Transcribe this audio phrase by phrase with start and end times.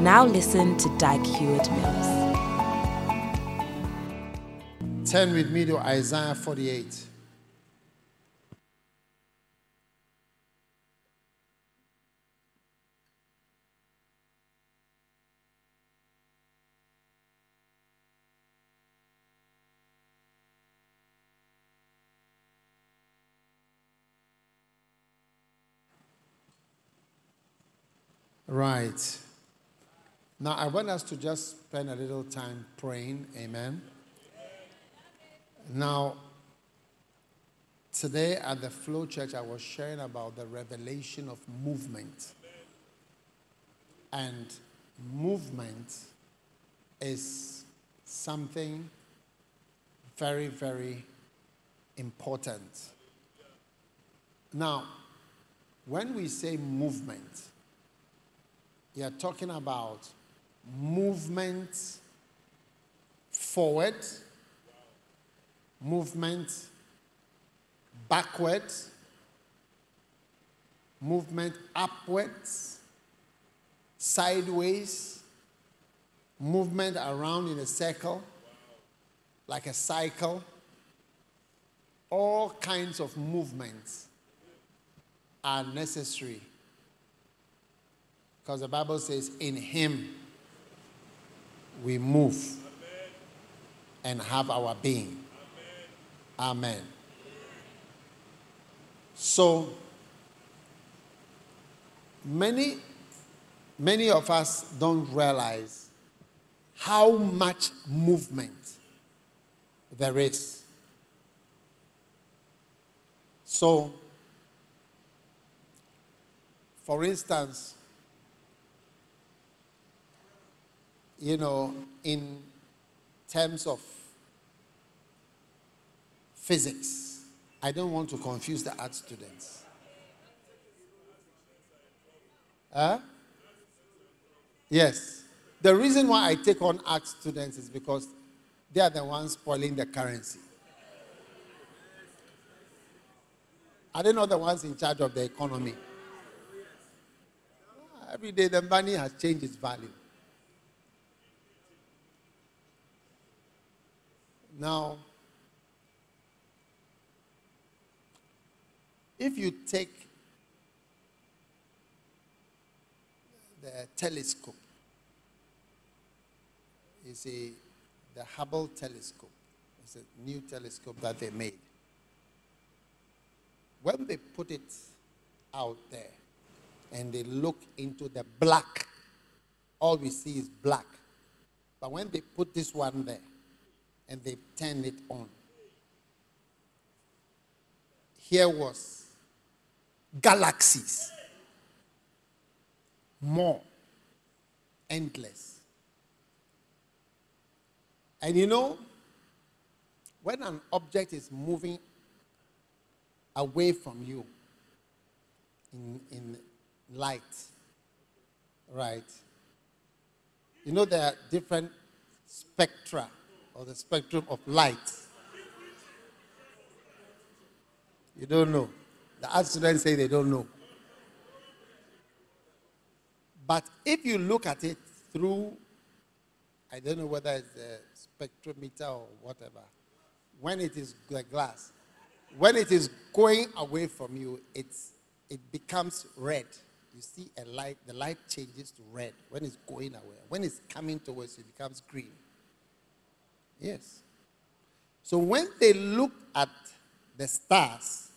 [0.00, 2.30] Now listen to Dag Heward Mills.
[5.10, 7.04] Turn with me to Isaiah 48.
[28.46, 29.18] Right.
[30.42, 33.26] Now, I want us to just spend a little time praying.
[33.36, 33.82] Amen.
[35.74, 36.16] Now,
[37.92, 42.32] today at the Flow Church, I was sharing about the revelation of movement.
[44.14, 44.46] And
[45.12, 45.94] movement
[47.02, 47.66] is
[48.06, 48.88] something
[50.16, 51.04] very, very
[51.98, 52.88] important.
[54.54, 54.84] Now,
[55.84, 57.42] when we say movement,
[58.94, 60.08] you are talking about
[60.78, 61.98] movement
[63.30, 63.94] forward,
[65.80, 66.66] movement
[68.08, 68.90] backwards,
[71.00, 72.80] movement upwards,
[73.98, 75.22] sideways,
[76.38, 78.22] movement around in a circle,
[79.46, 80.42] like a cycle.
[82.10, 84.06] All kinds of movements
[85.44, 86.40] are necessary
[88.42, 90.08] because the Bible says, in Him
[91.84, 92.56] we move
[94.04, 95.24] and have our being.
[96.38, 96.80] Amen.
[99.14, 99.68] So,
[102.24, 102.78] many,
[103.78, 105.90] many of us don't realize
[106.76, 108.52] how much movement
[109.98, 110.62] there is.
[113.44, 113.92] So,
[116.84, 117.74] for instance,
[121.20, 122.42] you know, in
[123.28, 123.80] terms of
[126.34, 127.24] physics,
[127.62, 129.62] I don't want to confuse the art students.
[132.72, 132.98] Huh?
[134.70, 135.24] Yes.
[135.60, 138.08] The reason why I take on art students is because
[138.72, 140.38] they are the ones spoiling the currency.
[143.94, 145.74] Are they not the ones in charge of the economy?
[148.10, 149.90] Every day the money has changed its value.
[154.60, 154.98] Now,
[159.18, 160.06] if you take
[163.62, 164.54] the telescope,
[167.06, 167.52] you see
[168.14, 169.30] the Hubble telescope,
[169.82, 171.54] it's a new telescope that they made.
[173.82, 174.74] When they put it
[175.54, 176.12] out there
[176.92, 178.86] and they look into the black,
[179.78, 180.84] all we see is black.
[181.80, 183.20] But when they put this one there,
[184.10, 185.28] and they turned it on.
[188.18, 189.06] Here was
[190.20, 191.10] galaxies,
[193.20, 193.60] more,
[194.88, 195.60] endless.
[198.20, 198.76] And you know,
[200.22, 201.78] when an object is moving
[203.36, 204.26] away from you
[205.72, 206.36] in, in
[206.92, 207.22] light,
[208.72, 209.04] right?
[210.64, 211.70] You know, there are different
[212.26, 213.08] spectra
[213.54, 214.76] or the spectrum of light.
[218.18, 218.68] You don't know.
[219.20, 220.46] The art students say they don't know.
[223.46, 224.78] But if you look at it
[225.12, 225.56] through,
[226.72, 229.62] I don't know whether it's a spectrometer or whatever,
[230.40, 231.72] when it is the glass,
[232.38, 234.92] when it is going away from you, it's,
[235.28, 236.46] it becomes red.
[236.94, 240.16] You see a light, the light changes to red when it's going away.
[240.28, 242.12] When it's coming towards you, it becomes green.
[243.60, 244.00] Yes.
[245.02, 246.48] So when they looked at
[247.16, 248.08] the stars,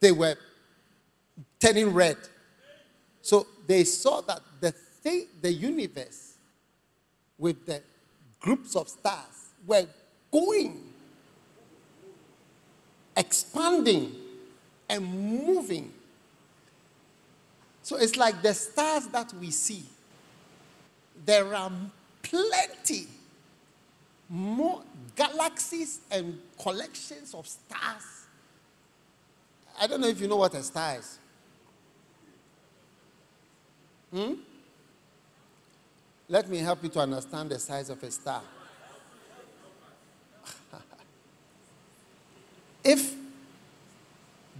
[0.00, 0.36] they were
[1.58, 2.16] turning red.
[3.22, 6.34] So they saw that the thing, the universe
[7.38, 7.82] with the
[8.40, 9.86] groups of stars were
[10.30, 10.82] going,
[13.16, 14.14] expanding,
[14.88, 15.92] and moving.
[17.82, 19.84] So it's like the stars that we see
[21.24, 21.72] there are
[22.22, 23.08] plenty
[24.28, 24.82] more
[25.14, 28.26] galaxies and collections of stars.
[29.80, 31.18] I don't know if you know what a star is.
[34.12, 34.34] Hmm?
[36.28, 38.42] Let me help you to understand the size of a star.
[42.84, 43.14] if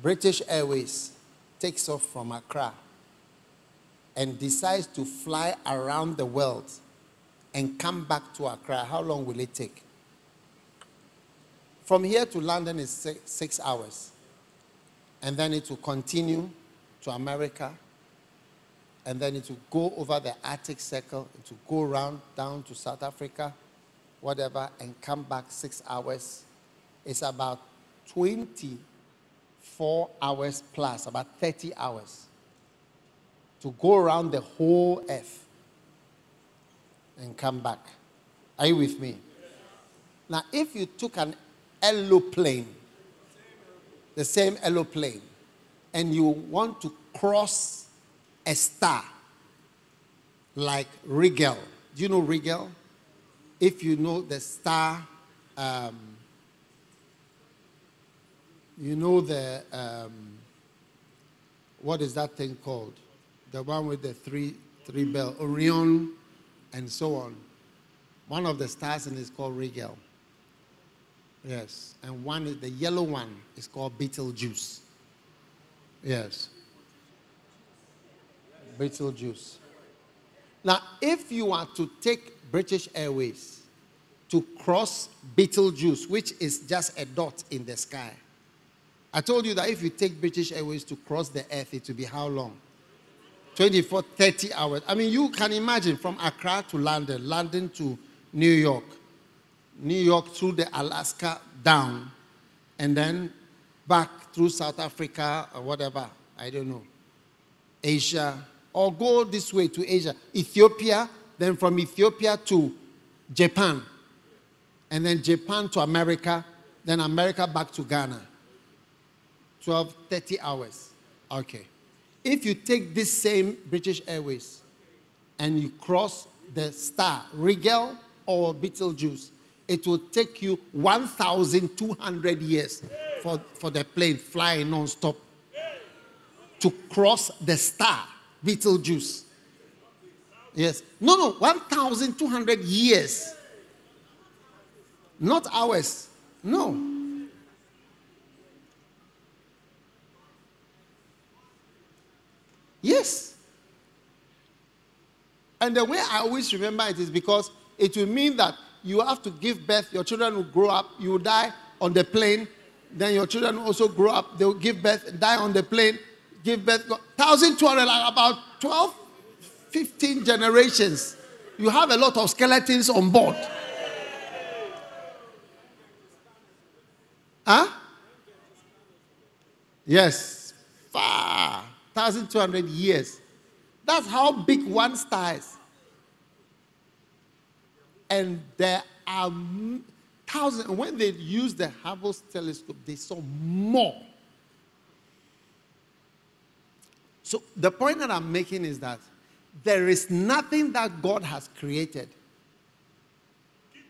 [0.00, 1.12] British Airways
[1.58, 2.72] takes off from Accra
[4.14, 6.70] and decides to fly around the world
[7.56, 9.82] and come back to Accra, how long will it take?
[11.86, 14.10] From here to London is six, six hours.
[15.22, 16.50] And then it will continue
[17.00, 17.72] to America.
[19.06, 21.28] And then it will go over the Arctic Circle.
[21.34, 23.54] It will go around down to South Africa,
[24.20, 26.42] whatever, and come back six hours.
[27.06, 27.62] It's about
[28.08, 32.26] 24 hours plus, about 30 hours
[33.62, 35.45] to go around the whole earth
[37.20, 37.78] and come back.
[38.58, 39.16] Are you with me?
[40.28, 41.34] Now, if you took an
[41.82, 42.74] aeroplane,
[44.14, 45.22] the same aeroplane,
[45.92, 47.86] and you want to cross
[48.44, 49.04] a star
[50.54, 51.58] like Rigel,
[51.94, 52.70] do you know Rigel?
[53.60, 55.06] If you know the star,
[55.56, 55.96] um,
[58.78, 60.12] you know the, um,
[61.80, 62.92] what is that thing called?
[63.52, 64.54] The one with the three,
[64.84, 66.12] three bell, Orion,
[66.72, 67.36] and so on.
[68.28, 69.96] One of the stars in is called Rigel.
[71.44, 71.94] Yes.
[72.02, 74.80] And one is the yellow one is called Betelgeuse.
[76.02, 76.48] Yes.
[78.78, 79.58] Betelgeuse.
[80.64, 83.62] Now, if you are to take British Airways
[84.28, 88.12] to cross Betelgeuse, which is just a dot in the sky,
[89.14, 91.94] I told you that if you take British Airways to cross the earth, it will
[91.94, 92.56] be how long?
[93.56, 94.82] 24, 30 hours.
[94.86, 97.98] I mean, you can imagine from Accra to London, London to
[98.34, 98.84] New York,
[99.78, 102.10] New York through the Alaska down,
[102.78, 103.32] and then
[103.88, 106.08] back through South Africa or whatever.
[106.38, 106.82] I don't know.
[107.82, 108.38] Asia,
[108.74, 111.08] or go this way to Asia, Ethiopia,
[111.38, 112.74] then from Ethiopia to
[113.32, 113.82] Japan,
[114.90, 116.44] and then Japan to America,
[116.84, 118.20] then America back to Ghana.
[119.62, 120.90] 12, 30 hours.
[121.30, 121.66] Okay.
[122.28, 124.60] If you take this same British Airways
[125.38, 127.96] and you cross the star, Rigel
[128.26, 129.30] or Betelgeuse,
[129.68, 132.82] it will take you 1,200 years
[133.22, 135.14] for, for the plane flying non-stop
[136.58, 138.08] to cross the star,
[138.42, 139.22] Betelgeuse.
[140.52, 140.82] Yes.
[140.98, 143.36] No, no, 1,200 years.
[145.20, 146.08] Not hours.
[146.42, 146.95] No.
[152.86, 153.34] Yes.
[155.60, 158.54] And the way I always remember it is because it will mean that
[158.84, 162.04] you have to give birth, your children will grow up, you will die on the
[162.04, 162.46] plane,
[162.92, 165.98] then your children will also grow up, they will give birth, die on the plane,
[166.44, 166.88] give birth.
[166.88, 168.94] 1,200, like about 12,
[169.70, 171.16] 15 generations.
[171.58, 173.36] You have a lot of skeletons on board.
[177.44, 177.66] Huh?
[179.84, 180.35] Yes.
[181.96, 182.12] Far.
[182.12, 183.22] 1,200 years.
[183.86, 185.56] That's how big one star is.
[188.10, 189.32] And there are
[190.26, 190.68] thousands.
[190.68, 193.96] When they used the Hubble telescope, they saw more.
[197.22, 198.98] So the point that I'm making is that
[199.64, 202.10] there is nothing that God has created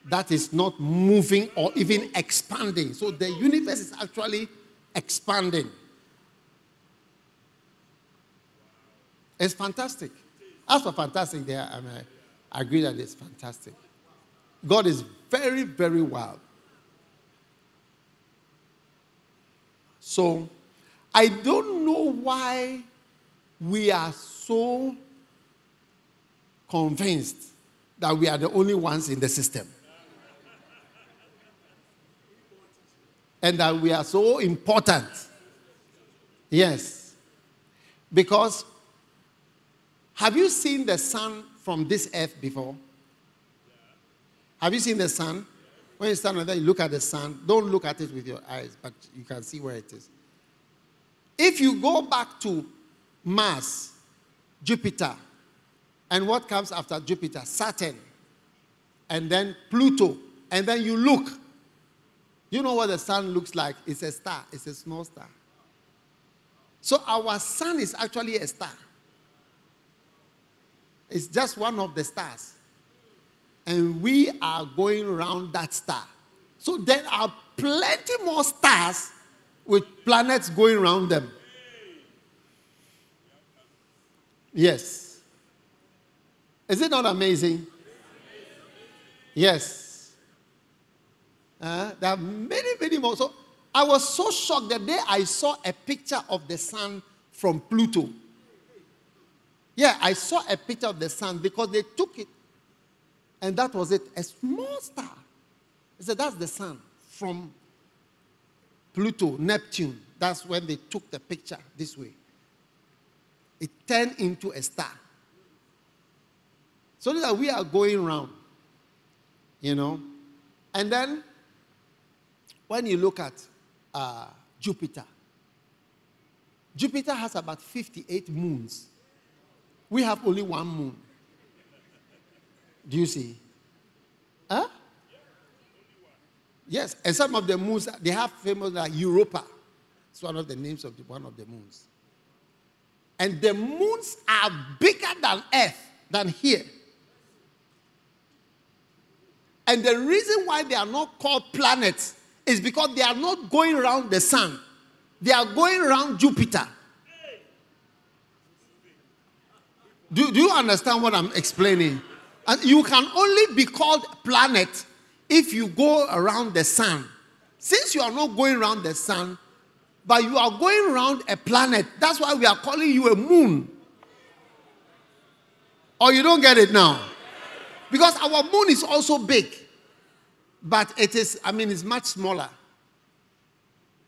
[0.08, 2.94] that is not moving or even expanding.
[2.94, 4.46] So the universe is actually
[4.94, 5.68] expanding.
[9.38, 10.10] It's fantastic.
[10.68, 11.92] As for fantastic, there, I, mean,
[12.50, 13.74] I agree that it's fantastic.
[14.66, 16.40] God is very, very wild.
[20.00, 20.48] So,
[21.14, 22.80] I don't know why
[23.60, 24.94] we are so
[26.68, 27.36] convinced
[27.98, 29.66] that we are the only ones in the system.
[33.42, 35.08] And that we are so important.
[36.50, 37.14] Yes.
[38.12, 38.64] Because
[40.16, 42.74] have you seen the sun from this earth before?
[44.60, 45.46] Have you seen the sun?
[45.98, 47.40] When you stand on there, you look at the sun.
[47.46, 50.08] Don't look at it with your eyes, but you can see where it is.
[51.36, 52.64] If you go back to
[53.24, 53.92] Mars,
[54.62, 55.14] Jupiter,
[56.10, 57.42] and what comes after Jupiter?
[57.44, 57.96] Saturn,
[59.10, 60.16] and then Pluto,
[60.50, 61.28] and then you look.
[62.48, 63.76] You know what the sun looks like?
[63.86, 65.28] It's a star, it's a small star.
[66.80, 68.70] So our sun is actually a star.
[71.08, 72.54] It's just one of the stars.
[73.66, 76.04] And we are going around that star.
[76.58, 79.10] So there are plenty more stars
[79.64, 81.30] with planets going around them.
[84.52, 85.20] Yes.
[86.68, 87.66] Is it not amazing?
[89.34, 90.12] Yes.
[91.60, 93.16] Uh, there are many, many more.
[93.16, 93.32] So
[93.74, 98.08] I was so shocked the day I saw a picture of the sun from Pluto.
[99.76, 102.28] Yeah, I saw a picture of the sun because they took it,
[103.42, 105.12] and that was it a small star.
[106.00, 106.80] I said, That's the sun
[107.10, 107.52] from
[108.94, 110.00] Pluto, Neptune.
[110.18, 112.12] That's when they took the picture this way.
[113.60, 114.90] It turned into a star.
[116.98, 118.30] So that we are going around,
[119.60, 120.00] you know.
[120.74, 121.22] And then
[122.66, 123.34] when you look at
[123.94, 124.26] uh,
[124.58, 125.04] Jupiter,
[126.74, 128.86] Jupiter has about 58 moons.
[129.88, 130.96] We have only one moon.
[132.88, 133.38] Do you see?
[134.50, 134.68] Huh?
[136.68, 139.44] Yes, and some of the moons they have famous like Europa.
[140.10, 141.84] It's one of the names of the, one of the moons.
[143.18, 146.64] And the moons are bigger than Earth, than here.
[149.66, 152.14] And the reason why they are not called planets
[152.44, 154.60] is because they are not going around the sun,
[155.20, 156.66] they are going around Jupiter.
[160.16, 162.00] Do, do you understand what I'm explaining?
[162.46, 164.86] And you can only be called planet
[165.28, 167.04] if you go around the sun.
[167.58, 169.36] Since you are not going around the sun,
[170.06, 173.68] but you are going around a planet, that's why we are calling you a moon.
[176.00, 176.98] Or you don't get it now?
[177.90, 179.52] Because our moon is also big,
[180.62, 182.48] but it is, I mean, it's much smaller.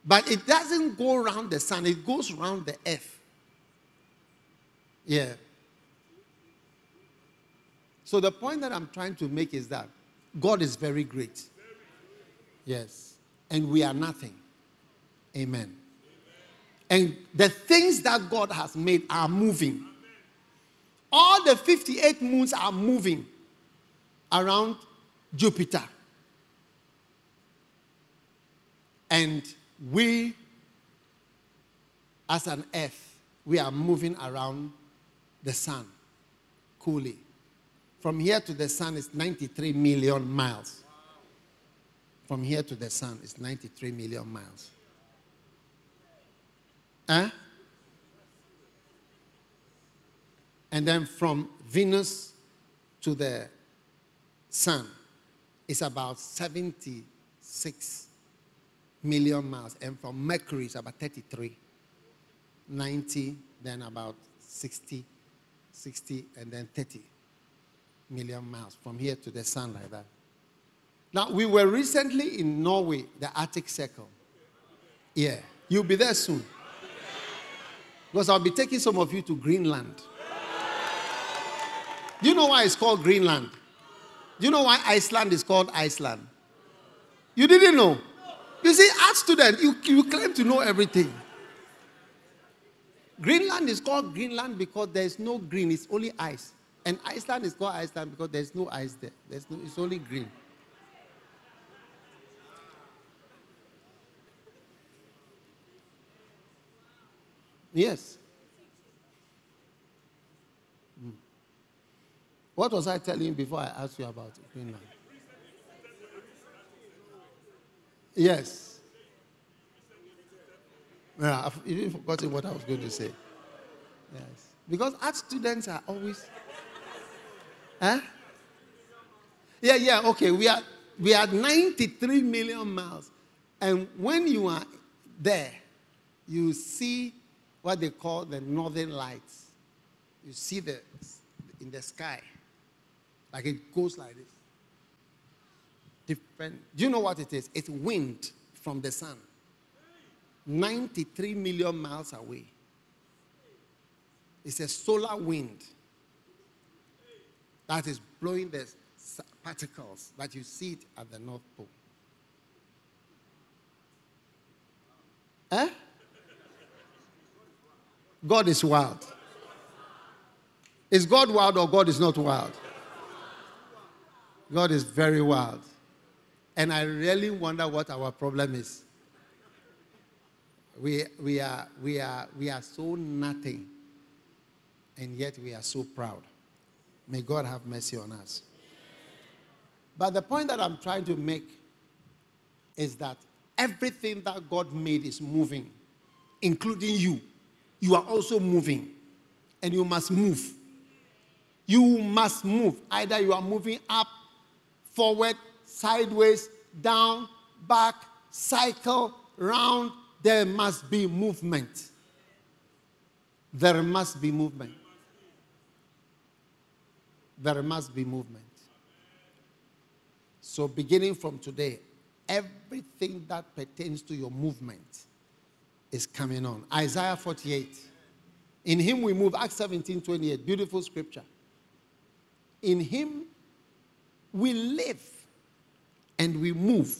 [0.06, 3.20] But it doesn't go around the sun, it goes around the earth.
[5.04, 5.34] Yeah.
[8.08, 9.86] So the point that I'm trying to make is that
[10.40, 11.42] God is very great.
[12.64, 13.16] Yes.
[13.50, 14.34] And we are nothing.
[15.36, 15.76] Amen.
[16.88, 19.84] And the things that God has made are moving.
[21.12, 23.26] All the 58 moons are moving
[24.32, 24.76] around
[25.36, 25.84] Jupiter.
[29.10, 29.42] And
[29.92, 30.32] we,
[32.26, 34.72] as an earth, we are moving around
[35.42, 35.84] the sun
[36.80, 37.18] coolly.
[38.00, 40.84] From here to the sun is 93 million miles.
[42.26, 44.70] From here to the sun is 93 million miles.
[47.08, 47.30] Huh?
[50.70, 52.34] And then from Venus
[53.00, 53.48] to the
[54.50, 54.86] sun
[55.66, 58.06] is about 76
[59.02, 59.74] million miles.
[59.80, 61.56] And from Mercury is about 33.
[62.68, 65.04] 90, then about 60,
[65.72, 67.00] 60, and then 30
[68.10, 70.04] million miles from here to the sun like that.
[71.12, 74.08] Now, we were recently in Norway, the Arctic Circle.
[75.14, 75.36] Yeah,
[75.68, 76.44] you'll be there soon.
[78.12, 79.94] Because I'll be taking some of you to Greenland.
[82.22, 83.50] Do you know why it's called Greenland?
[84.40, 86.26] Do you know why Iceland is called Iceland?
[87.34, 87.98] You didn't know?
[88.62, 91.12] You see, as student, you, you claim to know everything.
[93.20, 96.52] Greenland is called Greenland because there's no green, it's only ice.
[96.88, 99.11] And Iceland is called Iceland because there's no ice there.
[99.28, 100.26] There's no, it's only green.
[107.75, 108.16] Yes.
[110.99, 111.11] Hmm.
[112.54, 114.78] What was I telling you before I asked you about Greenland?
[118.14, 118.80] Yes.
[121.21, 123.11] Yeah, I've even forgotten what I was going to say.
[124.14, 124.47] Yes.
[124.71, 126.25] Because art students are always
[127.80, 128.00] Huh?
[129.61, 130.30] Yeah, yeah, okay.
[130.30, 130.62] We are
[130.99, 133.11] we are 93 million miles.
[133.61, 134.64] And when you are
[135.20, 135.52] there,
[136.26, 137.14] you see
[137.62, 139.47] what they call the northern lights.
[140.25, 140.80] You see the
[141.61, 142.20] in the sky.
[143.32, 144.26] Like it goes like this.
[146.06, 146.61] Different.
[146.75, 147.50] Do you know what it is?
[147.54, 149.16] It's wind from the sun.
[150.47, 152.44] 93 million miles away.
[154.44, 155.62] It's a solar wind
[157.68, 158.66] that is blowing the
[159.44, 161.68] particles that you see it at the North Pole.
[165.52, 165.68] Eh?
[168.26, 169.06] God is wild.
[170.90, 172.52] Is God wild or God is not wild?
[174.52, 175.60] God is very wild.
[176.56, 178.82] And I really wonder what our problem is.
[180.80, 183.66] We, we, are, we, are, we are so nothing,
[184.96, 186.22] and yet we are so proud.
[187.08, 188.42] May God have mercy on us.
[189.96, 191.48] But the point that I'm trying to make
[192.76, 193.16] is that
[193.56, 195.70] everything that God made is moving,
[196.40, 197.20] including you.
[197.80, 198.90] You are also moving,
[199.62, 200.52] and you must move.
[201.66, 202.76] You must move.
[202.90, 204.06] Either you are moving up,
[204.92, 206.48] forward, sideways,
[206.80, 207.28] down,
[207.66, 207.94] back,
[208.30, 209.92] cycle, round.
[210.22, 211.90] There must be movement.
[213.52, 214.72] There must be movement.
[217.40, 218.45] There must be movement.
[220.40, 221.78] So, beginning from today,
[222.28, 225.04] everything that pertains to your movement
[225.92, 226.64] is coming on.
[226.73, 227.76] Isaiah 48.
[228.64, 229.35] In him we move.
[229.38, 230.45] Acts 17 28.
[230.45, 231.23] Beautiful scripture.
[232.62, 233.25] In him
[234.33, 235.02] we live
[236.18, 236.97] and we move.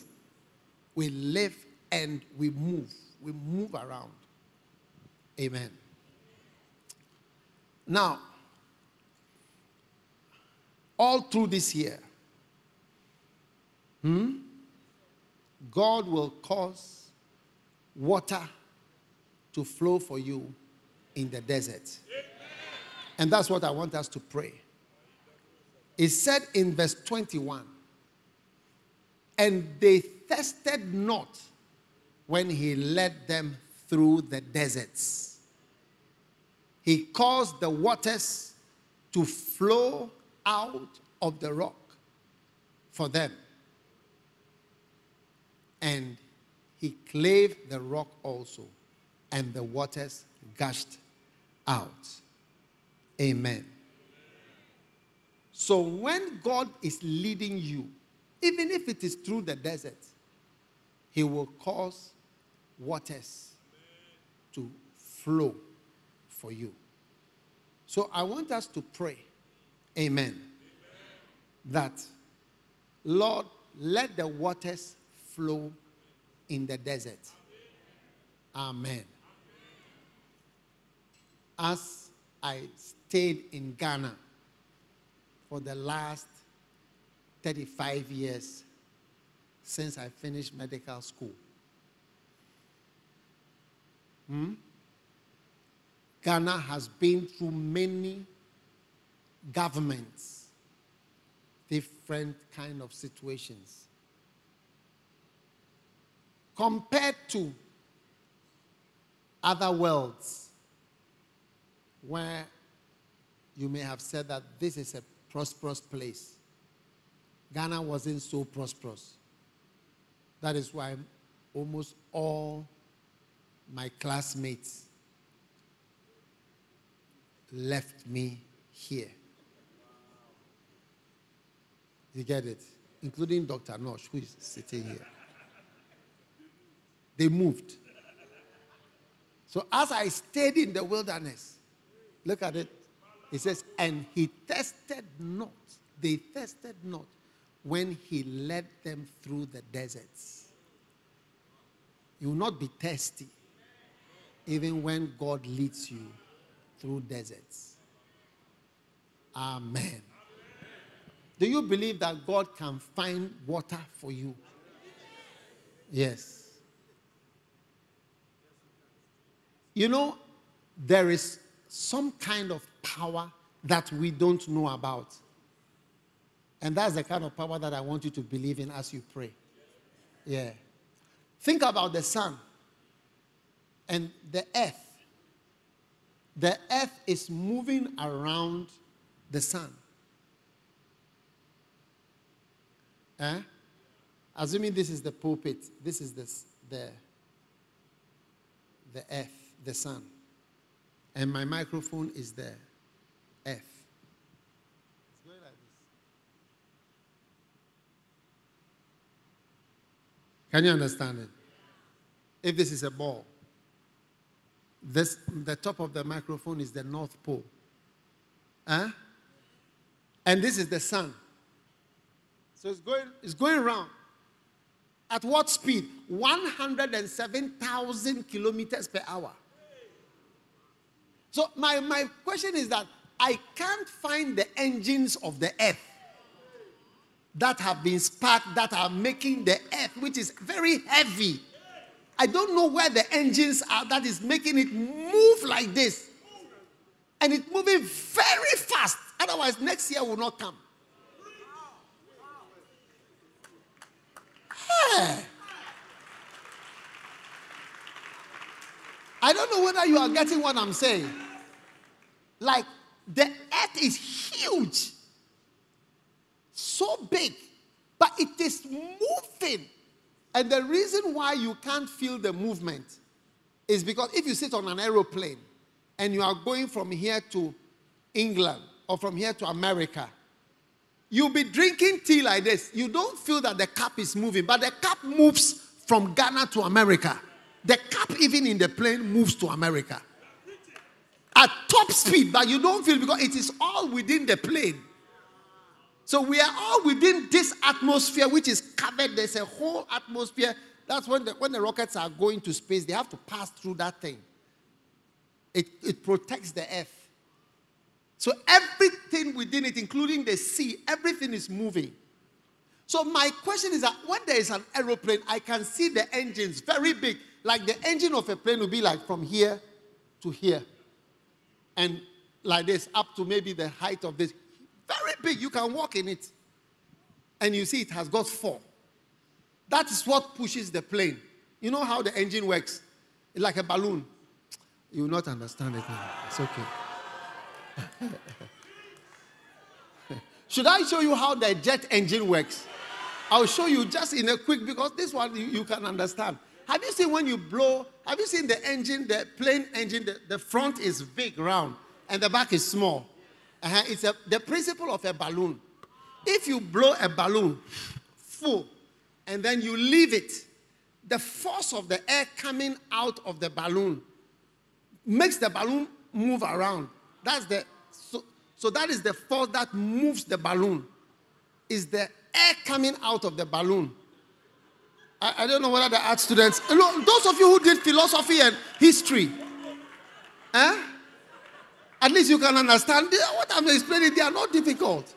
[0.95, 1.57] We live
[1.90, 2.92] and we move.
[3.21, 4.12] We move around.
[5.40, 5.71] Amen.
[7.87, 8.18] Now,
[10.98, 11.98] all through this year,
[14.02, 14.38] hmm,
[15.70, 17.10] God will cause
[17.94, 18.40] water
[19.52, 20.52] to flow for you
[21.14, 21.98] in the desert.
[23.18, 24.54] And that's what I want us to pray.
[25.96, 27.64] It said in verse 21
[29.36, 31.40] and they thirsted not
[32.26, 33.56] when he led them
[33.88, 35.38] through the deserts.
[36.82, 38.52] He caused the waters
[39.12, 40.10] to flow
[40.48, 41.76] out of the rock
[42.90, 43.30] for them.
[45.82, 46.16] And
[46.78, 48.64] he clave the rock also,
[49.30, 50.24] and the waters
[50.56, 50.96] gushed
[51.66, 52.08] out.
[53.20, 53.64] Amen.
[55.52, 57.88] So when God is leading you,
[58.40, 59.98] even if it is through the desert,
[61.10, 62.10] He will cause
[62.78, 63.54] waters
[64.54, 65.54] to flow
[66.28, 66.72] for you.
[67.86, 69.18] So I want us to pray,
[69.98, 70.40] Amen, Amen.
[71.66, 71.92] that
[73.04, 73.46] Lord,
[73.78, 74.96] let the waters
[75.34, 75.72] flow
[76.48, 77.18] in the desert.
[78.54, 79.04] Amen.
[81.58, 82.11] As
[82.42, 84.14] I stayed in Ghana
[85.48, 86.26] for the last
[87.42, 88.64] 35 years
[89.62, 91.32] since I finished medical school.
[94.28, 94.52] Hmm?
[96.22, 98.24] Ghana has been through many
[99.53, 100.46] governments,
[101.68, 103.87] different kind of situations.
[106.57, 107.53] Compared to
[109.42, 110.51] other worlds,
[112.03, 112.44] where
[113.57, 116.35] you may have said that this is a prosperous place.
[117.53, 119.14] Ghana wasn't so prosperous.
[120.40, 120.96] That is why
[121.55, 122.68] almost all
[123.72, 124.85] my classmates
[127.53, 129.09] left me here.
[132.14, 132.61] You get it?
[133.03, 133.75] Including Dr.
[133.75, 135.07] Nosh, who is sitting here.
[137.16, 137.75] They moved.
[139.47, 141.57] So as I stayed in the wilderness,
[142.25, 142.68] look at it.
[143.33, 145.51] It says, and he tested not.
[146.01, 147.07] They tested not
[147.62, 150.49] when he led them through the deserts.
[152.21, 153.29] You will not be thirsty
[154.47, 156.07] even when God leads you
[156.79, 157.77] through deserts.
[159.37, 160.03] Amen.
[161.38, 164.35] Do you believe that God can find water for you?
[165.90, 166.48] Yes.
[169.74, 170.18] You know,
[170.77, 173.31] there is some kind of power
[173.64, 175.14] that we don't know about.
[176.61, 179.03] And that's the kind of power that I want you to believe in as you
[179.14, 179.31] pray.
[180.27, 180.51] Yeah.
[181.40, 182.37] Think about the sun
[183.88, 184.85] and the earth.
[186.37, 188.68] The earth is moving around
[189.31, 189.72] the sun.
[193.18, 193.40] Eh?
[194.37, 196.31] Assuming this is the pulpit, this is the,
[196.70, 196.90] the,
[198.92, 200.04] the earth, the sun.
[201.14, 202.52] And my microphone is the
[203.46, 203.78] earth.
[210.50, 211.28] Can you understand it?
[212.42, 213.24] If this is a ball,
[214.83, 217.44] this, the top of the microphone is the North Pole.
[218.66, 218.88] Huh?
[220.24, 221.14] And this is the sun.
[222.61, 223.88] So it's going, it's going around.
[225.11, 225.87] At what speed?
[226.09, 229.31] 107,000 kilometers per hour.
[231.31, 232.87] So my, my question is that
[233.21, 235.79] I can't find the engines of the earth
[237.37, 241.38] that have been sparked that are making the earth, which is very heavy.
[242.18, 246.11] I don't know where the engines are that is making it move like this.
[247.21, 248.97] And it's moving very fast.
[249.21, 250.55] Otherwise, Otherwise, next year will not come.
[254.68, 255.24] Hey.
[259.20, 261.11] I don't know whether you are getting what I'm saying.
[262.40, 262.64] Like,
[263.12, 264.90] the earth is huge,
[266.52, 267.33] so big,
[267.98, 269.66] but it is moving.
[270.35, 272.98] And the reason why you can't feel the movement
[273.66, 275.38] is because if you sit on an aeroplane
[275.98, 277.54] and you are going from here to
[278.14, 280.09] England or from here to America,
[281.11, 282.71] you'll be drinking tea like this.
[282.75, 286.62] You don't feel that the cup is moving, but the cup moves from Ghana to
[286.62, 287.18] America.
[287.64, 290.01] The cup, even in the plane, moves to America
[291.38, 294.83] at top speed, but you don't feel because it is all within the plane.
[296.05, 299.14] So we are all within this atmosphere, which is covered.
[299.14, 300.55] There's a whole atmosphere.
[300.87, 303.75] That's when the, when the rockets are going to space, they have to pass through
[303.75, 304.18] that thing.
[305.55, 306.97] It, it protects the earth.
[308.18, 311.92] So everything within it, including the sea, everything is moving.
[312.87, 316.61] So my question is that when there is an aeroplane, I can see the engines
[316.61, 317.18] very big.
[317.44, 319.61] Like the engine of a plane will be like from here
[320.22, 320.62] to here
[321.76, 322.00] and
[322.42, 324.35] like this up to maybe the height of this.
[324.88, 325.40] Very big.
[325.40, 326.28] You can walk in it.
[327.40, 328.59] And you see it has got four.
[329.68, 331.20] That is what pushes the plane.
[331.61, 332.81] You know how the engine works?
[333.33, 334.04] It's like a balloon.
[334.90, 336.11] You will not understand it now.
[336.26, 336.88] It's okay.
[340.48, 342.66] Should I show you how the jet engine works?
[343.30, 346.38] I'll show you just in a quick because this one you, you can understand.
[346.66, 347.86] Have you seen when you blow?
[348.06, 350.04] Have you seen the engine, the plane engine?
[350.04, 351.76] The, the front is big, round,
[352.08, 353.06] and the back is small.
[353.62, 353.82] Uh-huh.
[353.86, 355.60] It's a, the principle of a balloon.
[356.26, 357.58] If you blow a balloon
[358.16, 358.66] full
[359.26, 360.32] and then you leave it,
[361.06, 364.02] the force of the air coming out of the balloon
[365.06, 366.88] makes the balloon move around.
[367.22, 368.24] That's the so,
[368.57, 370.87] so that is the force that moves the balloon.
[371.68, 373.90] Is the air coming out of the balloon.
[375.20, 378.57] I, I don't know whether the art students, those of you who did philosophy and
[378.78, 379.31] history,
[380.54, 380.83] eh?
[382.00, 384.14] At least you can understand what I'm explaining.
[384.14, 385.12] They are not difficult.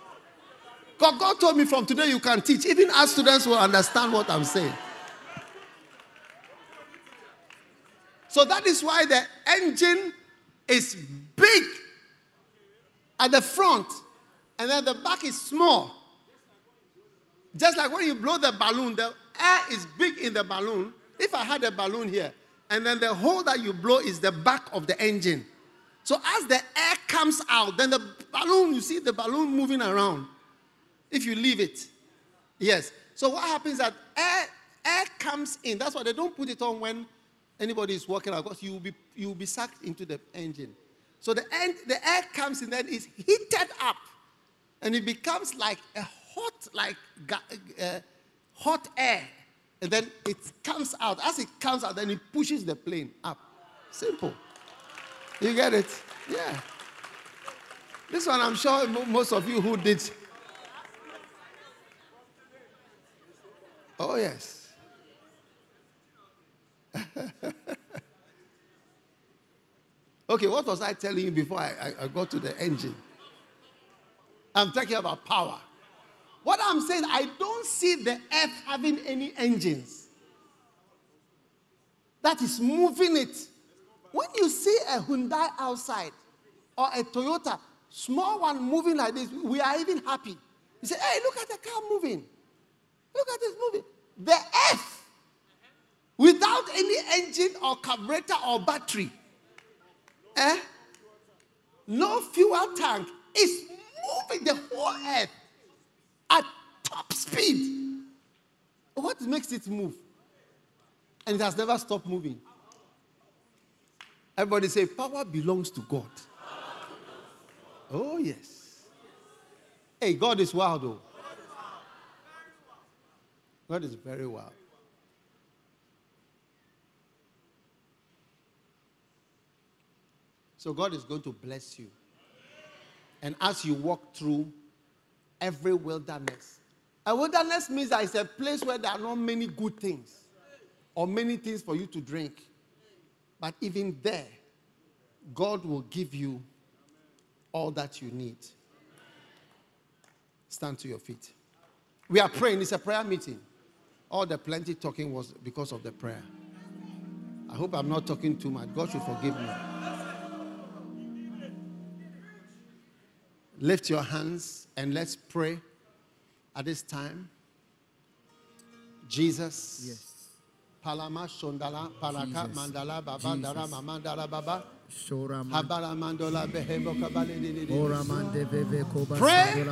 [0.98, 2.66] God, God told me from today you can teach.
[2.66, 4.74] Even art students will understand what I'm saying.
[8.28, 10.14] So that is why the engine
[10.68, 10.96] is
[11.36, 11.64] big
[13.22, 13.88] at the front
[14.60, 15.96] and then the back is small.
[17.56, 20.94] Just like when you blow the balloon, the air is big in the balloon.
[21.20, 22.34] If I had a balloon here,
[22.70, 25.46] and then the hole that you blow is the back of the engine.
[26.04, 30.26] So as the air comes out, then the balloon, you see the balloon moving around.
[31.12, 31.88] If you leave it.
[32.58, 32.92] Yes.
[33.14, 34.46] So what happens that air,
[34.86, 35.78] air comes in.
[35.78, 37.06] That's why they don't put it on when
[37.60, 40.74] anybody is walking out, because you will be you will be sucked into the engine.
[41.22, 43.96] So the end, the air comes in, then it's heated up,
[44.82, 46.96] and it becomes like a hot, like
[47.80, 48.00] uh,
[48.56, 49.22] hot air.
[49.84, 51.20] And then it comes out.
[51.24, 53.38] As it comes out, then it pushes the plane up.
[53.92, 54.34] Simple.
[55.40, 55.88] You get it?
[56.30, 56.60] Yeah.
[58.10, 60.02] This one, I'm sure most of you who did.
[64.00, 64.70] Oh, yes.
[70.32, 72.96] okay, what was I telling you before I, I, I got to the engine?
[74.56, 75.60] I'm talking about power.
[76.44, 80.08] What I'm saying, I don't see the earth having any engines
[82.22, 83.36] that is moving it.
[84.12, 86.12] When you see a Hyundai outside
[86.78, 90.38] or a Toyota, small one moving like this, we are even happy.
[90.82, 92.26] You say, hey, look at the car moving.
[93.16, 93.84] Look at this moving.
[94.18, 94.38] The
[94.72, 95.04] earth,
[96.18, 99.12] without any engine or carburetor or battery,
[100.42, 100.60] eh?
[101.88, 103.64] no fuel tank, is
[104.30, 105.30] moving the whole earth
[106.30, 106.46] at
[106.84, 108.04] top speed.
[108.96, 109.96] What makes it move?
[111.26, 112.40] And it has never stopped moving.
[114.38, 116.10] Everybody say, power belongs to God.
[117.92, 118.84] Oh, yes.
[120.00, 121.02] Hey, God is wild, though.
[123.70, 124.54] God is very wild.
[130.62, 131.88] So, God is going to bless you.
[133.24, 134.54] And as you walk through
[135.42, 136.60] every wilderness.
[137.04, 140.20] A wilderness means that it's a place where there are not many good things
[140.94, 142.46] or many things for you to drink.
[143.40, 144.28] But even there,
[145.34, 146.40] God will give you
[147.52, 148.38] all that you need.
[150.48, 151.32] Stand to your feet.
[152.08, 152.62] We are praying.
[152.62, 153.40] It's a prayer meeting.
[154.12, 156.22] All the plenty talking was because of the prayer.
[157.50, 158.70] I hope I'm not talking too much.
[158.76, 159.50] God should forgive me.
[163.62, 165.60] Lift your hands and let's pray
[166.56, 167.30] at this time.
[169.08, 169.86] Jesus.
[169.88, 170.08] Yes.
[170.84, 173.68] Palama Shondala Paraka Mandala Baba Dara.
[173.68, 174.64] Mamandala Baba.
[174.92, 179.64] Habara Mandola Behebo Kabali Ora man de veve koba Pray.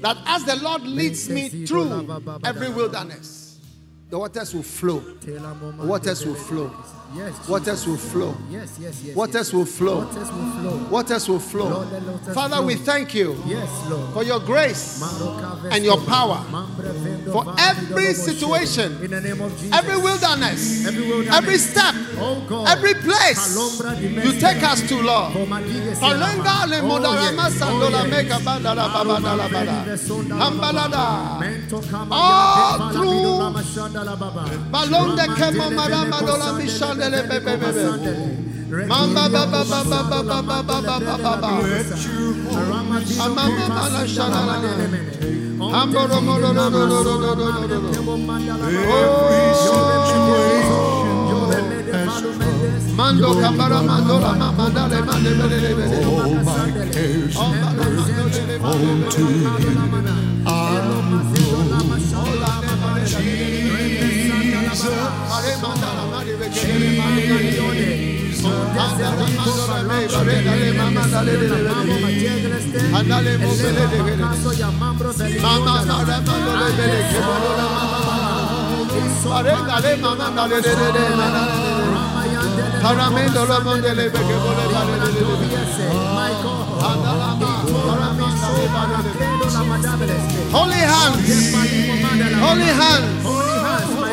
[0.00, 2.08] that as the Lord leads me through
[2.44, 3.43] every wilderness,
[4.10, 5.02] the waters will flow.
[5.78, 6.70] Waters will flow.
[7.14, 7.48] Yes.
[7.48, 8.36] Waters will flow.
[8.50, 9.14] Yes, yes, yes.
[9.16, 10.00] Waters will flow.
[10.04, 10.86] Waters will flow.
[10.90, 11.68] Waters will flow.
[11.68, 14.12] Lord, let waters Father, we thank you Yes, Lord.
[14.14, 15.00] for your grace
[15.70, 16.42] and your power
[17.30, 19.72] for every situation, In the name of Jesus.
[19.78, 21.34] every wilderness, Every wilderness.
[21.36, 22.68] every step, Oh God.
[22.68, 25.32] every place you take us to, Lord.
[25.34, 29.84] Palenga le Oh, modarama oh, sandola Oh, bandala baba bada.
[30.40, 31.06] Ambalada.
[32.10, 34.44] All through palamido lama.
[34.70, 37.66] Balonde kemo bele marama ko dola mishandele bebe bebe.
[37.66, 38.86] masandele.
[38.88, 41.50] Mamba ba ba ba ba ba ba ba ba ba ba ba ba.
[42.54, 44.42] Amama ko mana pasindala shalala.
[44.46, 45.12] mandele mene.
[45.60, 47.90] Onde Amboro mo lo lo lo lo lo lo lo lo lo lo.
[47.94, 48.90] Kemo mandala baba.
[48.90, 49.30] Oh.
[51.30, 52.84] Yore mede valu mendes.
[52.98, 55.98] Mando kabara mandola mama dale mande bele bele bele.
[56.04, 56.52] All my
[56.94, 59.22] cares and burdens unto
[60.46, 63.43] Are mandala mande bele
[90.52, 91.16] Holy hands.
[92.40, 93.43] Holy hands.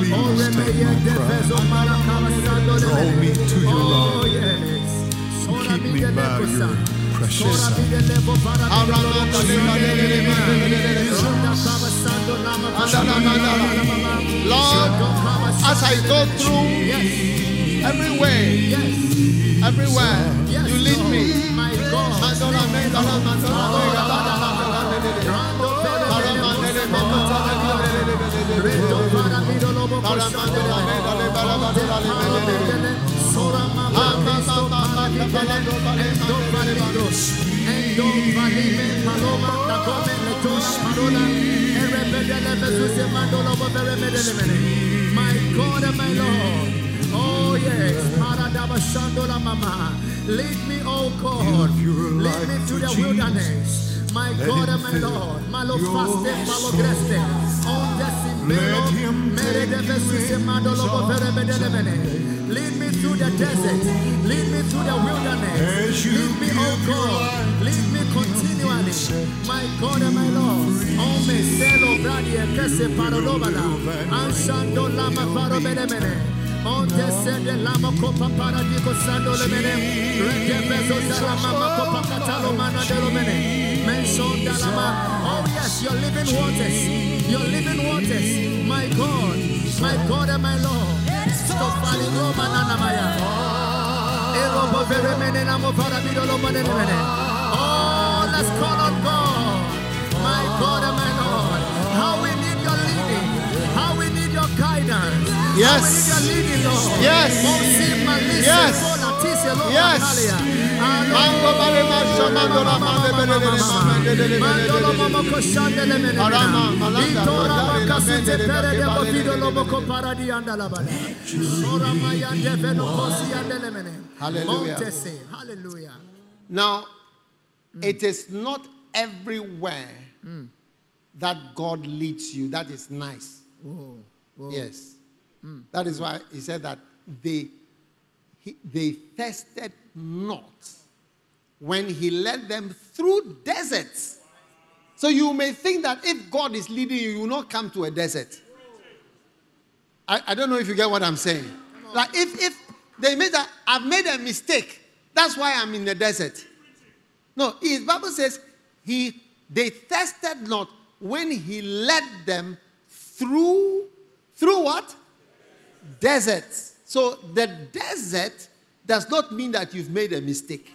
[0.00, 1.46] please take my pride.
[2.80, 4.24] Draw me to your love.
[5.66, 6.68] Keep me by your
[7.14, 7.76] precious side.
[14.46, 14.92] Lord,
[15.64, 16.68] as I go through
[17.84, 18.46] everywhere,
[19.64, 21.22] everywhere, you lead me.
[45.14, 46.68] My God and my Lord
[47.12, 49.92] Oh yes Paradaba shandola mama
[50.26, 51.70] Lead me oh God.
[51.78, 53.86] Lead me to the wilderness.
[54.12, 57.20] My God and my Lord, malo faste, malo greste,
[57.62, 57.85] simbelo,
[58.48, 61.94] Let him mere de vesuse mandolo bovere bedele mene.
[62.48, 63.84] Lead me through the desert,
[64.24, 68.92] lead me through the wilderness, lead me, oh God, lead me continually,
[69.48, 70.68] my God and my Lord.
[70.98, 72.86] Oh, Ome selo bradi e kese
[74.96, 76.35] lama
[85.32, 86.78] Oh yes, your living waters,
[87.30, 88.28] your living waters,
[88.66, 89.36] my God,
[89.80, 90.86] my God and my Lord.
[97.58, 99.62] Oh, let's call on God,
[100.28, 100.82] my God
[105.56, 106.08] Yes.
[106.08, 107.02] Yes.
[107.02, 107.42] Yes.
[108.44, 108.46] Yes.
[108.46, 108.96] Yes.
[109.72, 110.26] Yes.
[110.26, 110.56] Yes.
[126.48, 126.86] Now,
[127.76, 127.84] mm.
[127.84, 129.88] it is not everywhere
[130.24, 130.48] mm.
[131.18, 132.48] that God leads you.
[132.50, 133.40] That is nice.
[133.62, 133.98] Whoa.
[134.36, 134.50] Whoa.
[134.50, 134.95] Yes.
[135.72, 136.78] That is why he said that
[137.22, 137.48] they,
[138.38, 140.68] he, they thirsted not
[141.58, 144.18] when he led them through deserts.
[144.96, 147.84] So you may think that if God is leading you, you will not come to
[147.84, 148.40] a desert.
[150.08, 151.44] I, I don't know if you get what I'm saying.
[151.94, 152.58] Like if, if
[152.98, 154.80] they made that, I've made a mistake.
[155.14, 156.44] That's why I'm in the desert.
[157.34, 158.40] No, his Bible says
[158.84, 163.84] he they thirsted not when he led them through
[164.34, 164.94] through what?
[166.00, 166.74] Deserts.
[166.84, 168.48] So the desert
[168.86, 170.72] does not mean that you've made a mistake.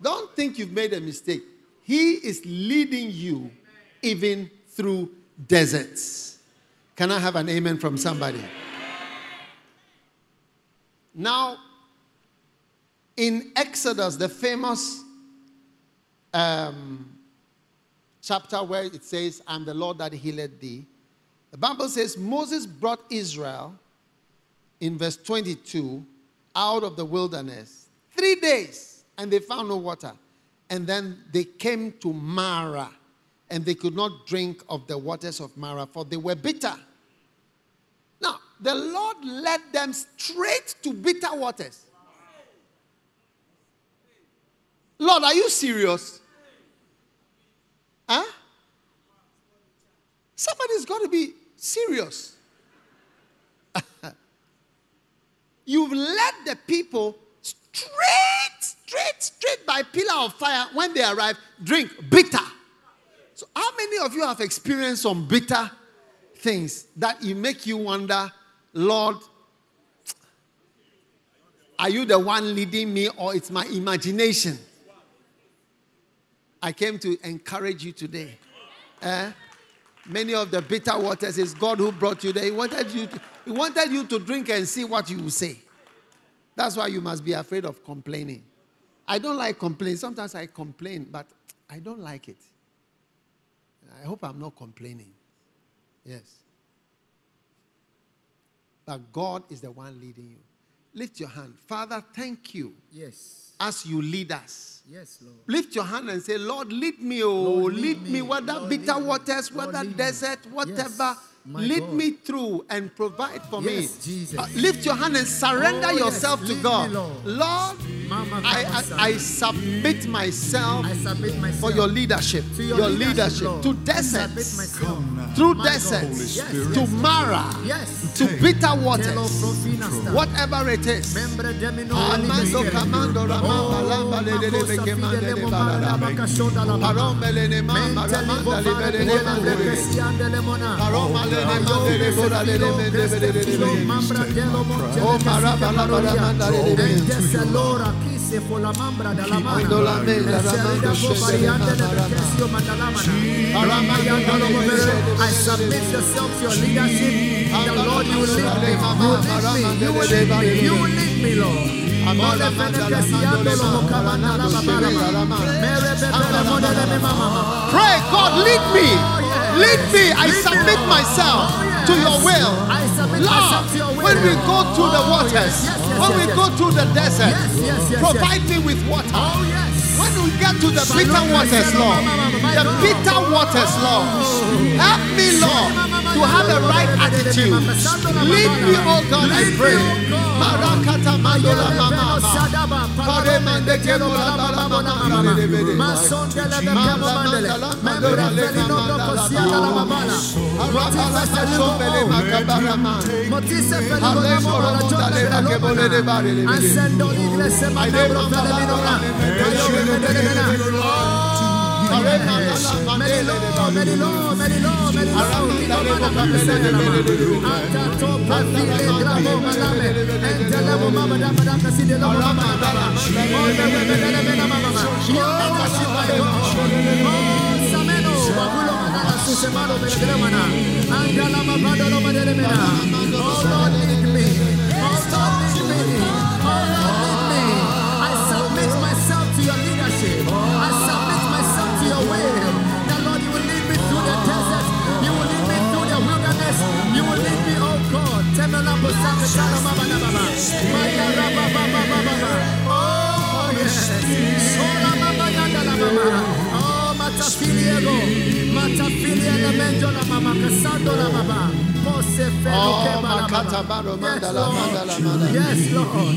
[0.00, 1.42] Don't think you've made a mistake.
[1.82, 3.50] He is leading you
[4.02, 5.10] even through
[5.46, 6.38] deserts.
[6.96, 8.42] Can I have an amen from somebody?
[11.14, 11.58] Now,
[13.16, 15.02] in Exodus, the famous
[16.32, 17.16] um,
[18.20, 20.84] chapter where it says, I'm the Lord that healed thee,
[21.54, 23.78] the Bible says Moses brought Israel
[24.80, 26.04] in verse 22
[26.56, 30.10] out of the wilderness three days and they found no water.
[30.68, 32.90] And then they came to Mara
[33.50, 36.74] and they could not drink of the waters of Mara for they were bitter.
[38.20, 41.84] Now, the Lord led them straight to bitter waters.
[44.98, 46.18] Lord, are you serious?
[48.08, 48.24] Huh?
[50.34, 52.36] Somebody's got to be serious.
[55.64, 60.66] You've led the people straight, straight, straight by pillar of fire.
[60.74, 62.38] When they arrive, drink bitter.
[63.34, 65.70] So, how many of you have experienced some bitter
[66.36, 68.30] things that you make you wonder,
[68.74, 69.16] Lord,
[71.78, 74.58] are you the one leading me or it's my imagination?
[76.62, 78.38] I came to encourage you today.
[79.02, 79.32] Eh?
[80.06, 82.44] Many of the bitter waters is God who brought you there.
[82.44, 85.58] He wanted you to, he wanted you to drink and see what you will say.
[86.54, 88.44] That's why you must be afraid of complaining.
[89.08, 89.96] I don't like complaining.
[89.96, 91.26] Sometimes I complain, but
[91.68, 92.36] I don't like it.
[94.00, 95.12] I hope I'm not complaining.
[96.04, 96.38] Yes.
[98.86, 100.38] But God is the one leading you.
[100.92, 101.54] Lift your hand.
[101.66, 103.43] Father, thank you Yes.
[103.64, 104.82] As you lead us.
[104.86, 105.38] Yes, Lord.
[105.46, 108.22] Lift your hand and say, Lord, lead me, oh, Lord, lead, lead me, me.
[108.22, 111.16] whether Lord, bitter waters, Lord, whether lead desert, whatever.
[111.16, 111.92] Yes, my lead God.
[111.92, 113.88] me through and provide for Yes, me.
[114.02, 114.38] Jesus.
[114.38, 116.90] Uh, lift your hand and surrender Oh, yes, yourself to lead me, God.
[116.90, 117.12] Lord.
[117.26, 117.76] Lord,
[118.08, 118.64] Mama, I,
[118.98, 123.62] I, I submit myself I submit myself for your leadership, to your, your leadership, Lord.
[123.62, 125.72] to deserts, through My God.
[125.72, 126.90] deserts, Yes, to yes.
[126.90, 128.14] Mara, Yes.
[128.18, 129.42] to bitter waters,
[130.12, 131.14] whatever it is.
[131.14, 132.70] Membre de mino Amando libere.
[132.70, 133.74] camando ramamba
[140.94, 141.33] Oh,
[155.20, 157.12] I submit yourself to your leadership.
[157.64, 158.70] The Lord, you will lead me.
[159.80, 160.62] You will lead.
[160.64, 161.70] You will lead Lord.
[162.14, 162.38] Mole.
[167.70, 169.13] Pray, God, lead me.
[169.56, 170.04] Lead me.
[170.12, 172.52] I submit myself Oh, to your will.
[172.54, 174.04] Lord, myself to your will.
[174.04, 175.56] when we go through the Oh, waters,
[176.00, 177.34] when we go through the desert,
[178.02, 179.08] provide me with water.
[179.14, 179.42] Oh.
[179.94, 184.06] When we get to the bitter waters, Lord, mama, mama, my the bitter waters, Lord,
[184.74, 185.70] help me, Lord,
[186.14, 187.52] to have the right attitude.
[188.30, 189.78] Lead me, oh God, I pray.
[190.40, 192.14] Marakata mama.
[210.74, 211.33] La.
[233.16, 234.26] Oh Lord, lead me.
[234.80, 235.43] Oh Lord,
[249.24, 250.10] mandala
[264.34, 264.52] Lord.
[265.32, 266.16] Yes, Lord.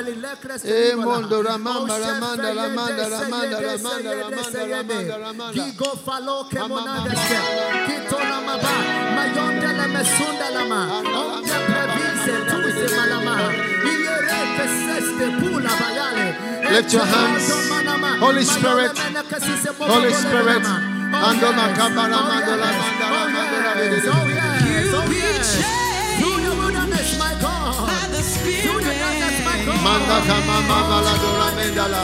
[0.00, 5.54] Emondo ramamba ramanda ramanda ramanda ramanda ramanda ramanda ramanda.
[16.92, 17.50] Your hands.
[18.20, 18.98] Holy Spirit.
[18.98, 20.62] Holy Spirit.
[29.84, 32.02] Manda kama mama la dora mama la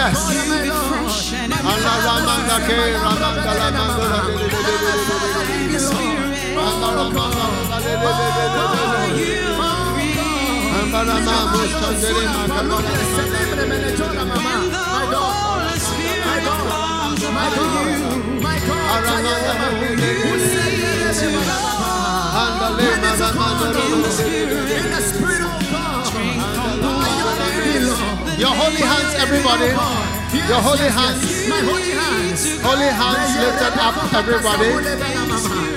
[0.00, 0.20] Yes.
[1.70, 3.10] Allah ke la
[14.90, 15.34] My God.
[16.20, 16.64] My God.
[17.20, 17.74] My God.
[18.42, 18.86] My God.
[18.90, 20.19] My God.
[28.38, 29.66] Your holy hands, everybody.
[30.46, 31.50] Your holy hands.
[32.62, 34.70] Holy hands lifted up, everybody.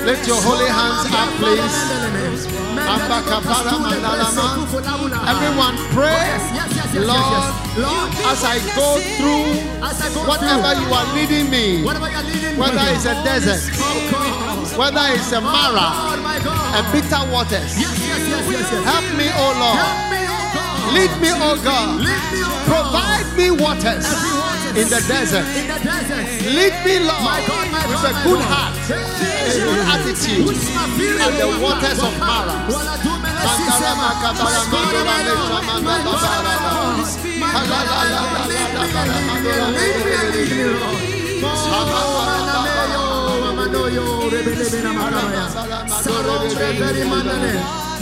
[0.05, 2.62] Lift your holy hands up, please.
[5.33, 6.39] Everyone pray.
[6.93, 9.49] Lord, as I go through
[10.27, 14.77] whatever you are leading me, whether it's a desert, Oh God.
[14.77, 16.75] whether it's a mara, my God.
[16.75, 18.83] and bitter waters, Yes, yes, yes, yes, yes.
[18.85, 20.22] help me, O Lord.
[20.91, 22.01] Lead me, O God.
[22.01, 22.67] Lead me, oh God.
[22.67, 24.07] Provide me waters
[24.75, 25.45] in the desert.
[25.55, 26.25] In the desert.
[26.51, 27.39] Lead me, Lord,
[27.87, 30.57] with a good heart, a good attitude,
[31.21, 32.63] and the waters of Mara.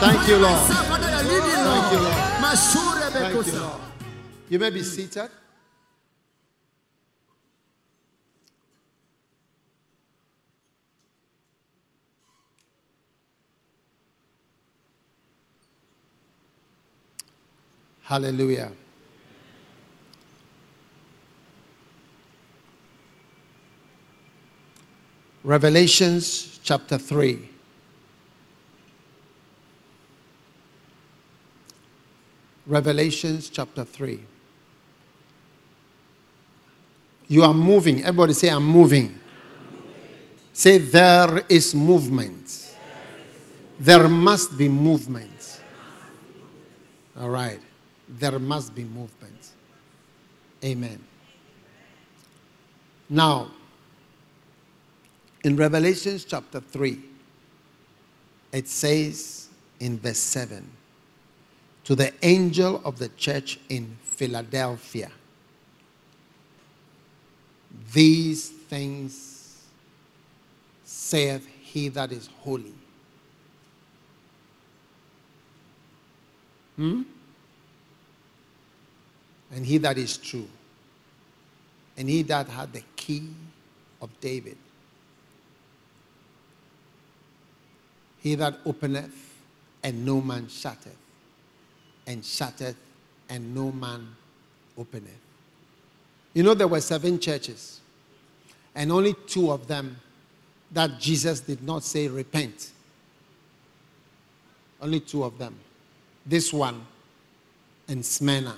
[0.00, 0.60] Thank you, Lord.
[0.60, 2.16] Thank you, Lord.
[3.12, 3.80] Thank you, Lord.
[4.48, 5.30] You may be seated.
[18.02, 18.72] Hallelujah.
[25.42, 27.48] Revelations chapter 3.
[32.66, 34.20] Revelations chapter 3.
[37.28, 38.00] You are moving.
[38.00, 39.18] Everybody say, I'm moving.
[40.52, 42.76] Say, there is movement.
[43.78, 45.60] There must be movement.
[47.18, 47.60] All right.
[48.08, 49.52] There must be movement.
[50.62, 51.02] Amen.
[53.08, 53.52] Now,
[55.44, 56.98] in Revelations chapter 3,
[58.52, 60.68] it says in verse 7
[61.84, 65.10] to the angel of the church in Philadelphia,
[67.92, 69.64] these things
[70.84, 72.74] saith he that is holy.
[76.76, 77.02] Hmm?
[79.52, 80.48] And he that is true,
[81.96, 83.28] and he that had the key
[84.00, 84.56] of David.
[88.20, 89.34] He that openeth
[89.82, 90.96] and no man shutteth,
[92.06, 92.76] and shutteth
[93.28, 94.08] and no man
[94.76, 95.18] openeth.
[96.34, 97.80] You know, there were seven churches,
[98.74, 99.96] and only two of them
[100.72, 102.70] that Jesus did not say repent.
[104.80, 105.58] Only two of them.
[106.24, 106.86] This one
[107.88, 108.56] and Smyrna.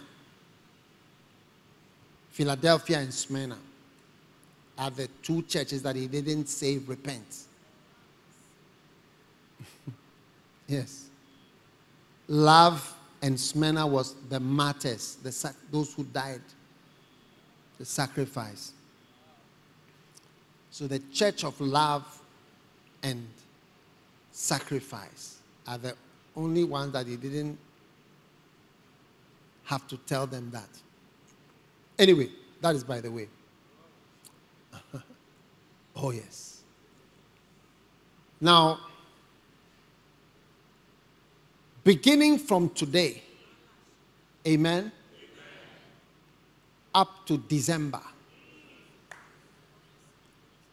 [2.31, 3.59] Philadelphia and Smyrna
[4.77, 7.45] are the two churches that he didn't say repent.
[10.73, 11.11] Yes.
[12.29, 16.41] Love and Smyrna was the martyrs, the sac- those who died,
[17.79, 18.73] the sacrifice.
[20.71, 22.23] So the church of love
[23.03, 23.29] and
[24.31, 25.95] sacrifice are the
[26.35, 27.59] only ones that he didn't
[29.65, 30.71] have to tell them that.
[31.99, 32.31] Anyway,
[32.63, 33.29] that is by the way.
[35.97, 36.63] oh, yes.
[38.41, 38.81] Now,
[41.85, 43.23] beginning from today,
[44.47, 44.93] amen,
[46.95, 48.01] up to December,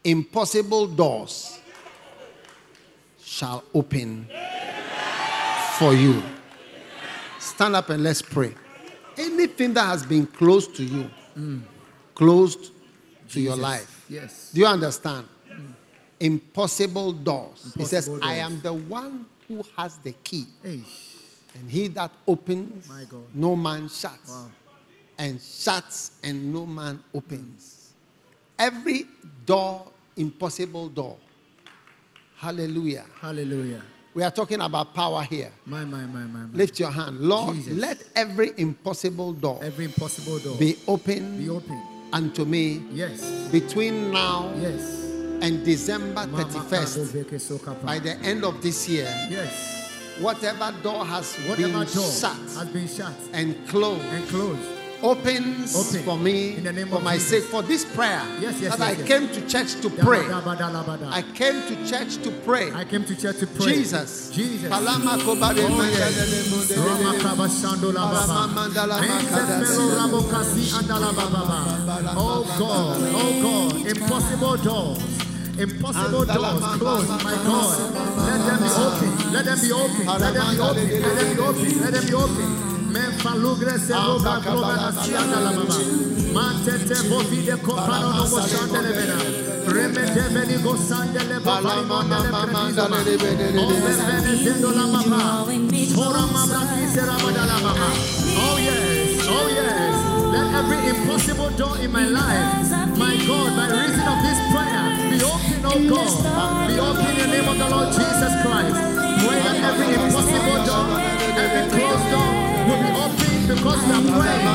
[0.03, 1.59] impossible doors
[3.21, 4.27] shall open
[5.77, 6.21] for you.
[7.39, 8.53] Stand up and let's pray.
[9.17, 11.61] Anything that has been closed to you, mm.
[12.15, 12.71] closed
[13.29, 14.05] to your life.
[14.09, 14.51] Yes.
[14.53, 15.27] Do you understand?
[15.49, 15.73] Mm.
[16.19, 17.73] Impossible doors.
[17.77, 20.45] he says, Impossible I am the one who has the key.
[20.63, 20.79] Hey.
[21.55, 23.23] And he that opens, My God.
[23.33, 24.29] no man shuts.
[24.29, 24.45] Wow.
[25.17, 27.91] And shuts, and no man opens.
[28.57, 29.05] Every
[29.45, 29.85] door,
[30.15, 31.17] impossible door.
[32.37, 33.05] Hallelujah.
[33.19, 33.81] Hallelujah.
[34.13, 35.51] We are talking about power here.
[35.65, 36.57] My, my, my, my, my.
[36.57, 37.19] Lift your hand.
[37.19, 37.77] Lord, Jesus.
[37.77, 41.81] let every impossible door Every impossible door be open be open.
[42.13, 43.49] unto me Yes.
[43.51, 45.08] between now Yes.
[45.41, 46.97] And December 31st.
[46.97, 47.85] Kado Veke Sokapa.
[47.85, 50.17] By the end of this year, Yes.
[50.19, 54.59] whatever door has Whatever been shut has been shut and closed and closed.
[55.01, 56.03] opens Open.
[56.03, 57.29] for me In the name for of my Jesus.
[57.29, 59.07] sake for this prayer Yes, yes, that yes, I yes.
[59.07, 60.19] came to church to pray.
[60.27, 62.69] I came to church to pray.
[62.73, 63.75] I came to church to pray.
[63.79, 64.29] Jesus.
[64.35, 64.69] Jesus.
[64.69, 66.51] Mandele yes.
[66.51, 66.85] mundele.
[66.85, 68.27] Rama kaba shando la baba.
[68.27, 69.71] Palama mandala Ente makadasi.
[69.71, 72.13] felo rabo kasi andala baba.
[72.17, 74.99] Oh God, oh God, impossible doors.
[75.59, 77.77] Impossible doors closed, my God.
[78.15, 79.11] Let them be open.
[79.33, 80.05] Let them be open.
[80.07, 80.87] Let them be open.
[81.01, 81.81] Let them be open.
[81.81, 82.47] Let them be open.
[82.93, 85.51] Men falugre se roga proga na sianda la.
[86.31, 89.17] Mantete bovide kopano no mo shandele bena.
[89.67, 92.97] Remete veni go sandele baba imondele kredizoma.
[93.59, 95.19] Ove vene zendo la baba.
[95.93, 96.23] Tora
[96.71, 97.87] kise ramada la baba.
[98.39, 99.95] Oh yes, oh yes.
[100.31, 104.85] Let every impossible door in my life, my God, by reason of this prayer,
[105.19, 105.75] be open, oh
[106.23, 106.67] God.
[106.67, 108.75] Be open in the name of the Lord Jesus Christ.
[109.19, 110.95] Pray every impossible door,
[111.35, 112.31] every closed door
[112.67, 114.47] will be open because you are praying.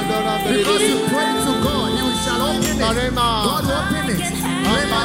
[0.56, 2.80] Because you pray to God, you shall open it.
[2.80, 4.24] God open it.
[4.64, 5.04] Rema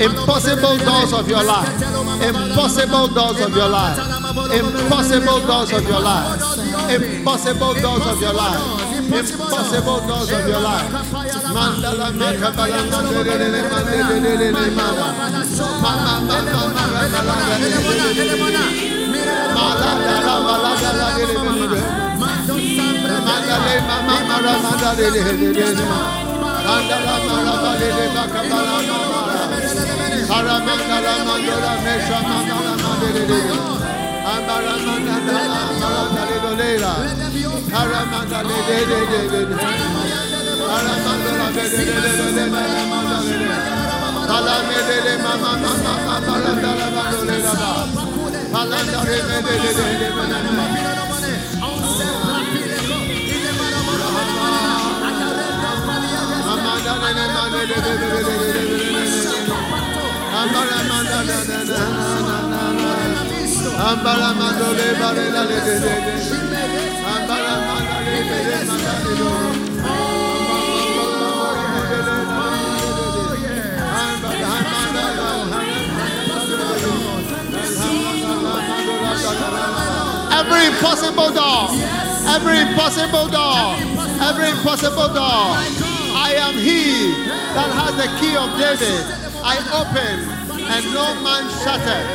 [0.00, 1.82] Impossible doors of your life.
[2.20, 3.98] Impossible doors of your life.
[4.52, 6.42] Impossible doors of your life.
[6.90, 8.98] Impossible doors of your life.
[9.08, 11.17] impossible doors of your life.
[11.58, 12.38] Mandala delele.
[12.94, 13.34] Mandala
[38.14, 40.17] mandala
[46.94, 47.70] mandale dala.
[48.52, 51.08] Bala dale medele delele mandale.
[63.88, 66.14] Ambara mandole bare la le de de de.
[67.14, 70.07] Ambara mandale de de
[80.38, 81.66] Every impossible door,
[82.30, 83.74] every impossible door,
[84.22, 85.50] every impossible door.
[86.14, 87.10] I am he
[87.58, 89.02] that has the key of David.
[89.42, 90.14] I open
[90.62, 92.06] and no man shattered.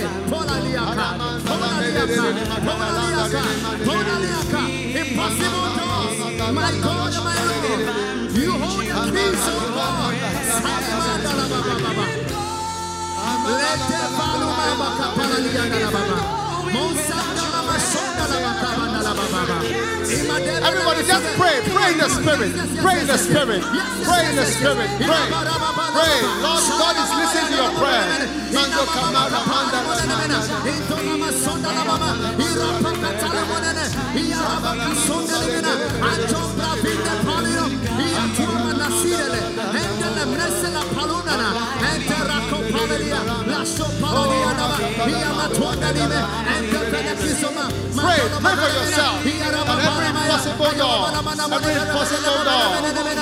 [11.27, 12.05] la baba.
[13.27, 13.97] Imadele
[16.73, 17.46] la
[20.67, 21.61] Everybody just pray.
[21.69, 22.51] Pray in the spirit.
[22.81, 23.61] Pray in the spirit.
[23.61, 24.89] Pray in the spirit.
[24.97, 25.25] Pray.
[25.93, 26.17] Pray.
[26.41, 28.37] Lord God is listening to your prayer.
[42.79, 42.85] Oh,
[43.99, 44.29] Mando
[44.77, 46.57] kamara manda la manda.
[47.97, 48.21] Pray.
[48.37, 49.17] Pray for yourself.
[49.23, 51.09] That every impossible door,
[51.57, 52.69] every impossible door,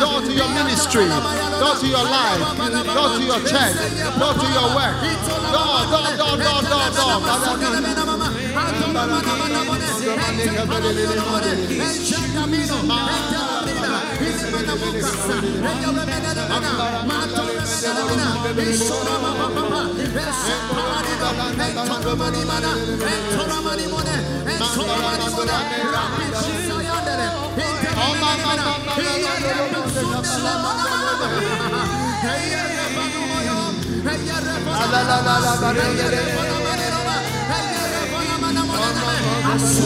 [0.02, 2.40] door to your ministry, door to your life,
[2.96, 3.76] door to your church,
[4.20, 4.96] door to your work,
[5.56, 7.16] door, door, door, door, door, door.
[7.24, 8.15] Father,
[35.98, 36.65] Hey,
[39.58, 39.86] Oh.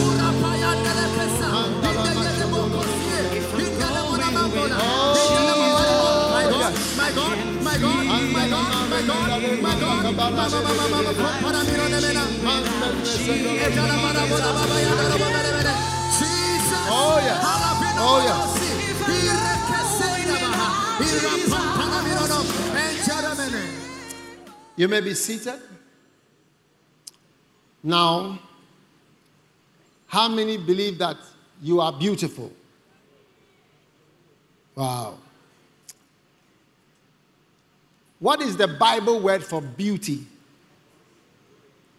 [18.02, 18.36] Oh.
[24.76, 25.60] You may be seated.
[27.82, 28.38] Now,
[30.10, 31.16] how many believe that
[31.62, 32.50] you are beautiful?
[34.74, 35.18] Wow.
[38.18, 40.26] What is the Bible word for beauty?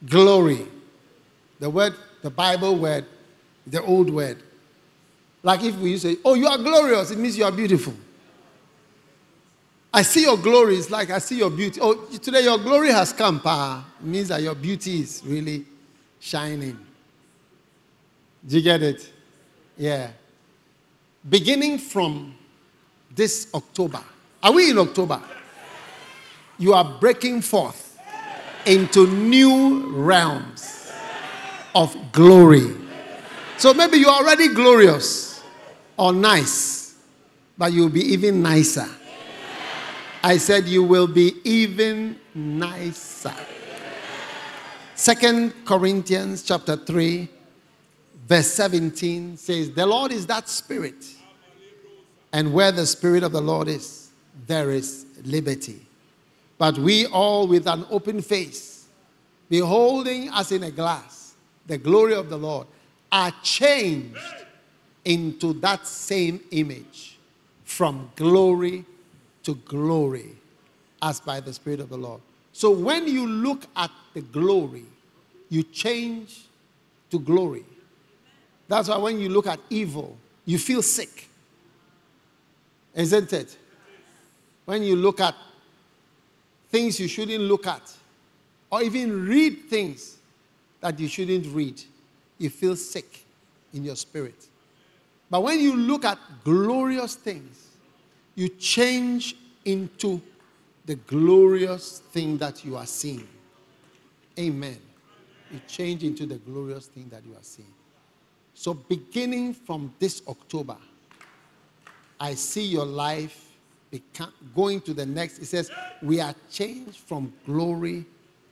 [0.05, 0.67] Glory.
[1.61, 3.05] The word, the Bible word,
[3.65, 4.43] the old word.
[5.41, 7.93] Like if we say, Oh, you are glorious, it means you are beautiful.
[9.93, 11.79] I see your glory, it's like I see your beauty.
[11.81, 13.85] Oh, today your glory has come, pa.
[14.01, 15.63] It means that your beauty is really
[16.19, 16.77] shining.
[18.45, 19.11] Do you get it?
[19.77, 20.11] Yeah.
[21.27, 22.35] Beginning from
[23.13, 24.01] this October,
[24.41, 25.21] are we in October?
[26.57, 27.99] You are breaking forth
[28.65, 30.91] into new realms
[31.75, 32.75] of glory.
[33.57, 35.43] So maybe you're already glorious
[35.97, 36.95] or nice,
[37.57, 38.87] but you'll be even nicer.
[40.23, 43.33] I said you will be even nicer.
[44.95, 47.27] Second Corinthians chapter 3
[48.31, 51.03] verse 17 says the Lord is that spirit
[52.31, 54.09] and where the spirit of the Lord is
[54.47, 55.85] there is liberty.
[56.57, 58.85] But we all with an open face
[59.49, 61.33] beholding as in a glass
[61.67, 62.67] the glory of the Lord
[63.11, 64.17] are changed
[65.03, 67.17] into that same image
[67.65, 68.85] from glory
[69.43, 70.37] to glory
[71.01, 72.21] as by the Spirit of the Lord.
[72.53, 74.85] So when you look at the glory,
[75.49, 76.45] you change
[77.09, 77.65] to glory.
[78.71, 81.27] That's why when you look at evil, you feel sick.
[82.95, 83.57] Isn't it?
[84.63, 85.35] When you look at
[86.69, 87.81] things you shouldn't look at,
[88.71, 90.15] or even read things
[90.79, 91.81] that you shouldn't read,
[92.37, 93.25] you feel sick
[93.73, 94.47] in your spirit.
[95.29, 97.71] But when you look at glorious things,
[98.35, 100.21] you change into
[100.85, 103.27] the glorious thing that you are seeing.
[104.39, 104.79] Amen.
[105.51, 107.67] You change into the glorious thing that you are seeing.
[108.53, 110.77] So, beginning from this October,
[112.19, 113.47] I see your life
[113.89, 115.39] become, going to the next.
[115.39, 115.71] It says,
[116.01, 118.05] We are changed from glory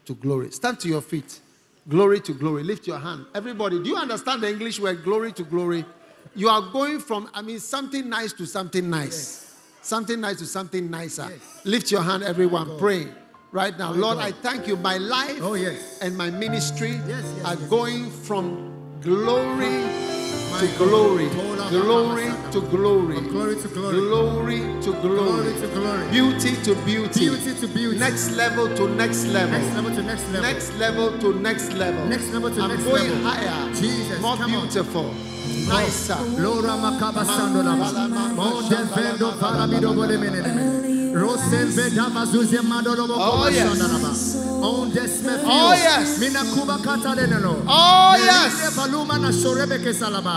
[0.06, 0.52] to glory.
[0.52, 1.40] Stand to your feet.
[1.88, 2.64] Glory to glory.
[2.64, 3.26] Lift your hand.
[3.34, 5.86] Everybody, do you understand the English word glory to glory?
[6.36, 9.56] You are going from, I mean, something nice to something nice.
[9.82, 11.32] Something nice to something nicer.
[11.64, 12.78] Lift your hand, everyone.
[12.78, 13.08] Pray
[13.52, 13.92] right now.
[13.94, 14.76] Lord, I thank you.
[14.76, 16.00] My life Oh, yes.
[16.02, 17.70] and my ministry Yes, yes, are yes.
[17.70, 18.69] going from
[19.02, 19.84] glory
[20.60, 21.30] to glory,
[21.70, 24.00] glory to glory, glory to glory.
[24.02, 26.10] glory to glory, Glory to glory.
[26.12, 27.98] beauty to beauty, Beauty to beauty.
[27.98, 30.42] next level to next level, Next level to next level.
[30.42, 35.14] next level to next level, Next level to I'm going higher, Jesus, more beautiful,
[35.70, 36.18] nicer.
[36.42, 38.34] Lora makaba sando lama.
[38.36, 40.99] Monde vendo farabido bole menene.
[43.18, 43.80] Oh yes.
[45.44, 46.20] Oh yes.
[47.68, 48.76] Oh yes.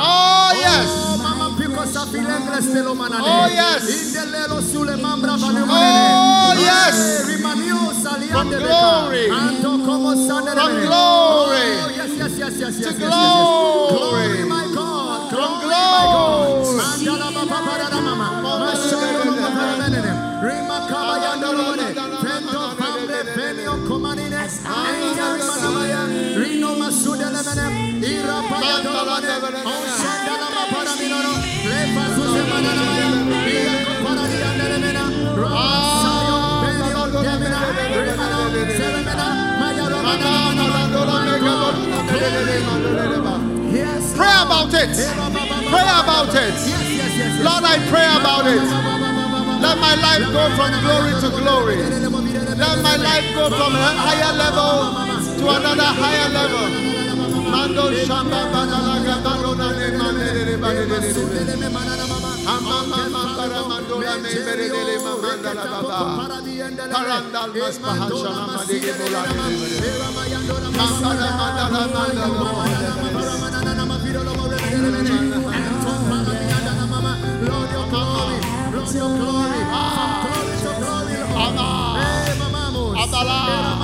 [0.00, 0.88] Oh yes.
[1.22, 1.82] Mama piko.
[3.20, 3.82] Oh yes.
[5.68, 6.96] Oh yes.
[10.90, 13.02] Oh yes yes yes yes yes.
[44.14, 44.92] Pray about it.
[45.72, 46.54] Pray about it.
[47.42, 48.62] Lord, I pray about it.
[49.62, 51.76] Let my life go from glory to glory.
[52.56, 55.11] Let my life go from a higher level
[55.42, 56.66] to another higher level.
[57.50, 58.40] Mando shamba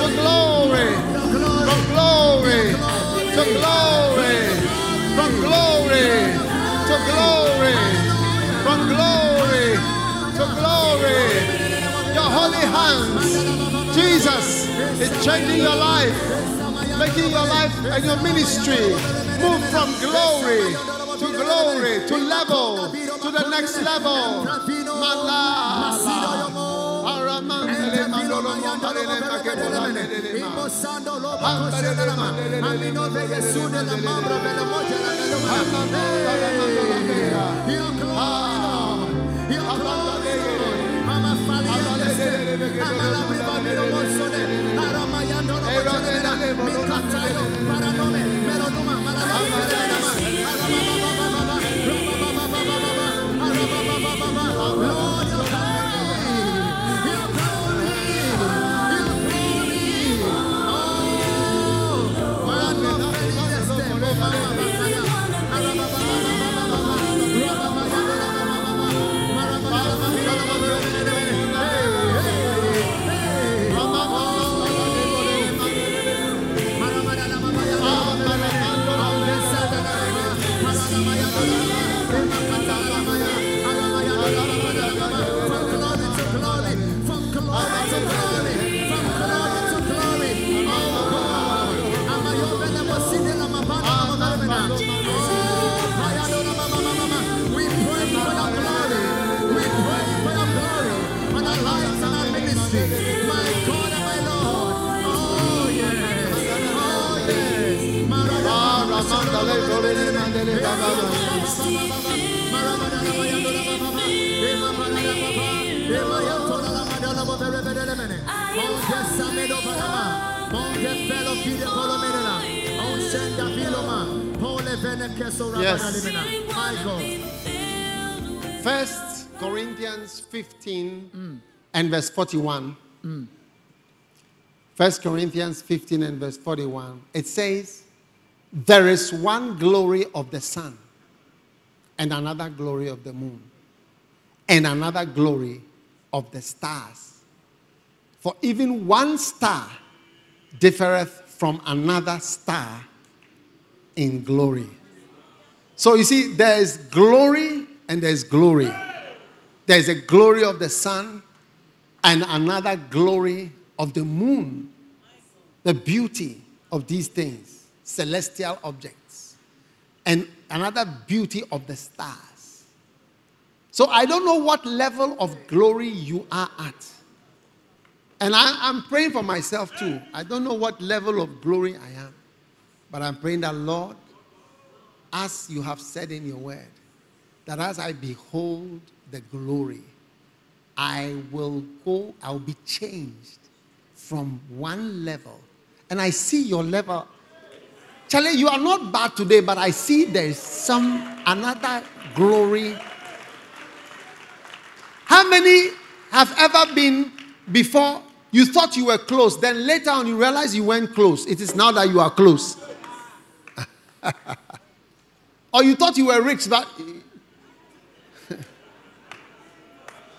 [0.00, 0.90] to glory,
[1.68, 2.62] from glory
[3.36, 4.34] to glory,
[5.14, 6.08] from glory
[6.88, 7.76] to glory,
[8.64, 9.68] from glory
[10.34, 11.22] to glory.
[12.18, 14.66] Your holy hands, Jesus,
[15.00, 16.18] is changing your life,
[16.98, 18.90] making your life and your ministry
[19.38, 20.74] move from glory
[21.20, 24.87] to glory to level to the next level.
[25.00, 25.48] Malala.
[131.78, 132.76] And verse 41.
[134.74, 137.00] First Corinthians 15 and verse 41.
[137.14, 137.84] It says,
[138.52, 140.76] There is one glory of the sun,
[141.96, 143.40] and another glory of the moon,
[144.48, 145.60] and another glory
[146.12, 147.20] of the stars.
[148.18, 149.70] For even one star
[150.58, 152.84] differeth from another star
[153.94, 154.66] in glory.
[155.76, 158.72] So you see, there is glory and there's glory.
[159.66, 161.22] There is a glory of the sun
[162.04, 164.72] and another glory of the moon.
[165.64, 166.40] The beauty
[166.72, 169.36] of these things, celestial objects,
[170.06, 172.64] and another beauty of the stars.
[173.70, 176.86] So I don't know what level of glory you are at.
[178.20, 180.00] And I, am praying for myself too.
[180.12, 182.14] I don't know what level of glory I am.
[182.90, 183.96] But I'm praying that, Lord,
[185.12, 186.66] as you have said in your word,
[187.44, 188.80] that as I behold
[189.10, 189.82] the glory,
[190.78, 193.40] I will go, I'll be changed
[193.96, 195.40] from one level.
[195.90, 197.08] And I see your level.
[198.06, 201.82] Charlie, you are not bad today, but I see there's some another
[202.14, 202.76] glory.
[205.04, 205.70] How many
[206.12, 207.10] have ever been
[207.50, 208.00] before
[208.30, 211.26] you thought you were close, then later on you realize you weren't close?
[211.26, 212.56] It is now that you are close.
[215.52, 216.68] or you thought you were rich, but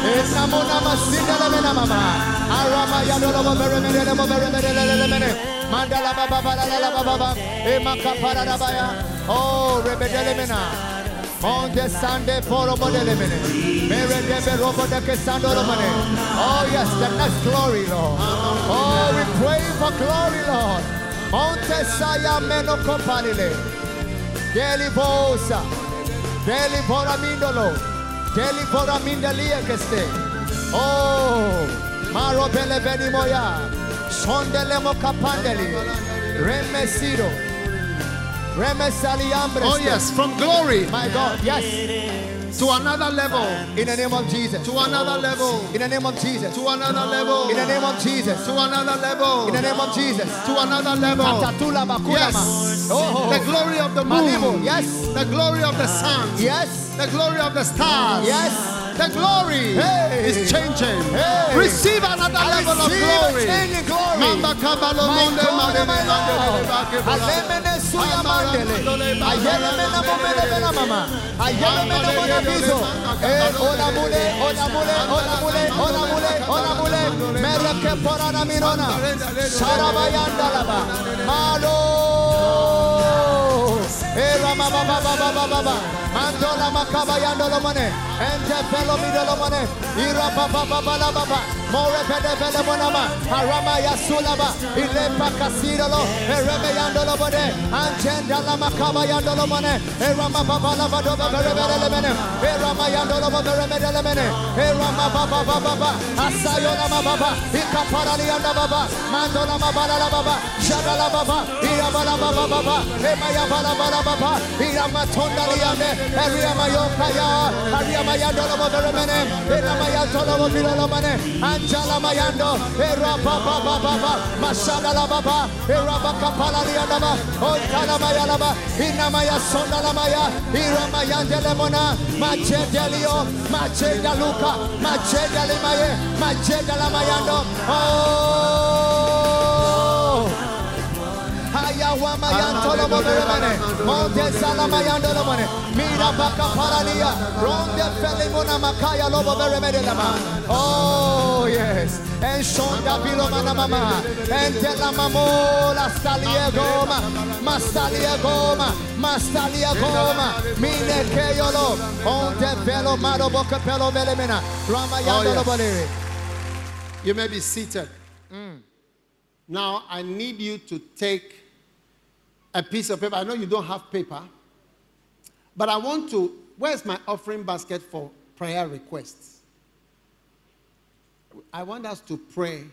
[0.03, 2.01] Esamona masinda le mena mama.
[2.59, 5.31] Arama ya lo mo beremene le mo beremene le le mene.
[5.71, 7.29] Mandala ba ba ba la la ba ba ba.
[7.39, 8.87] E makapara da ba ya.
[9.29, 10.35] Oh, rebedele
[11.45, 11.57] mena.
[11.57, 13.89] Onde sande poro modele mene.
[13.89, 15.89] Mere debe robo de que sando lo mene.
[16.37, 18.19] Oh yes, the next glory, Lord.
[18.21, 20.85] Oh, we pray for glory, Lord.
[21.31, 23.51] Monte saya meno compalile.
[24.55, 25.61] Deli bosa.
[26.47, 27.73] Deli bora mindolo.
[28.35, 30.05] Deli bora mindalia que ste.
[30.73, 31.67] Oh,
[32.13, 33.61] maro bele veni moya.
[34.11, 35.75] Sondele mo capandeli.
[36.39, 37.54] Remesido.
[38.57, 41.65] Oh, yes, from glory My God, yes.
[42.59, 43.43] to another level.
[43.77, 44.65] In the name of Jesus.
[44.65, 45.59] To another level.
[45.75, 46.55] In the name of Jesus.
[46.55, 47.51] To another level.
[47.51, 48.47] In the name of Jesus.
[48.47, 49.49] To another level.
[49.49, 50.31] In the name of Jesus.
[50.47, 51.27] To another level.
[52.13, 52.35] Yes.
[52.91, 54.63] Oh, oh, oh, The glory of the moon.
[54.63, 54.87] Yes.
[55.15, 56.29] The glory of the sun.
[56.39, 56.95] Yes.
[56.97, 58.25] The glory of the stars.
[58.25, 58.55] Yes.
[58.95, 60.31] The glory Hey.
[60.31, 61.03] is changing.
[61.11, 61.59] Hey.
[61.59, 63.45] Receive another I level of receive glory.
[63.51, 64.19] change in glory.
[64.23, 68.75] Mamba kabalo monde mande mande mande suya, mándele.
[69.31, 71.01] Ayer me enamoré de la mamá.
[71.39, 72.79] Ayer me enamoré de piso.
[73.67, 77.01] Hola, mule, hola, mule, hola, mule, hola, mule, hola, mule.
[77.43, 78.89] Me que por Ana Mirona.
[79.59, 80.81] Sarabayanda la va.
[81.27, 82.14] Malo.
[84.15, 85.75] Ba ba ba ba ba ba.
[86.15, 87.91] Mandola makaba yando mane.
[89.03, 89.61] Mido lo mane.
[89.99, 91.11] Ira ba ba ba ba la.
[93.31, 94.55] Harama ya sulaba.
[94.77, 96.07] Ile pa kasiro lo.
[96.31, 97.45] Ereme yando lo bode.
[97.75, 99.81] Anjenda la makaba yando lo mane.
[99.99, 102.11] Erama ba ba la ba do ba bere bere le mene.
[102.47, 104.27] Erama yando lo ba bere bere le mene.
[104.57, 105.91] Erama ba ba ba ba ba.
[106.25, 107.31] Asayo la ma ba ba.
[107.51, 108.81] Ika para li anda ba ba.
[109.11, 110.35] Mandola ma ba la la ba ba.
[110.63, 111.39] Shada la ba ba.
[111.67, 112.77] Ira ba la ba ba ba ba.
[113.03, 113.75] Ema ya ba la
[114.05, 114.41] ba la ba ba.
[114.61, 115.91] Ira ma tonda li ande.
[116.13, 117.27] Eria ma yo kaya.
[117.77, 119.19] Aria ma yando lo ba bere mene.
[119.81, 121.13] Ma ya tolo lo bilo lo mane.
[121.41, 122.51] Ma yando.
[122.79, 124.13] Era ba ba ba ba ba.
[124.41, 125.49] Mashala la ba ba.
[125.69, 127.13] Era ba kapala li anda ba.
[127.41, 128.55] Ontala ma ya la ba.
[128.79, 130.05] Ina ma ya sonda la ma
[141.57, 141.71] Ah,
[143.85, 145.23] Monte salama yandolo.
[145.77, 147.11] Mira baka paralia.
[147.41, 149.81] Ronde felimona makaya lobo beremene.
[150.49, 152.01] Oh yes.
[152.23, 154.03] En shonda bilo mama.
[154.97, 156.99] Mamola stalie goma.
[157.43, 158.75] Mastalie goma.
[158.99, 160.35] Mastalie goma.
[160.59, 161.79] Mine keyolo.
[162.05, 164.43] Onde velo maro boka pelo belemena.
[164.69, 165.47] Rama oh, yandolo yes.
[165.47, 165.87] boleri.
[167.05, 167.89] You may be seated.
[168.33, 168.61] Mm.
[169.47, 171.44] Now, I need you to take
[172.55, 173.17] a piece of paper.
[173.17, 174.23] I know you don't have paper,
[175.57, 176.33] but I want to.
[176.57, 179.41] Where's my offering basket for prayer requests?
[181.53, 182.65] I want us to pray.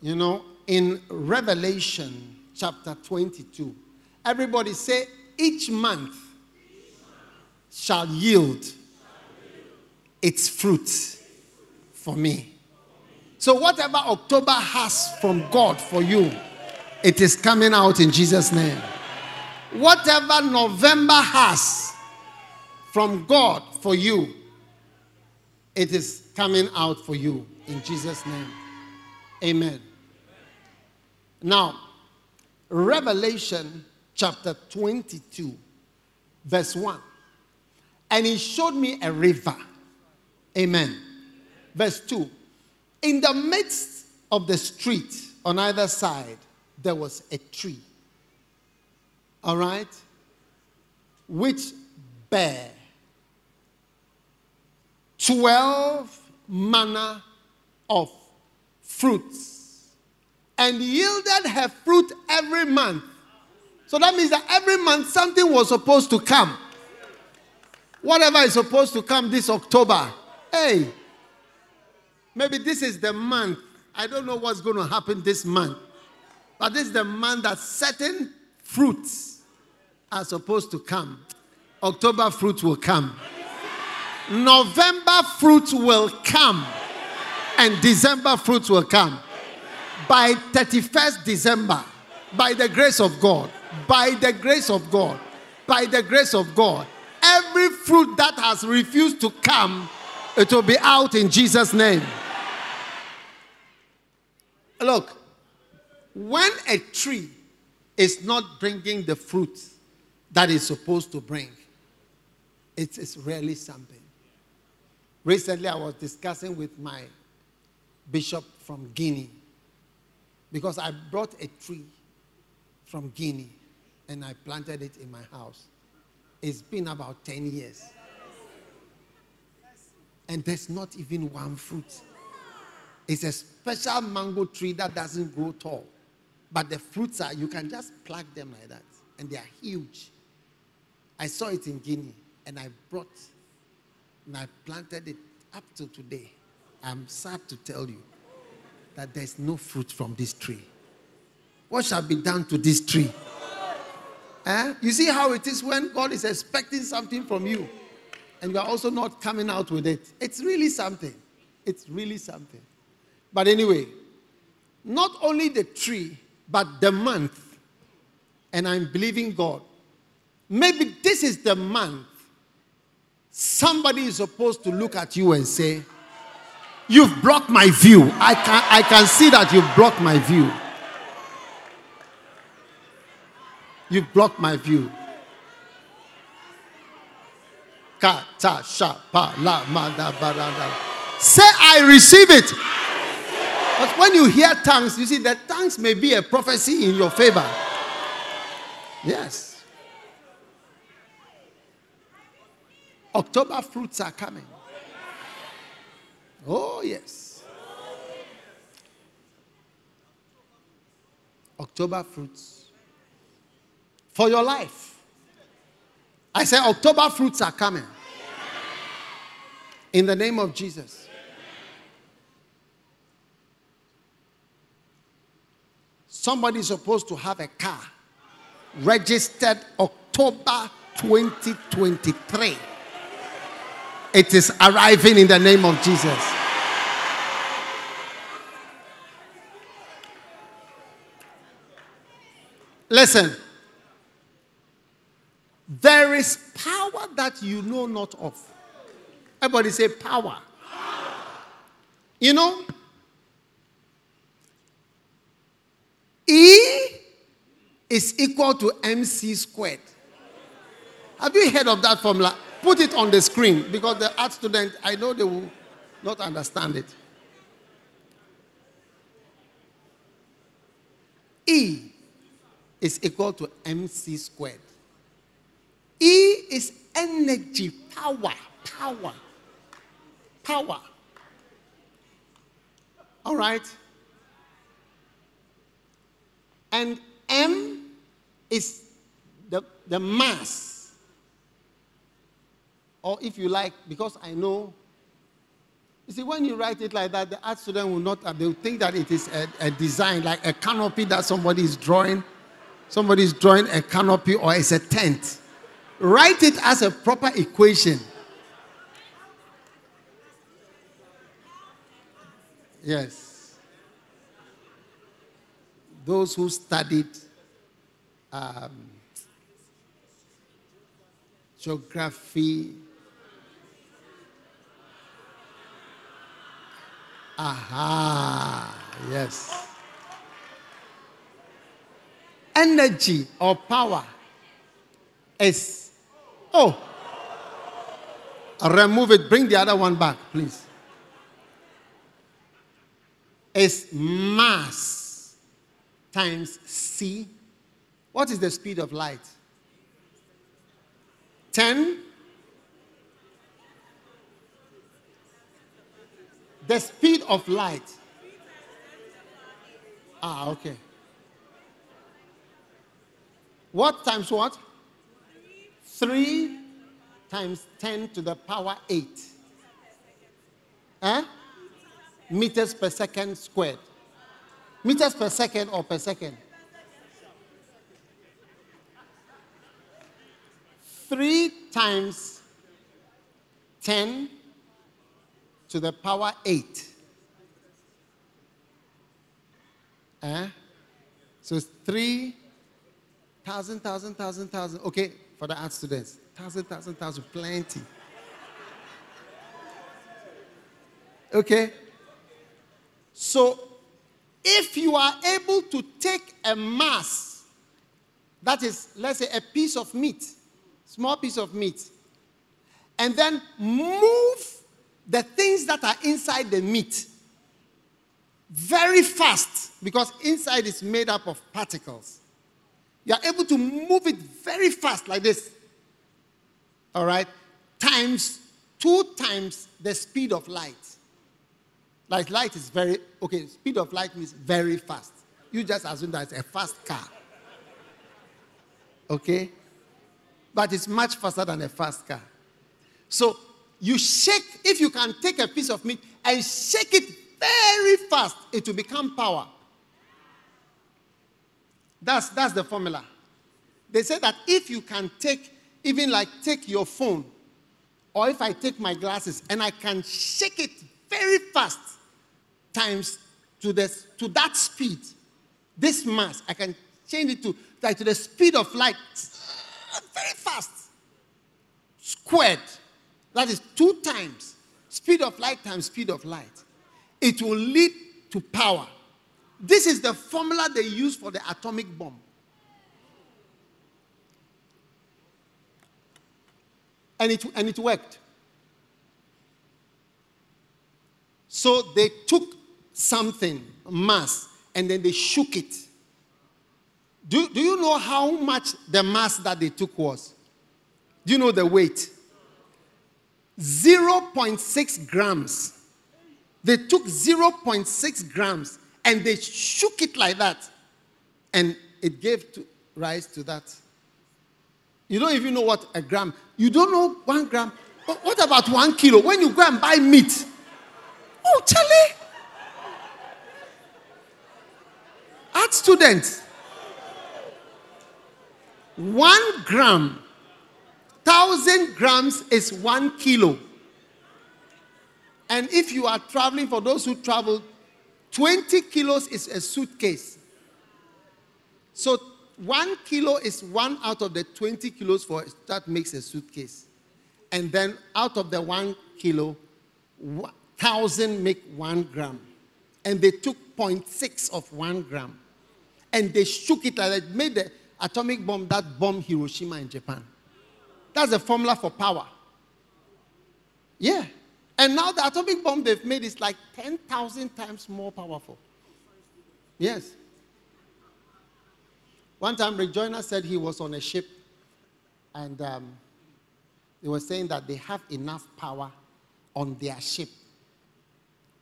[0.00, 3.74] You know, in Revelation chapter 22,
[4.24, 6.16] everybody say, each month
[7.70, 8.64] shall yield
[10.22, 10.88] its fruit
[11.92, 12.54] for me.
[13.38, 16.30] So, whatever October has from God for you,
[17.02, 18.78] it is coming out in Jesus' name.
[19.72, 21.94] Whatever November has
[22.92, 24.34] from God for you,
[25.74, 27.46] it is coming out for you.
[27.66, 28.46] In Jesus' name.
[29.44, 29.80] Amen.
[31.42, 31.78] Now,
[32.68, 33.84] Revelation
[34.14, 35.56] chapter 22,
[36.44, 36.98] verse 1.
[38.10, 39.56] And he showed me a river.
[40.56, 41.00] Amen.
[41.74, 42.28] Verse 2.
[43.02, 46.38] In the midst of the street on either side,
[46.82, 47.78] there was a tree.
[49.42, 49.88] All right?
[51.28, 51.72] Which
[52.30, 52.70] bare
[55.18, 57.22] 12 manner
[57.90, 58.10] of
[58.82, 59.88] fruits
[60.56, 63.04] and yielded her fruit every month.
[63.86, 66.56] So that means that every month something was supposed to come.
[68.02, 70.10] Whatever is supposed to come this October,
[70.52, 70.88] hey,
[72.34, 73.58] maybe this is the month.
[73.94, 75.78] I don't know what's going to happen this month,
[76.58, 78.32] but this is the month that certain
[78.62, 79.40] fruits
[80.10, 81.20] are supposed to come.
[81.82, 83.14] October fruit will come.
[84.30, 86.66] November fruit will come.
[87.58, 89.18] And December fruit will come.
[90.08, 91.84] By 31st December,
[92.36, 93.50] by the grace of God,
[93.86, 95.18] by the grace of God,
[95.66, 96.86] by the grace of God,
[97.22, 99.88] every fruit that has refused to come,
[100.36, 102.02] it will be out in Jesus' name.
[104.80, 105.17] Look,
[106.14, 107.30] when a tree
[107.96, 109.58] is not bringing the fruit
[110.32, 111.48] that it's supposed to bring,
[112.76, 114.00] it is really something.
[115.24, 117.02] Recently, I was discussing with my
[118.10, 119.30] bishop from Guinea
[120.52, 121.84] because I brought a tree
[122.86, 123.50] from Guinea
[124.08, 125.64] and I planted it in my house.
[126.40, 127.82] It's been about 10 years.
[130.28, 132.00] And there's not even one fruit.
[133.06, 135.84] It's a special mango tree that doesn't grow tall.
[136.50, 138.82] But the fruits are, you can just pluck them like that.
[139.18, 140.10] And they are huge.
[141.18, 142.14] I saw it in Guinea
[142.46, 143.08] and I brought
[144.26, 145.16] and I planted it
[145.54, 146.30] up to today.
[146.82, 148.02] I'm sad to tell you
[148.94, 150.62] that there's no fruit from this tree.
[151.68, 153.10] What shall be done to this tree?
[154.46, 154.74] Eh?
[154.80, 157.68] You see how it is when God is expecting something from you
[158.40, 160.08] and you are also not coming out with it.
[160.20, 161.14] It's really something.
[161.66, 162.60] It's really something.
[163.32, 163.86] But anyway,
[164.84, 166.16] not only the tree,
[166.50, 167.58] but the month.
[168.52, 169.62] And I'm believing God.
[170.48, 172.06] Maybe this is the month
[173.30, 175.82] somebody is supposed to look at you and say,
[176.88, 178.10] You've blocked my view.
[178.14, 180.50] I can, I can see that you've blocked my view.
[183.90, 184.90] You've blocked my view.
[188.00, 189.64] Kata shapa la.
[191.18, 192.50] Say, I receive it.
[193.78, 197.10] But when you hear tongues, you see that tongues may be a prophecy in your
[197.10, 197.48] favor.
[199.04, 199.62] Yes.
[203.14, 204.46] October fruits are coming.
[206.46, 207.42] Oh, yes.
[211.58, 212.66] October fruits.
[214.12, 214.96] For your life.
[216.34, 217.84] I say October fruits are coming.
[219.92, 221.07] In the name of Jesus.
[226.20, 227.78] Somebody is supposed to have a car
[228.80, 232.56] registered October 2023.
[234.12, 236.34] It is arriving in the name of Jesus.
[242.88, 243.36] Listen,
[245.68, 248.36] there is power that you know not of.
[249.40, 250.38] Everybody say power.
[252.18, 252.64] You know,
[256.28, 256.60] E
[257.88, 259.80] is equal to MC squared.
[261.18, 262.36] Have you heard of that formula?
[262.60, 265.50] Put it on the screen because the art student, I know they will
[266.02, 266.94] not understand it.
[271.46, 271.92] E
[272.80, 274.60] is equal to mc squared.
[275.98, 276.06] E
[276.50, 278.34] is energy, power,
[278.64, 279.14] power,
[280.44, 280.80] power.
[283.24, 283.62] All right?
[286.70, 287.90] And M
[288.50, 288.84] is
[289.48, 290.92] the, the mass.
[293.02, 294.72] Or if you like, because I know.
[296.06, 298.54] You see, when you write it like that, the art student will not, they will
[298.54, 302.24] think that it is a, a design, like a canopy that somebody is drawing.
[302.88, 305.40] Somebody is drawing a canopy or it's a tent.
[305.98, 307.98] Write it as a proper equation.
[312.82, 313.27] Yes.
[316.08, 317.08] Those who studied
[318.32, 318.70] um,
[321.60, 322.72] geography,
[327.36, 328.74] Aha.
[329.10, 329.68] Yes.
[332.56, 334.02] Energy or power
[335.38, 335.90] is.
[336.54, 336.74] Oh.
[338.64, 339.28] Remove it.
[339.28, 340.64] Bring the other one back, please.
[343.52, 345.07] Is mass
[346.12, 347.28] times c.
[348.12, 349.26] What is the speed of light?
[351.52, 351.98] 10
[356.68, 357.90] The speed of light.
[360.22, 360.76] Ah, okay.
[363.72, 364.58] What times what?
[365.84, 366.58] 3
[367.30, 369.20] times 10 to the power 8.
[371.00, 371.24] Eh?
[372.30, 373.78] Meters per second squared.
[374.88, 376.34] Meters per second or per second?
[381.10, 382.40] 3 times
[383.82, 384.30] 10
[385.68, 386.88] to the power 8.
[390.22, 390.48] Eh?
[391.42, 394.80] So it's 3,000, 1,000, 1,000, 1,000.
[394.86, 396.16] Okay, for the art students.
[396.34, 397.80] 1,000, 1,000, 1,000, plenty.
[401.34, 401.72] Okay?
[403.12, 403.67] So
[404.44, 407.44] if you are able to take a mass,
[408.42, 410.24] that is, let's say, a piece of meat,
[410.84, 411.82] small piece of meat,
[412.98, 414.56] and then move
[415.08, 417.06] the things that are inside the meat
[418.50, 422.20] very fast because inside is made up of particles.
[423.04, 425.50] You are able to move it very fast like this.
[426.94, 427.28] All right?
[427.78, 428.40] Times
[428.78, 430.87] two times the speed of light.
[432.08, 435.12] Like light is very, okay, speed of light means very fast.
[435.50, 437.06] You just assume that it's a fast car.
[439.10, 439.50] Okay?
[440.54, 442.22] But it's much faster than a fast car.
[443.08, 443.36] So
[443.80, 448.36] you shake, if you can take a piece of meat and shake it very fast,
[448.52, 449.46] it will become power.
[452.00, 453.04] That's, that's the formula.
[453.90, 455.54] They say that if you can take,
[455.84, 457.24] even like take your phone,
[458.14, 460.70] or if I take my glasses and I can shake it
[461.08, 461.97] very fast,
[462.78, 463.18] times
[463.60, 464.98] to, this, to that speed,
[465.76, 466.74] this mass, I can
[467.06, 468.96] change it to, like, to the speed of light,
[470.14, 470.70] very fast,
[472.00, 472.60] squared.
[473.34, 474.54] That is two times
[474.88, 476.64] speed of light times speed of light.
[477.20, 477.92] It will lead
[478.30, 478.86] to power.
[479.60, 482.18] This is the formula they use for the atomic bomb.
[487.20, 488.18] And it, and it worked.
[491.48, 492.57] So they took
[492.98, 495.72] something, mass, and then they shook it.
[497.26, 500.34] Do, do you know how much the mass that they took was?
[501.24, 502.10] Do you know the weight?
[503.60, 505.78] 0.6 grams.
[506.64, 510.68] They took 0.6 grams and they shook it like that.
[511.52, 512.66] And it gave to,
[512.96, 513.74] rise to that.
[515.06, 516.34] You don't even know what a gram.
[516.56, 517.72] You don't know one gram.
[518.06, 519.22] But what about one kilo?
[519.22, 520.46] When you go and buy meat.
[521.44, 522.17] Oh, Charlie.
[525.58, 526.42] Art students.
[528.96, 530.22] One gram
[531.28, 533.58] 1,000 grams is one kilo.
[535.50, 537.62] And if you are traveling, for those who travel,
[538.30, 540.38] 20 kilos is a suitcase.
[541.92, 542.18] So
[542.56, 546.86] one kilo is one out of the 20 kilos for that makes a suitcase.
[547.52, 549.54] And then out of the one kilo,
[550.18, 552.40] 1,000 make one gram.
[553.04, 555.38] And they took 0.6 of one gram.
[556.12, 557.70] And they shook it like that, made the
[558.00, 560.24] atomic bomb that bombed Hiroshima in Japan.
[561.12, 562.26] That's the formula for power.
[563.98, 564.24] Yeah.
[564.78, 568.56] And now the atomic bomb they've made is like 10,000 times more powerful.
[569.76, 570.12] Yes.
[572.38, 574.26] One time, Rick Joyner said he was on a ship
[575.34, 575.92] and um,
[577.02, 578.90] they were saying that they have enough power
[579.54, 580.28] on their ship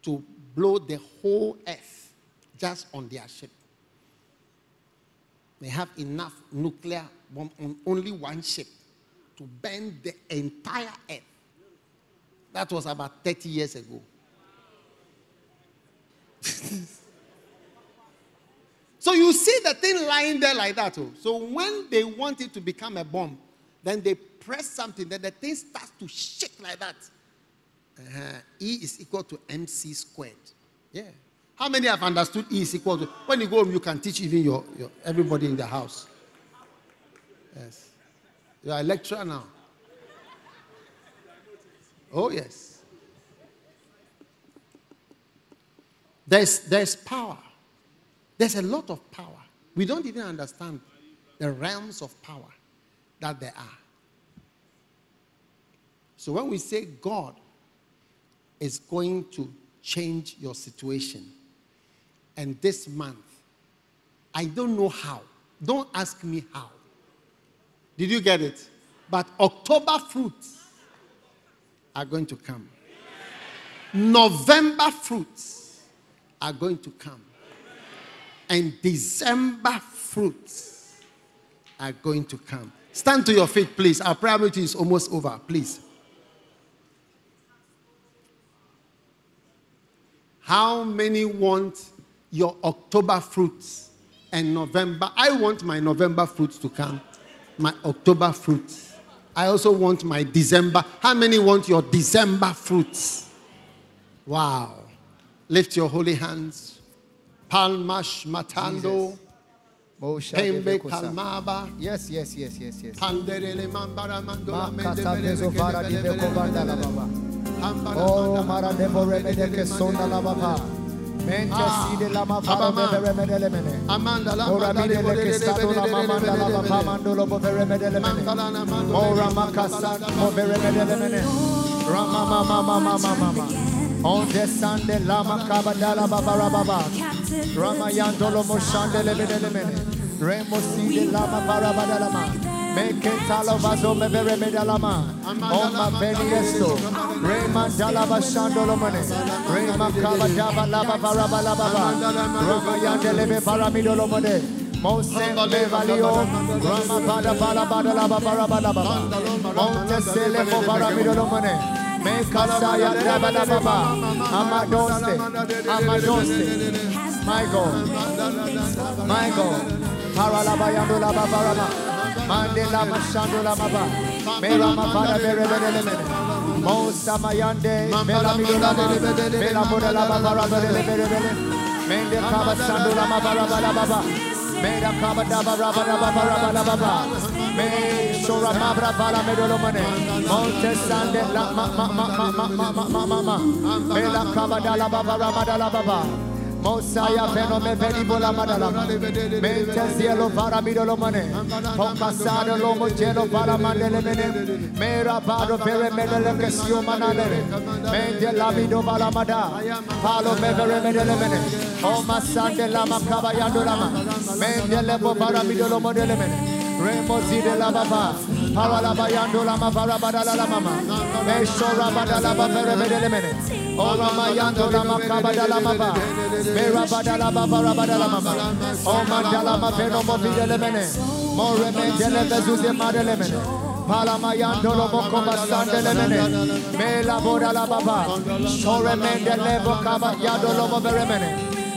[0.03, 0.23] to
[0.55, 2.13] blow the whole earth
[2.59, 3.51] just on their ship.
[5.61, 8.67] They have enough nuclear bomb on only one ship
[9.37, 11.21] to burn the entire earth.
[12.53, 14.01] That was about 30 years ago.
[18.99, 20.99] so you see the thing lying there like that.
[20.99, 21.11] Oh.
[21.21, 23.39] So when they want it to become a bomb,
[23.83, 26.97] then they press something, then the thing starts to shake like that.
[27.99, 28.41] Uh-huh.
[28.61, 30.35] E is equal to mc squared.
[30.93, 31.05] Yeah.
[31.57, 33.07] How many have understood E is equal to?
[33.27, 36.07] When you go home, you can teach even your, your everybody in the house.
[37.57, 37.89] Yes.
[38.63, 39.45] You are a lecturer now.
[42.13, 42.83] Oh, yes.
[46.27, 47.39] There's, there's power.
[48.37, 49.43] There's a lot of power.
[49.75, 50.81] We don't even understand
[51.39, 52.53] the realms of power
[53.21, 53.79] that there are.
[56.17, 57.37] So when we say God
[58.59, 59.53] is going to
[59.83, 61.33] change your situation,
[62.37, 63.17] and this month,
[64.35, 65.23] I don't know how.
[65.65, 66.71] Don't ask me how.
[67.97, 68.69] Did you get it?
[69.11, 70.65] But October fruits
[71.95, 72.69] are going to come.
[73.95, 75.83] November fruits
[76.43, 77.23] are going to come.
[78.49, 81.01] And December fruits
[81.81, 82.71] are going to come.
[82.93, 84.01] Stand to your feet, please.
[84.01, 85.41] Our prayer meeting is almost over.
[85.47, 85.81] Please.
[90.41, 91.91] How many want
[92.37, 93.91] your October fruits
[94.33, 95.11] and November?
[95.17, 97.01] I want my November fruits to come,
[97.59, 98.93] my October fruits.
[99.35, 100.85] I also want my December.
[101.01, 103.31] How many want your December fruits?
[104.27, 104.85] Wow.
[105.49, 106.81] Lift your holy hands.
[107.51, 109.17] Palmash matando.
[110.01, 111.71] Pembe kalmaba.
[111.79, 112.97] Yes, yes, yes, yes, yes.
[112.97, 116.95] Panderele mambara mandola mendebele Dezo Vara mekele Diveko Vanda La mendebele.
[116.97, 117.07] Baba.
[117.61, 120.61] Hambara Oh, Mara mandele Devo mandele Remede mandele Sonda La Baba.
[134.05, 136.85] On the Sunday, Lama Kabadala Baba,
[140.21, 142.56] Remo Sidi Lama Barabadalama.
[142.77, 144.95] Make it all of us remember the Meketalovazo Meveremedalama,
[145.51, 146.77] Oma Benyesto,
[147.25, 149.01] Rema Dalaba Shandolomane,
[149.49, 151.85] Rema Kabadaba Laba Baraba Lababa,
[152.47, 154.41] Rama Yandelebe Baramidolomane,
[154.83, 156.17] Mosembe Valio,
[156.63, 158.97] Rama Bada Bala Bada Laba Baraba Lababa,
[159.55, 161.55] Monte Selemo Baramidolomane,
[162.05, 163.77] Mekasa Yandaba Lababa,
[164.37, 165.17] Amadose,
[165.67, 167.25] Amadose.
[167.25, 167.89] my God,
[169.09, 169.63] my God,
[170.15, 171.96] Paralabayandula Babarama
[172.29, 172.57] ba yando la ba bara ma.
[172.57, 173.83] Mande la ma shando la ma ba.
[174.41, 176.05] Me rama bada bere bere le mene.
[176.65, 178.85] Mosa mayande, me la midolo la ma.
[179.41, 181.31] Me la boda la ba bara bere bere bere.
[181.89, 184.01] Mende kaba shando la ma bara bala baba.
[184.63, 186.93] Mera kaba daba raba raba raba raba raba.
[187.57, 187.67] Me
[188.25, 189.83] shora mabra bala me dolo mane.
[190.27, 193.37] Monte sande la ma ma ma ma ma ma ma ma ma ma.
[193.95, 195.99] Me la kaba dala baba raba dala baba.
[196.63, 198.87] Mosaya Venome Venibola Madalama
[199.41, 201.23] Mentesielo Paramidolo Mane.
[201.77, 204.27] Pompasado Lomo Gelo Paramandele Mene.
[204.79, 207.27] Mera Pado pere Medele Casio Manale
[207.91, 209.51] Mente Lamido Balamada
[210.03, 211.39] Palo Mevere Medele Mene
[211.83, 213.91] Oma Sande Lama Cabayando Lama
[214.39, 216.57] Mente Lepo Paramidolo Modele Mene.
[216.79, 218.15] Remozide Lababa
[218.57, 220.73] Paralabayando Lama Parabadala Mama.
[221.27, 223.33] Meshora Badalaba Verebedele.
[223.77, 225.93] Oramayando Lama Kabadala Mama.
[226.57, 228.33] Merabadala Babarabadala Mama.
[228.83, 230.85] Omandala Mafeno Mobile Mene.
[231.37, 233.67] Moremendele Bezuze Madele Mene.
[233.87, 236.19] Palamayando Loboko Basande Lemene,
[236.77, 238.19] Mela Bora La Baba,
[238.49, 241.66] Shore Mende Lebo Kaba Yado Lobo Beremene.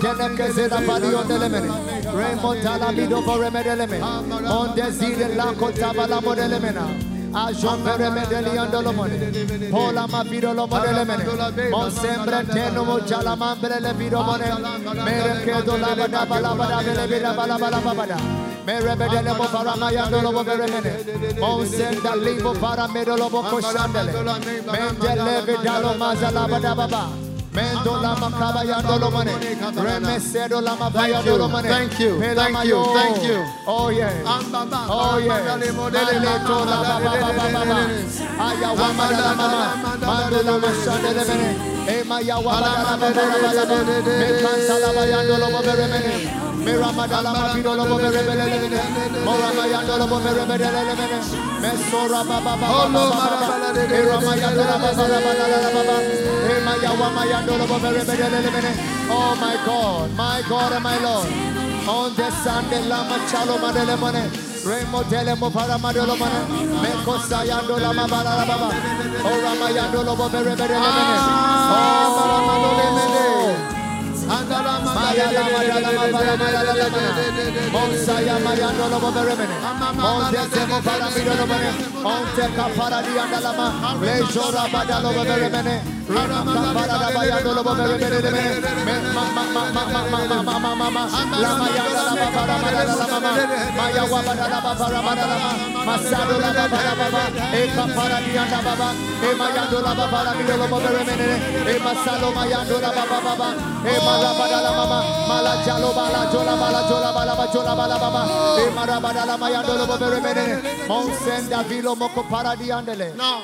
[0.00, 1.64] Tenekeze da padio delemen.
[2.14, 4.02] Raymond Talamido for remedelemen.
[4.02, 6.86] On the zile la kotaba la modelemena.
[7.32, 9.70] Ajon peremedeli andolomone.
[9.70, 11.70] Pola ma vido lo modelemene.
[11.70, 14.48] Mon sembre teno mo chalamambre le vido mone.
[15.04, 17.94] Mere kedo la na ba la ba la bada ba la ba la ba ba
[17.94, 18.16] bada.
[18.66, 21.38] Mere bedele mo farama yandolo mo beremene.
[21.38, 24.12] Mon senda limbo para medolo mo koshandele.
[24.72, 27.25] Mendele vidalo mazala ba ba.
[27.56, 27.92] Mendo
[29.10, 29.30] mane.
[31.24, 31.68] Dolo mane.
[31.68, 32.18] Thank you.
[32.20, 32.84] Thank you.
[33.00, 33.38] Thank you.
[33.66, 34.12] Oh yeah.
[34.88, 35.40] Oh yeah.
[35.92, 36.02] La
[39.50, 39.68] la.
[40.06, 40.58] Mando la
[45.62, 46.45] de la mene.
[59.08, 61.28] Oh my God, my God and my Lord.
[61.86, 64.46] On the Sunday, Lama Chalo Madelemone.
[64.66, 66.42] Remo telemo para madolo mana
[66.82, 68.68] meko sayando la mabala la baba
[69.22, 71.06] oh, ora mayando lo bobere bere bere
[77.72, 79.06] Monsaya Mayano Maya
[104.16, 105.26] Mara bada la mama.
[105.28, 108.22] Mala jalo bala jola bala jola bala ba jola bala baba.
[108.62, 110.62] E mara bada la maya do lo bere mene.
[110.88, 113.14] Monsenda vilo moko para di andele.
[113.16, 113.42] Now,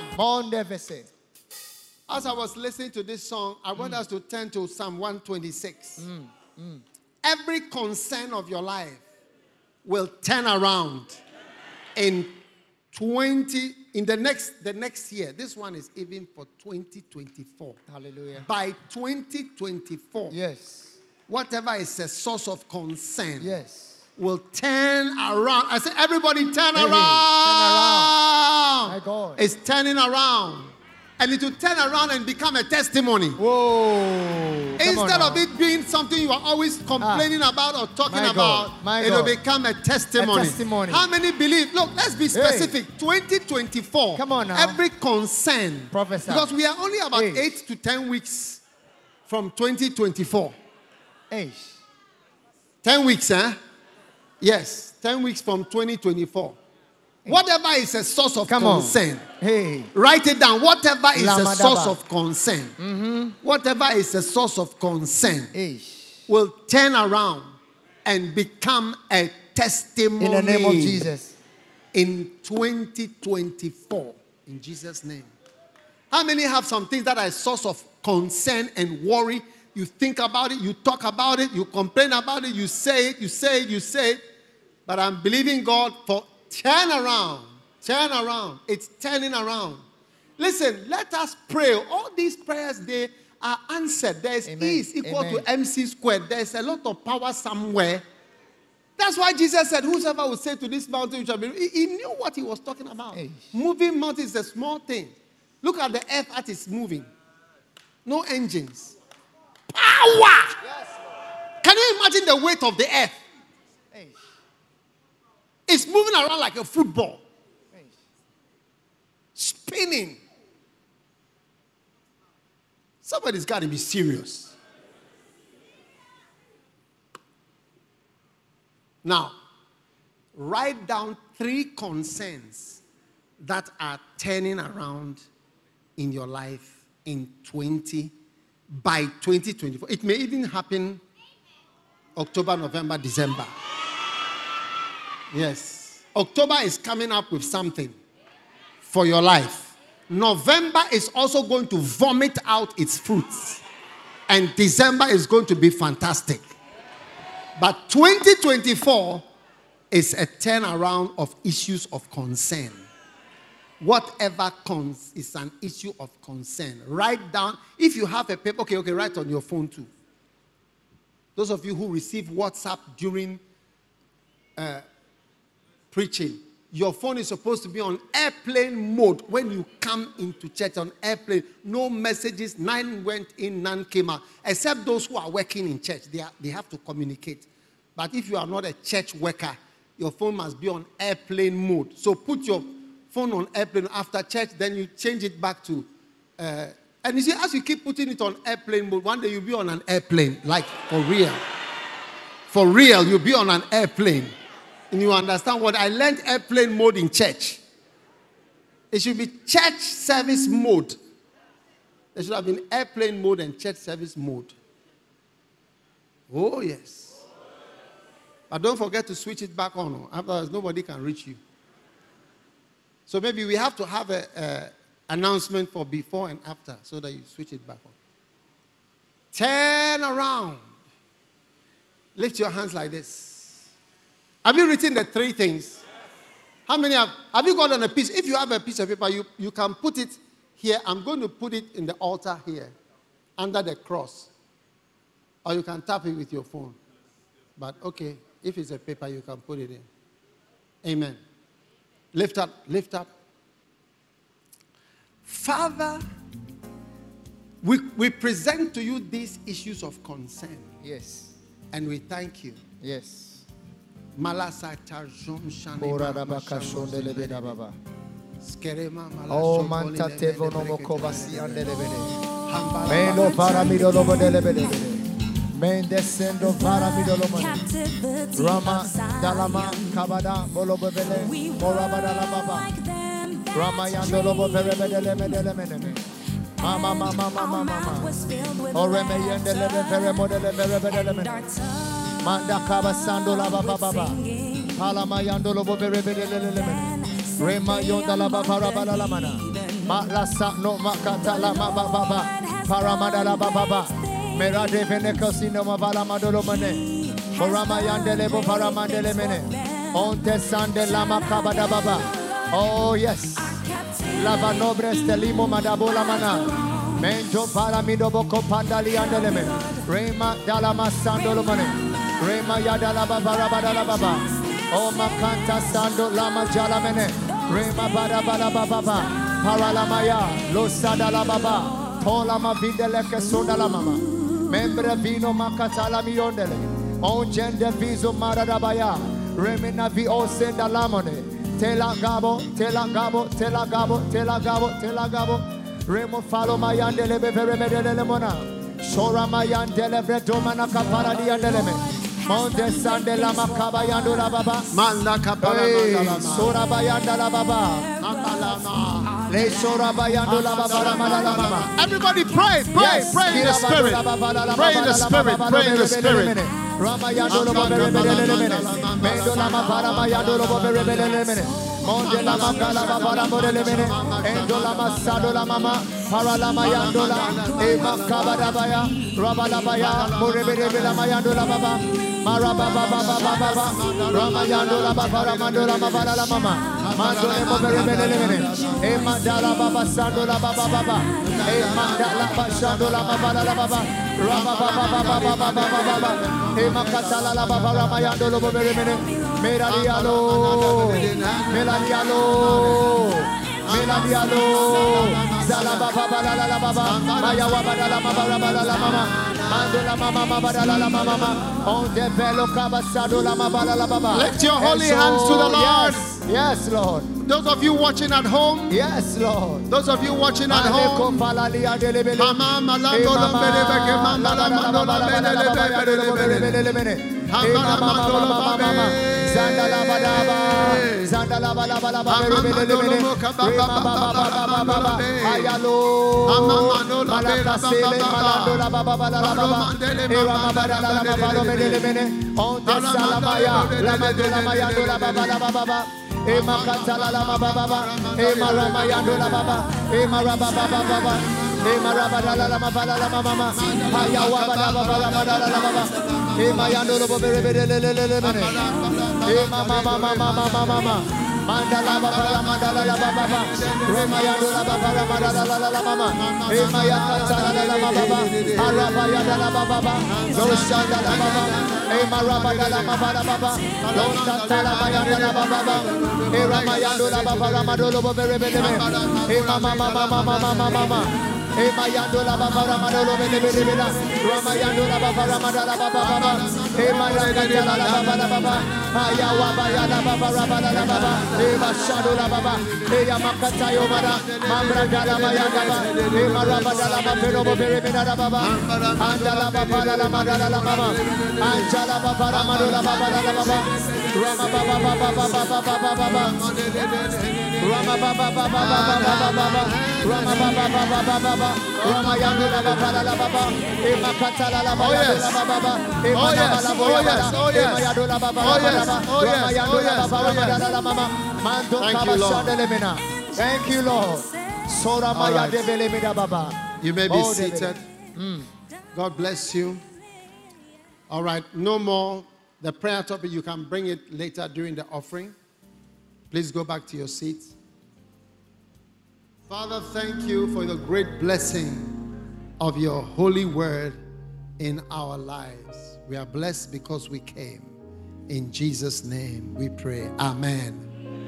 [2.09, 3.79] as I was listening to this song, I Mm.
[3.79, 6.01] want us to turn to Psalm 126.
[7.25, 8.99] Every concern of your life
[9.85, 11.07] will turn around
[11.97, 12.27] in
[12.93, 15.33] 20 in the next the next year.
[15.33, 17.75] This one is even for 2024.
[17.91, 18.43] Hallelujah.
[18.47, 20.97] By 2024, Yes.
[21.29, 24.01] whatever is a source of concern Yes.
[24.19, 25.67] will turn around.
[25.71, 26.93] I said, everybody turn Hey, turn around.
[28.93, 29.41] My God.
[29.41, 30.69] It's turning around.
[31.19, 33.29] And it will turn around and become a testimony.
[33.29, 34.77] Whoa.
[34.81, 37.51] Instead of it being something you are always complaining ah.
[37.51, 39.37] about or talking God, about, my it will God.
[39.37, 40.43] become a testimony.
[40.43, 40.93] A testimony.
[40.93, 41.73] How many believe?
[41.73, 42.87] Look, let's be specific.
[42.99, 44.17] 2024.
[44.17, 44.69] Come on now.
[44.69, 45.89] Every concern.
[45.93, 46.33] Prophesy.
[46.33, 47.39] Because we are only about Hey.
[47.39, 48.61] eight to ten weeks
[49.27, 50.53] from 2024.
[51.31, 51.53] Hey.
[52.83, 53.53] 10 weeks, huh?
[54.41, 56.53] Yes, 10 weeks from 2024.
[57.25, 58.81] Whatever is a source of Come on.
[58.81, 59.85] concern, Hey.
[59.95, 60.61] write it down.
[60.61, 61.55] Whatever is a Lamadaba.
[61.57, 63.29] source of concern, mm-hmm.
[63.43, 65.81] whatever is a source of concern Hey.
[66.27, 67.45] will turn around
[68.05, 71.35] and become a testimony In the name of Jesus.
[71.95, 74.15] in 2024.
[74.49, 75.25] In Jesus' name.
[76.11, 79.41] How many have some things that are a source of concern and worry?
[79.75, 83.21] You think about it, you talk about it, you complain about it, you say it,
[83.21, 84.21] you say it, you say it.
[84.85, 86.25] But I'm believing God for
[86.61, 87.47] turn around.
[87.83, 88.61] Turn around.
[88.69, 89.79] It's turning around.
[90.39, 91.75] Listen, let us pray.
[91.75, 93.09] All these prayers, they
[93.41, 94.23] are answered.
[94.23, 94.69] There is Amen.
[94.69, 95.45] E is equal Amen.
[95.45, 96.29] to MC squared.
[96.29, 98.03] There's a lot of power somewhere.
[98.97, 101.49] That's why Jesus said, Whosoever will say to this mountain, you shall be.
[101.51, 103.17] He, he knew what he was talking about.
[103.53, 105.09] Moving mountains is a small thing.
[105.61, 107.05] Look at the earth that is moving.
[108.05, 108.97] No engines.
[109.73, 110.55] Power!
[111.63, 113.13] Can you imagine the weight of the earth?
[115.73, 117.19] It's moving around like a football,
[119.33, 120.19] spinning.
[123.01, 124.55] Somebody's got to be serious.
[129.03, 129.33] Now,
[130.35, 132.83] write down three concerns
[133.41, 135.23] that are turning around
[135.97, 138.11] in your life in 20
[138.83, 139.91] by 2024.
[139.91, 141.01] It may even happen
[142.15, 143.47] October, November, December.
[145.35, 146.05] Yes.
[146.15, 147.93] October is coming up with something
[148.81, 149.77] for your life.
[150.09, 153.63] November is also going to vomit out its fruits.
[154.29, 156.41] And December is going to be fantastic.
[157.61, 159.23] But 2024
[159.91, 162.73] is a turnaround of issues of concern.
[163.81, 166.83] Whatever cons is an issue of concern.
[166.87, 167.59] Write down.
[167.79, 169.87] If you have a paper, okay, okay, write on your phone too.
[171.35, 173.41] Those of you who receive WhatsApp during
[174.57, 174.83] uh,
[175.93, 176.41] preaching,
[176.73, 180.91] your phone is supposed to be on airplane mode when you come into church on
[181.03, 181.45] airplane.
[181.63, 184.23] No messages, none went in, none came out.
[184.45, 187.47] Except those who are working in church, they, are, they have to communicate.
[187.95, 189.55] But if you are not a church worker,
[189.99, 191.97] your phone must be on airplane mode.
[191.99, 192.65] So put your
[193.11, 195.85] phone on airplane after church, then you change it back to.
[196.39, 196.69] Uh,
[197.05, 199.53] and you see, as you keep putting it on airplane mode, one day you'll be
[199.53, 201.35] on an airplane, like for real.
[202.49, 204.25] For real, you'll be on an airplane.
[204.93, 207.61] You understand what I learned airplane mode in church.
[208.91, 210.95] It should be church service mode.
[212.15, 214.53] There should have been airplane mode and church service mode.
[216.33, 217.25] Oh, yes.
[218.51, 220.09] But don't forget to switch it back on.
[220.13, 221.37] Otherwise, nobody can reach you.
[223.07, 224.69] So maybe we have to have a, a
[225.13, 227.93] announcement for before and after so that you switch it back on.
[229.33, 230.59] Turn around.
[232.15, 233.32] Lift your hands like this.
[234.45, 235.85] Have you written the three things?
[236.67, 237.11] How many have?
[237.33, 238.11] Have you got on a piece?
[238.11, 240.17] If you have a piece of paper, you, you can put it
[240.55, 240.79] here.
[240.87, 242.71] I'm going to put it in the altar here,
[243.37, 244.29] under the cross.
[245.45, 246.75] Or you can tap it with your phone.
[247.59, 249.81] But okay, if it's a paper, you can put it in.
[250.91, 251.17] Amen.
[252.13, 253.09] Lift up, lift up.
[255.23, 255.99] Father,
[257.63, 260.59] we, we present to you these issues of concern.
[260.83, 261.35] Yes.
[261.73, 262.55] And we thank you.
[262.83, 263.32] Yes.
[269.31, 271.97] Oh manta tevono mokovasi andelebene.
[272.89, 274.69] Mendo vara midolobo delebene.
[275.59, 277.39] Mendesendo vara midolobo.
[278.39, 278.85] Rama
[279.23, 281.27] dalama kabada bolobele.
[281.59, 282.57] Morabada la baba.
[283.57, 285.95] Rama yandolobo belebelebelebelebelebele.
[286.63, 288.13] Mama mama mama mama.
[288.75, 291.82] Oreme yendelebe veremo delebelebelebelebele.
[292.25, 294.07] Mandakaba Sando Lava Baba
[294.79, 299.33] Palamayando Lobo Remayonda Lava Parabala Lamana
[299.87, 302.25] Matlasa no Makata Lama Baba
[302.65, 303.87] Paramada Lava Baba
[304.39, 309.41] Merade Venecosino Mavala Madolomane Paramayandelebo Paramandelemene
[309.93, 311.99] Onte Sande Lama Kabada Baba
[312.55, 313.35] Oh yes.
[314.23, 316.73] Lava Nobres Telimo Madabola Mana
[317.03, 319.43] Menjo para mi dobo copanda liandele me.
[319.89, 321.92] Rema dala masando lo mane.
[322.27, 324.13] Rema yadala baba rabada baba.
[324.75, 327.07] Oh makanta sando lama jala mene.
[327.51, 328.81] Rema bada bada baba.
[329.45, 330.21] Paralamaya
[330.55, 332.01] lo sadala baba.
[332.05, 333.95] Tola ma videle ke soda la mama.
[334.51, 336.57] Membre vino makatala mi ondele.
[337.03, 338.97] Oh, On gende viso maradabaya.
[339.37, 341.59] Remina vi o senda lamone.
[341.59, 345.37] Tela gabo, tela gabo, tela gabo, tela gabo, tela gabo.
[345.89, 348.31] Remo falo mayandele bevere medele mona.
[348.79, 352.02] Shora mayandele vredomana kapara diandele me.
[352.27, 354.63] Monte sande la makaba yando la baba.
[354.75, 357.61] Manda kapala manda sora bayanda la baba.
[359.31, 361.83] Le sora bayando la baba la mala la.
[361.83, 363.95] Everybody pray, pray, pray in the spirit.
[364.57, 366.39] Pray in the spirit, pray in the spirit.
[366.79, 367.91] Ramayando lo bere.
[369.03, 371.45] Mendo la mafara mayando lo bere.
[371.85, 373.87] Monde la makala babara bere le mene.
[374.25, 376.02] Endo la masado la mama.
[376.13, 377.17] Paralamayandola,
[377.57, 378.85] Emakabadabaya,
[379.17, 381.73] Rabalabaya, Murebelamayandola Baba,
[382.21, 383.17] Marababa Baba.
[383.17, 383.65] Baba, baba,
[384.13, 386.53] Ramayandola Baba Ramandola Mabala Mama,
[387.01, 388.45] Mandole Moberebele,
[388.85, 390.97] Emadala Baba Sandola Baba Baba,
[391.49, 392.45] Emadala baba
[393.09, 393.81] Mabala Baba,
[394.21, 395.37] Rababa Baba Baba.
[395.57, 396.11] Baba Baba,
[396.61, 398.95] Emakatala Baba Ramayandolo Moberebele,
[399.41, 400.17] Merarialo,
[401.57, 403.42] Melarialo.
[403.73, 404.37] Meradialo.
[404.37, 404.43] Meladialo.
[405.05, 405.43] Meladialo.
[405.49, 406.85] Zala baba bala la la baba.
[407.23, 409.03] Maya wabada la mama la mama.
[409.51, 411.31] Mando la mama mabada la la mama mama.
[411.67, 414.17] On develo kabasado la mabala la baba.
[414.19, 415.93] Lift your holy so, hands to the Lord.
[415.93, 417.03] Yes, yes, Lord.
[417.29, 419.71] Those of you watching at home, Yes, Lord.
[419.71, 424.83] those of you watching at home, Mama malando mama mama
[446.23, 447.79] Emakatala la baba baba,
[448.17, 449.57] emarama yando la baba,
[449.91, 451.15] emaraba baba baba,
[451.67, 453.53] emaraba la la la baba la la mama,
[454.01, 456.41] ayawa baba baba la la la baba ba la ba la la la ba ba.
[456.41, 458.41] E mayando lo bo bere bere le le le le mene.
[458.41, 460.97] E ma ma ma ma ma ma ma ma ma.
[461.47, 463.41] Manda la ba la manda la la ba ba ba.
[463.93, 466.09] Re mayando la ba ba la manda la la la la ma ma.
[466.51, 468.19] E maya kata la la la ma ba ba.
[468.65, 469.95] Araba ya la ba ba ba.
[470.69, 471.43] Shanda la ba ba.
[471.93, 473.51] E maraba da la ma la ba ba.
[474.25, 475.77] Shanda la ba ya da la ba ba ba.
[476.33, 478.71] E ramayando la ba ba la ma do bere bere me.
[479.29, 483.17] E ma ma ma ma ma ma ma ma ma Emayando la baba ramano lo
[483.17, 483.87] bele bele bela.
[484.29, 486.31] Ramayando la baba ramana la baba baba.
[486.79, 488.55] Emayando la baba la baba.
[489.03, 491.13] Ayawa baya la baba ramana la baba.
[491.39, 492.55] Emashado la baba.
[492.97, 494.15] Eyamakata yomara.
[494.49, 495.77] Mambranda la baya baba.
[496.23, 498.41] Emarabada la baba pero bele bela la baba.
[499.09, 500.89] Anda la baba la la mara la baba.
[501.51, 503.59] Anja la baba ramano la baba la baba.
[504.23, 506.23] Rama baba baba baba baba baba.
[507.71, 509.82] Rama baba baba baba baba baba.
[510.05, 511.73] Rama Baba Baba Baba Baba
[523.35, 524.19] Thank you Lord.
[524.69, 525.15] Sora
[526.83, 527.77] You may be seated.
[528.97, 529.79] God bless you.
[531.11, 531.45] All right.
[531.55, 532.25] No more.
[532.61, 535.35] The prayer topic you can bring it later during the offering.
[536.31, 537.55] Please go back to your seats.
[539.53, 542.25] Father, thank you for the great blessing
[542.59, 543.93] of your holy word
[544.61, 545.99] in our lives.
[546.09, 547.63] We are blessed because we came.
[548.31, 550.09] In Jesus' name we pray.
[550.19, 551.21] Amen.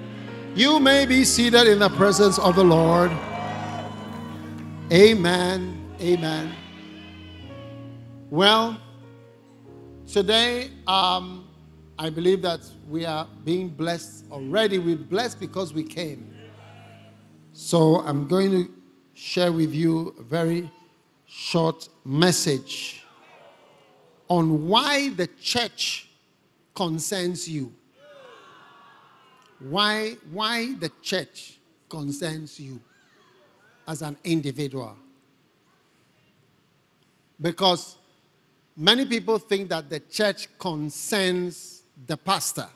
[0.54, 3.10] You may be seated in the presence of the Lord.
[4.90, 5.94] Amen.
[6.00, 6.54] Amen.
[8.30, 8.80] Well,
[10.06, 11.46] Today, um,
[11.98, 14.78] I believe that we are being blessed already.
[14.78, 16.33] We're blessed because we came.
[17.56, 18.70] So I'm going to
[19.14, 20.68] share with you a very
[21.24, 23.04] short message
[24.26, 26.08] on why the church
[26.74, 27.72] concerns you.
[29.60, 32.80] Why, why the church concerns you
[33.86, 34.96] as an individual.
[37.40, 37.98] Because
[38.76, 42.66] many people think that the church concerns the pastor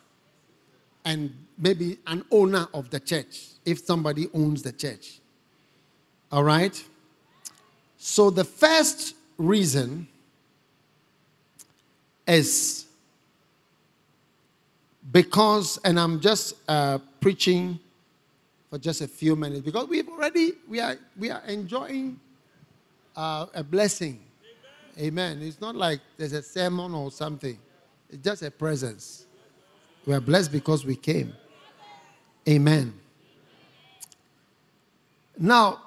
[1.05, 5.21] and maybe an owner of the church, if somebody owns the church.
[6.33, 6.83] All right?
[7.99, 10.09] So the first reason
[12.27, 12.87] is
[15.11, 17.79] because, and I'm just uh, preaching
[18.71, 22.21] for just a few minutes because we've already we are we are enjoying
[23.17, 24.21] uh, a blessing.
[24.99, 25.41] Amen.
[25.43, 27.59] It's not like there's a sermon or something.
[28.11, 29.27] It's just a presence.
[30.07, 31.35] We are blessed because we came.
[32.49, 32.95] Amen.
[35.39, 35.81] Now,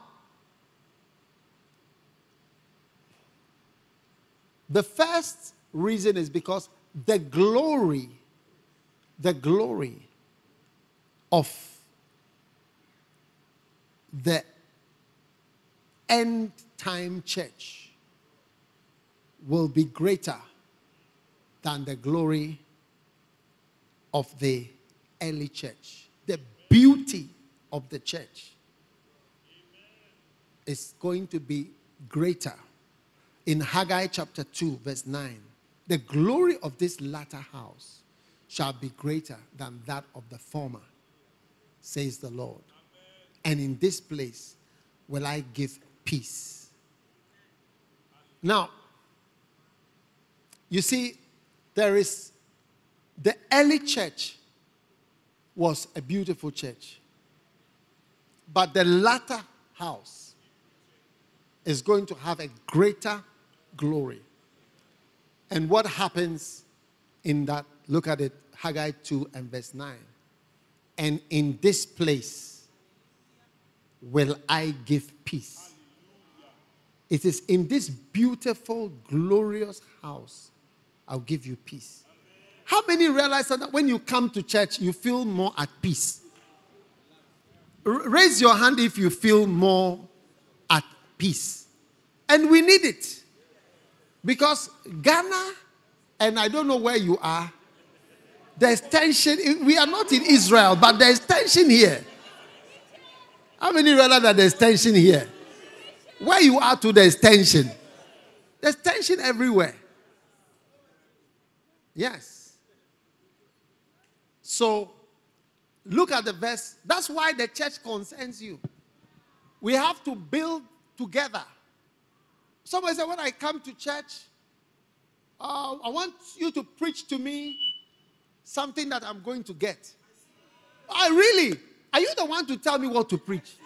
[4.69, 6.69] the first reason is because
[7.05, 8.09] the glory,
[9.19, 10.07] the glory
[11.31, 11.53] of
[14.23, 14.43] the
[16.07, 17.91] end time church
[19.47, 20.37] will be greater
[21.61, 22.57] than the glory
[24.13, 24.67] of the
[25.21, 26.07] early church.
[26.25, 27.29] The beauty
[27.71, 28.50] of the church
[30.71, 31.69] is going to be
[32.09, 32.55] greater.
[33.45, 35.39] In Haggai chapter 2, verse 9,
[35.87, 37.99] the glory of this latter house
[38.47, 40.81] shall be greater than that of the former,
[41.81, 42.61] says the Lord.
[43.43, 44.55] And in this place
[45.07, 46.69] will I give peace.
[48.41, 48.69] Now,
[50.69, 51.17] you see,
[51.75, 52.31] there is
[53.21, 54.37] the early church
[55.55, 56.99] was a beautiful church,
[58.51, 59.41] but the latter
[59.73, 60.30] house
[61.65, 63.23] is going to have a greater
[63.77, 64.21] glory.
[65.49, 66.63] And what happens
[67.23, 67.65] in that?
[67.87, 69.95] Look at it, Haggai 2 and verse 9.
[70.97, 72.63] And in this place
[74.01, 75.73] will I give peace.
[77.09, 80.51] It is in this beautiful, glorious house
[81.07, 82.05] I'll give you peace.
[82.63, 86.21] How many realize that when you come to church, you feel more at peace?
[87.85, 89.99] R- raise your hand if you feel more
[91.21, 91.67] peace.
[92.27, 93.23] And we need it.
[94.25, 94.71] Because
[95.03, 95.53] Ghana,
[96.19, 97.51] and I don't know where you are,
[98.57, 99.63] there's tension.
[99.63, 102.03] We are not in Israel, but there's tension here.
[103.59, 105.27] How many realize that there's tension here?
[106.17, 107.69] Where you are to, there's tension.
[108.59, 109.75] There's tension everywhere.
[111.93, 112.53] Yes.
[114.41, 114.89] So,
[115.85, 116.77] look at the verse.
[116.83, 118.59] That's why the church concerns you.
[119.59, 120.63] We have to build
[121.01, 121.43] together.
[122.63, 124.21] Somebody said, When I come to church,
[125.39, 127.57] uh, I want you to preach to me
[128.43, 129.91] something that I'm going to get.
[130.89, 131.57] I really?
[131.93, 133.57] Are you the one to tell me what to preach?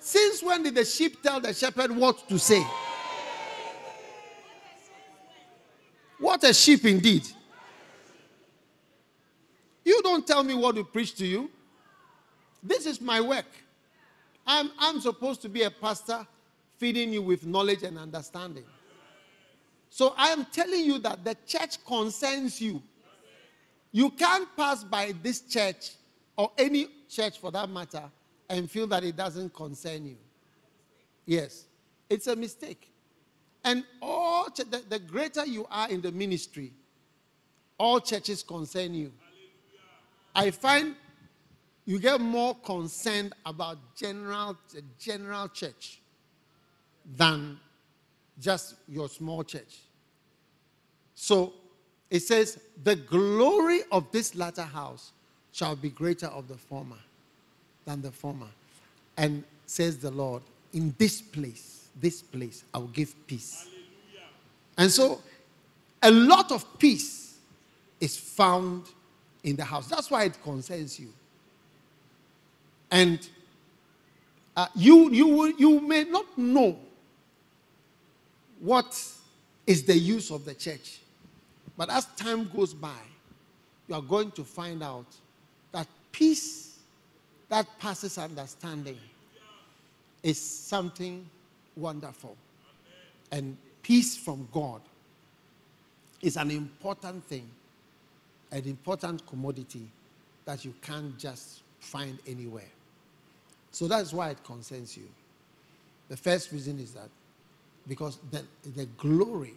[0.00, 2.64] Since when did the sheep tell the shepherd what to say?
[6.18, 7.26] What a sheep indeed.
[9.84, 11.50] You don't tell me what to preach to you.
[12.62, 13.46] This is my work.
[14.48, 16.26] I'm, I'm supposed to be a pastor
[16.78, 18.64] feeding you with knowledge and understanding.
[19.90, 22.82] So I am telling you that the church concerns you.
[23.92, 25.90] You can't pass by this church
[26.36, 28.04] or any church for that matter
[28.48, 30.16] and feel that it doesn't concern you.
[31.26, 31.66] Yes,
[32.08, 32.90] it's a mistake.
[33.64, 36.72] And all the, the greater you are in the ministry,
[37.76, 39.12] all churches concern you.
[40.34, 40.94] I find
[41.88, 46.00] you get more concerned about general the general church
[47.16, 47.58] than
[48.38, 49.78] just your small church.
[51.14, 51.54] So
[52.10, 55.12] it says, the glory of this latter house
[55.50, 56.98] shall be greater of the former
[57.86, 58.48] than the former.
[59.16, 60.42] And says the Lord,
[60.74, 63.66] in this place, this place, I will give peace.
[64.76, 65.22] And so
[66.02, 67.38] a lot of peace
[67.98, 68.84] is found
[69.42, 69.88] in the house.
[69.88, 71.14] That's why it concerns you.
[72.90, 73.28] And
[74.56, 76.78] uh, you, you, you may not know
[78.60, 79.00] what
[79.66, 81.00] is the use of the church.
[81.76, 83.00] But as time goes by,
[83.86, 85.06] you are going to find out
[85.72, 86.78] that peace
[87.48, 88.98] that passes understanding
[90.22, 91.24] is something
[91.76, 92.36] wonderful.
[93.30, 94.80] And peace from God
[96.20, 97.48] is an important thing,
[98.50, 99.88] an important commodity
[100.44, 102.64] that you can't just find anywhere.
[103.70, 105.08] So that's why it concerns you.
[106.08, 107.08] The first reason is that
[107.86, 109.54] because the, the glory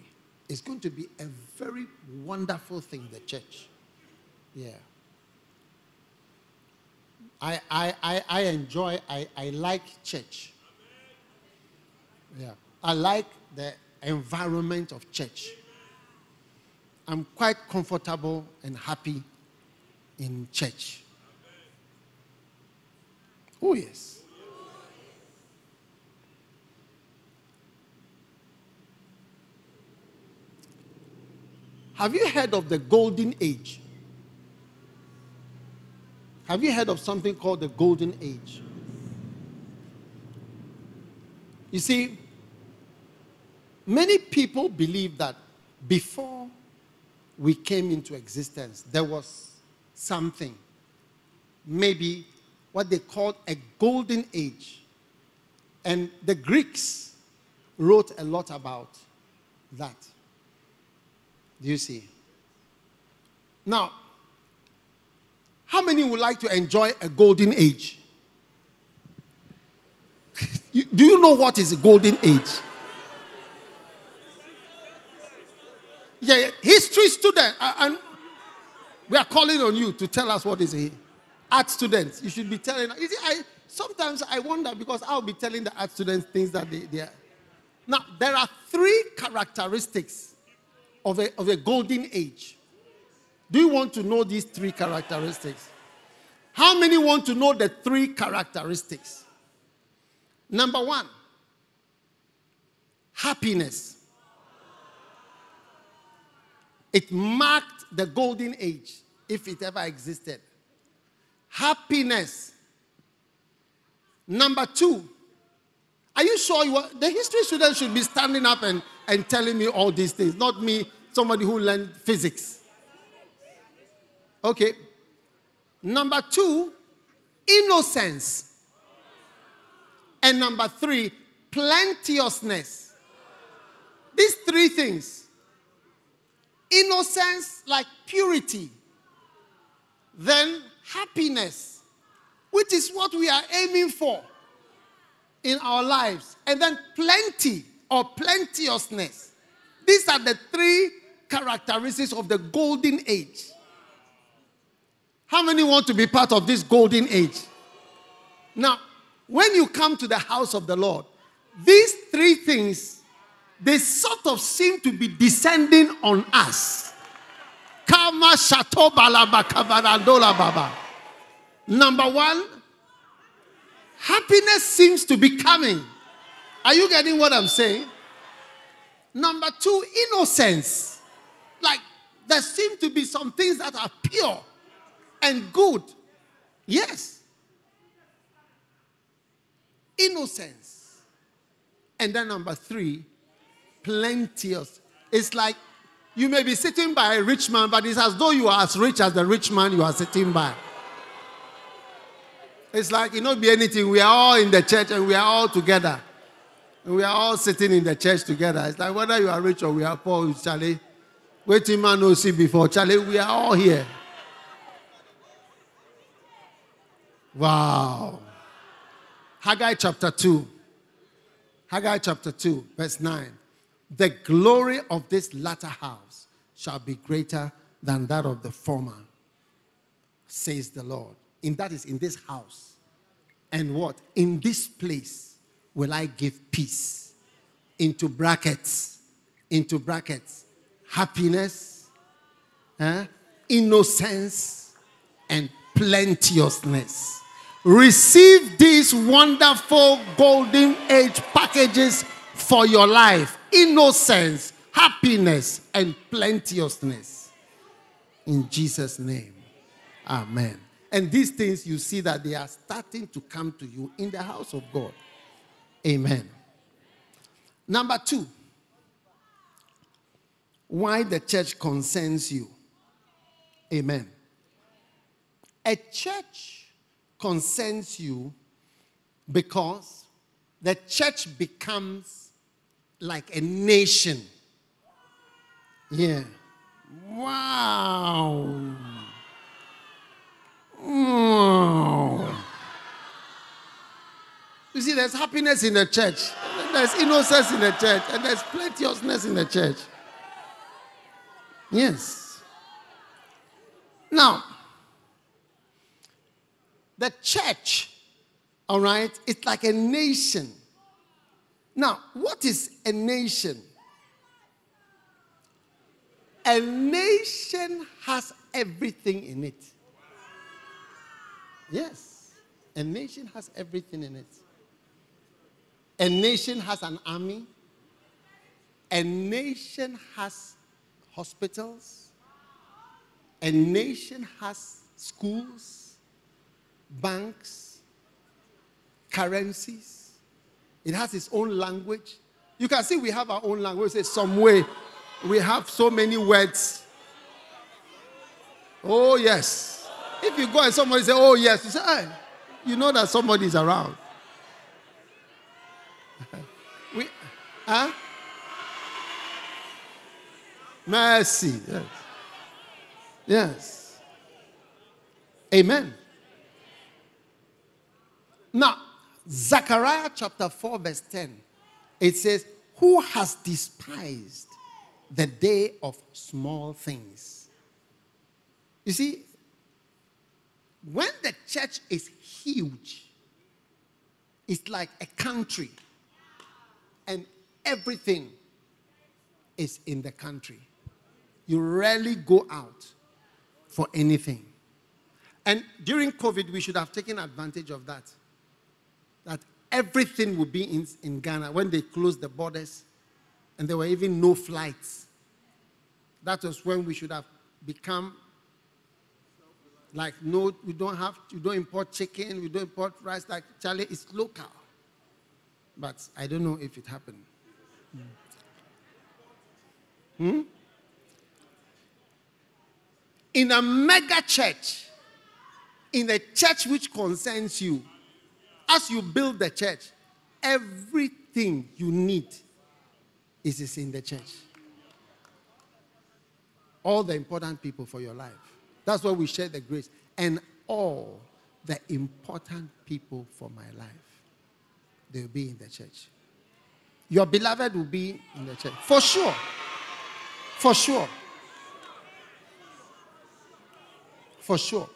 [0.49, 1.25] is going to be a
[1.57, 1.85] very
[2.23, 3.67] wonderful thing, the church.
[4.55, 4.71] Yeah.
[7.41, 10.53] I, I, I, I enjoy, I, I like church.
[12.39, 12.51] Yeah.
[12.83, 13.25] I like
[13.55, 13.73] the
[14.03, 15.49] environment of church.
[17.07, 19.23] I'm quite comfortable and happy
[20.19, 21.03] in church.
[23.61, 24.23] Oh, yes.
[31.93, 33.79] Have you heard of the golden age?
[36.47, 38.61] Have you heard of something called the golden age?
[41.69, 42.17] You see,
[43.85, 45.35] many people believe that
[45.87, 46.49] before
[47.37, 49.51] we came into existence, there was
[49.93, 50.57] something,
[51.65, 52.25] maybe
[52.71, 54.81] what they called a golden age.
[55.83, 57.13] And the Greeks
[57.77, 58.97] wrote a lot about
[59.73, 59.95] that.
[61.61, 62.07] Do you see?
[63.65, 63.91] Now,
[65.65, 67.99] how many would like to enjoy a golden age?
[70.73, 72.59] Do you know what is a golden age?
[76.19, 77.97] Yeah, history student, and
[79.09, 80.91] we are calling on you to tell us what is a
[81.51, 82.21] art students.
[82.23, 82.89] You should be telling.
[82.99, 86.69] You see, I sometimes I wonder because I'll be telling the art students things that
[86.69, 87.09] they, they are.
[87.87, 90.35] Now there are three characteristics
[91.03, 92.57] of a, of a golden age.
[93.49, 95.69] Do you want to know these three characteristics?
[96.53, 99.25] How many want to know the three characteristics?
[100.49, 101.05] Number one,
[103.13, 103.97] happiness.
[106.91, 108.99] It marked the golden age,
[109.29, 110.41] if it ever existed.
[111.51, 112.53] Happiness.
[114.25, 115.07] Number two,
[116.15, 119.57] are you sure you are, the history student should be standing up and, and telling
[119.57, 122.61] me all these things, not me, somebody who learned physics.
[124.43, 124.73] Okay.
[125.83, 126.71] Number two,
[127.47, 128.53] innocence.
[130.23, 131.11] And number three,
[131.51, 132.93] plenteousness.
[134.15, 135.27] These three things
[136.69, 138.69] innocence, like purity,
[140.17, 140.61] then
[140.93, 141.81] happiness,
[142.51, 144.21] which is what we are aiming for
[145.43, 149.31] in our lives, and then plenty or plenteousness.
[149.85, 150.91] These are the three
[151.29, 153.49] characteristics of the golden age.
[155.25, 157.39] How many want to be part of this golden age?
[158.53, 158.77] Now,
[159.27, 161.05] when you come to the house of the Lord,
[161.63, 163.01] these three things
[163.63, 166.90] they sort of seem to be descending on us.
[167.91, 170.71] Kama shato balaba kavarandola baba.
[171.67, 172.45] Number one,
[173.99, 175.83] happiness seems to be coming.
[176.63, 177.85] Are you getting what I'm saying?
[179.13, 181.01] Number two, innocence.
[181.61, 181.81] Like
[182.27, 184.39] there seem to be some things that are pure
[185.21, 185.83] and good.
[186.65, 187.19] Yes.
[189.97, 191.01] Innocence.
[191.99, 193.03] And then number three,
[193.83, 194.79] plenteous.
[195.11, 195.57] It's like
[196.15, 198.77] you may be sitting by a rich man, but it's as though you are as
[198.77, 200.53] rich as the rich man you are sitting by.
[202.73, 203.89] It's like it not be anything.
[203.89, 205.99] We are all in the church and we are all together.
[206.85, 208.65] And we are all sitting in the church together.
[208.67, 210.79] It's like whether you are rich or we are poor, Charlie.
[211.45, 212.67] Waiting man no see before.
[212.67, 213.85] Charlie, we are all here.
[217.35, 218.19] Wow.
[219.39, 220.47] Haggai chapter 2.
[221.67, 223.37] Haggai chapter 2, verse 9.
[223.97, 227.51] The glory of this latter house shall be greater
[227.83, 228.97] than that of the former,
[230.27, 231.15] says the Lord.
[231.43, 232.73] In that is in this house.
[233.51, 233.97] And what?
[234.15, 235.35] In this place
[235.73, 237.13] will I give peace.
[237.79, 238.99] Into brackets.
[239.49, 240.45] Into brackets.
[240.89, 241.87] Happiness,
[242.79, 243.05] eh,
[243.49, 244.73] innocence,
[245.29, 247.21] and plenteousness.
[247.63, 252.05] Receive these wonderful golden age packages
[252.51, 257.31] for your life innocence, happiness, and plenteousness.
[258.25, 259.33] In Jesus' name.
[260.05, 260.59] Amen.
[260.91, 264.21] And these things you see that they are starting to come to you in the
[264.21, 264.91] house of God.
[265.87, 266.29] Amen.
[267.65, 268.27] Number two,
[270.67, 272.49] why the church concerns you.
[273.73, 274.09] Amen.
[275.65, 276.67] A church
[277.17, 278.33] concerns you
[279.31, 280.03] because
[280.61, 282.20] the church becomes
[283.01, 284.21] like a nation.
[285.89, 286.23] Yeah.
[287.09, 288.75] Wow.
[290.81, 292.35] Wow.
[294.73, 296.29] You see, there's happiness in the church,
[296.71, 299.77] there's innocence in the church, and there's plenteousness in the church.
[301.69, 302.41] Yes.
[304.09, 304.43] Now,
[306.97, 307.91] the church,
[308.69, 310.53] all right, it's like a nation.
[311.75, 313.61] Now, what is a nation?
[316.45, 319.63] A nation has everything in it.
[321.71, 322.31] Yes,
[322.75, 324.25] a nation has everything in it.
[325.99, 327.45] A nation has an army.
[328.89, 330.55] A nation has
[331.11, 332.09] hospitals.
[333.41, 335.95] A nation has schools,
[336.89, 337.79] banks,
[339.11, 340.00] currencies.
[340.83, 342.15] It has its own language.
[342.57, 343.91] You can see we have our own language.
[343.91, 344.63] Say some way.
[345.27, 346.85] We have so many words.
[348.83, 349.89] Oh, yes.
[350.23, 352.07] If you go and somebody say, Oh, yes, you say, hey,
[352.65, 353.95] you know that somebody is around.
[356.95, 357.07] we,
[357.65, 357.91] huh?
[360.85, 361.59] Mercy.
[361.67, 361.83] Yes.
[363.27, 363.99] Yes.
[365.53, 365.93] Amen.
[368.53, 368.77] Now,
[369.29, 371.39] Zechariah chapter 4, verse 10,
[371.99, 372.45] it says,
[372.77, 374.47] Who has despised
[375.09, 377.49] the day of small things?
[378.85, 379.21] You see,
[380.91, 383.11] when the church is huge,
[384.47, 385.69] it's like a country,
[387.07, 387.25] and
[387.63, 388.29] everything
[389.57, 390.59] is in the country.
[391.45, 392.87] You rarely go out
[393.67, 394.45] for anything.
[395.45, 398.03] And during COVID, we should have taken advantage of that.
[399.71, 402.83] Everything would be in, in Ghana when they closed the borders
[403.57, 405.07] and there were even no flights.
[406.23, 407.25] That was when we should have
[407.65, 408.15] become
[409.93, 413.25] like no, we don't have, we don't import chicken, we don't import rice.
[413.27, 414.45] Like Charlie, it's local.
[415.77, 417.23] But I don't know if it happened.
[420.17, 420.41] Hmm?
[423.33, 424.85] In a mega church,
[425.91, 427.81] in a church which concerns you,
[428.71, 429.91] as you build the church,
[430.41, 432.27] everything you need
[433.43, 434.31] is, in the church.
[436.83, 438.31] All the important people for your life.
[438.85, 439.89] That's why we share the grace.
[440.17, 441.19] And all
[441.65, 443.89] the important people for my life,
[445.11, 446.07] they will be in the church.
[447.09, 448.73] Your beloved will be in the church.
[448.83, 449.35] For sure.
[450.57, 451.09] For sure.
[454.39, 454.89] For sure.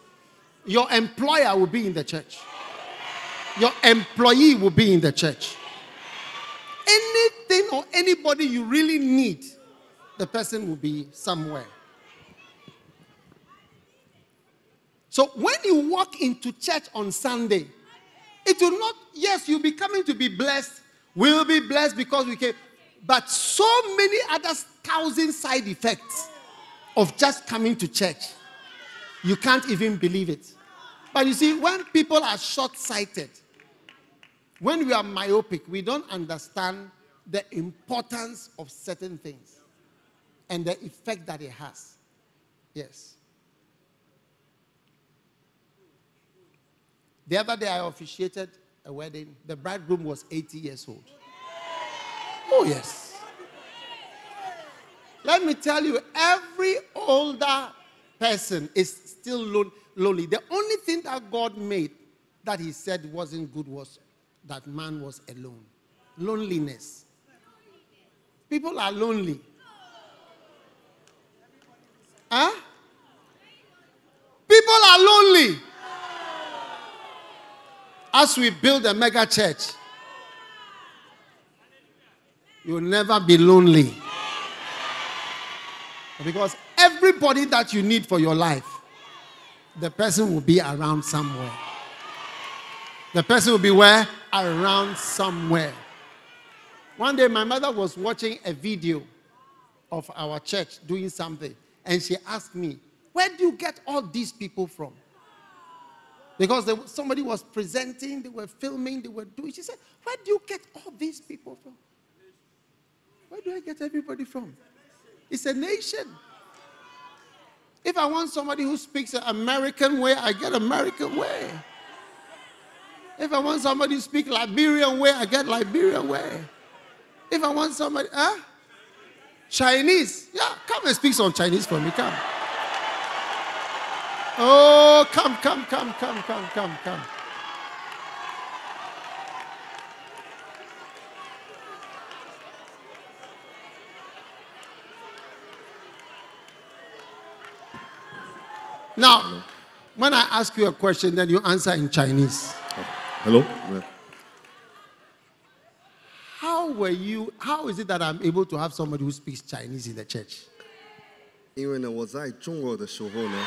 [0.65, 2.39] Your employer will be in the church.
[3.59, 5.55] Your employee will be in the church.
[6.87, 9.45] Anything or anybody you really need,
[10.17, 11.65] the person will be somewhere.
[15.09, 17.67] So when you walk into church on Sunday,
[18.45, 20.81] it will not, yes, you'll be coming to be blessed.
[21.15, 22.53] We'll be blessed because we came.
[23.05, 24.53] But so many other
[24.83, 26.29] thousand side effects
[26.97, 28.31] of just coming to church.
[29.23, 30.45] You can't even believe it.
[31.13, 33.29] But you see, when people are short sighted,
[34.65, 36.89] when we are myopic, we don't understand
[37.29, 39.59] the importance of certain things
[40.49, 41.97] and the effect that it has.
[42.73, 43.13] Yes.
[47.27, 48.49] The other day, I officiated
[48.83, 49.35] a wedding.
[49.45, 51.03] The bridegroom was 80 years old.
[52.51, 53.21] Oh, yes.
[55.23, 57.69] Let me tell you, every older
[58.19, 60.25] person is still lonely.
[60.25, 61.91] The only thing that God made
[62.43, 63.99] that He said wasn't good was
[64.47, 65.63] that man was alone.
[66.17, 67.05] Loneliness.
[68.49, 69.39] People are lonely.
[72.31, 72.51] Huh?
[74.47, 75.59] People are lonely.
[78.13, 79.71] As we build a mega church,
[82.63, 83.93] you'll never be lonely.
[86.23, 88.65] Because everybody that you need for your life,
[89.79, 91.51] the person will be around somewhere.
[93.13, 94.07] The person will be where?
[94.35, 95.71] Around somewhere.
[96.97, 99.01] One day, my mother was watching a video
[99.89, 101.55] of our church doing something,
[101.85, 102.77] and she asked me,
[103.13, 104.91] Where do you get all these people from?
[106.37, 109.53] Because somebody was presenting, they were filming, they were doing.
[109.53, 111.73] She said, Where do you get all these people from?
[113.29, 114.55] Where do I get everybody from?
[115.29, 116.07] It's a nation.
[117.85, 121.51] If I want somebody who speaks an American way, I get American way.
[123.17, 126.43] If I want somebody to speak Liberian way, I get Liberian way.
[127.31, 128.39] If I want somebody, huh?
[129.49, 130.27] Chinese.
[130.33, 131.91] Yeah, come and speak some Chinese for me.
[131.91, 132.13] Come.
[134.37, 137.01] Oh, come, come, come, come, come, come, come.
[148.97, 149.43] Now,
[149.95, 152.53] when I ask you a question, then you answer in Chinese.
[153.24, 153.44] Hello.
[156.40, 157.32] How were you?
[157.38, 160.46] How is it that I'm able to have somebody who speaks Chinese in the church?
[161.54, 163.46] 因为呢，我在中国的时候呢，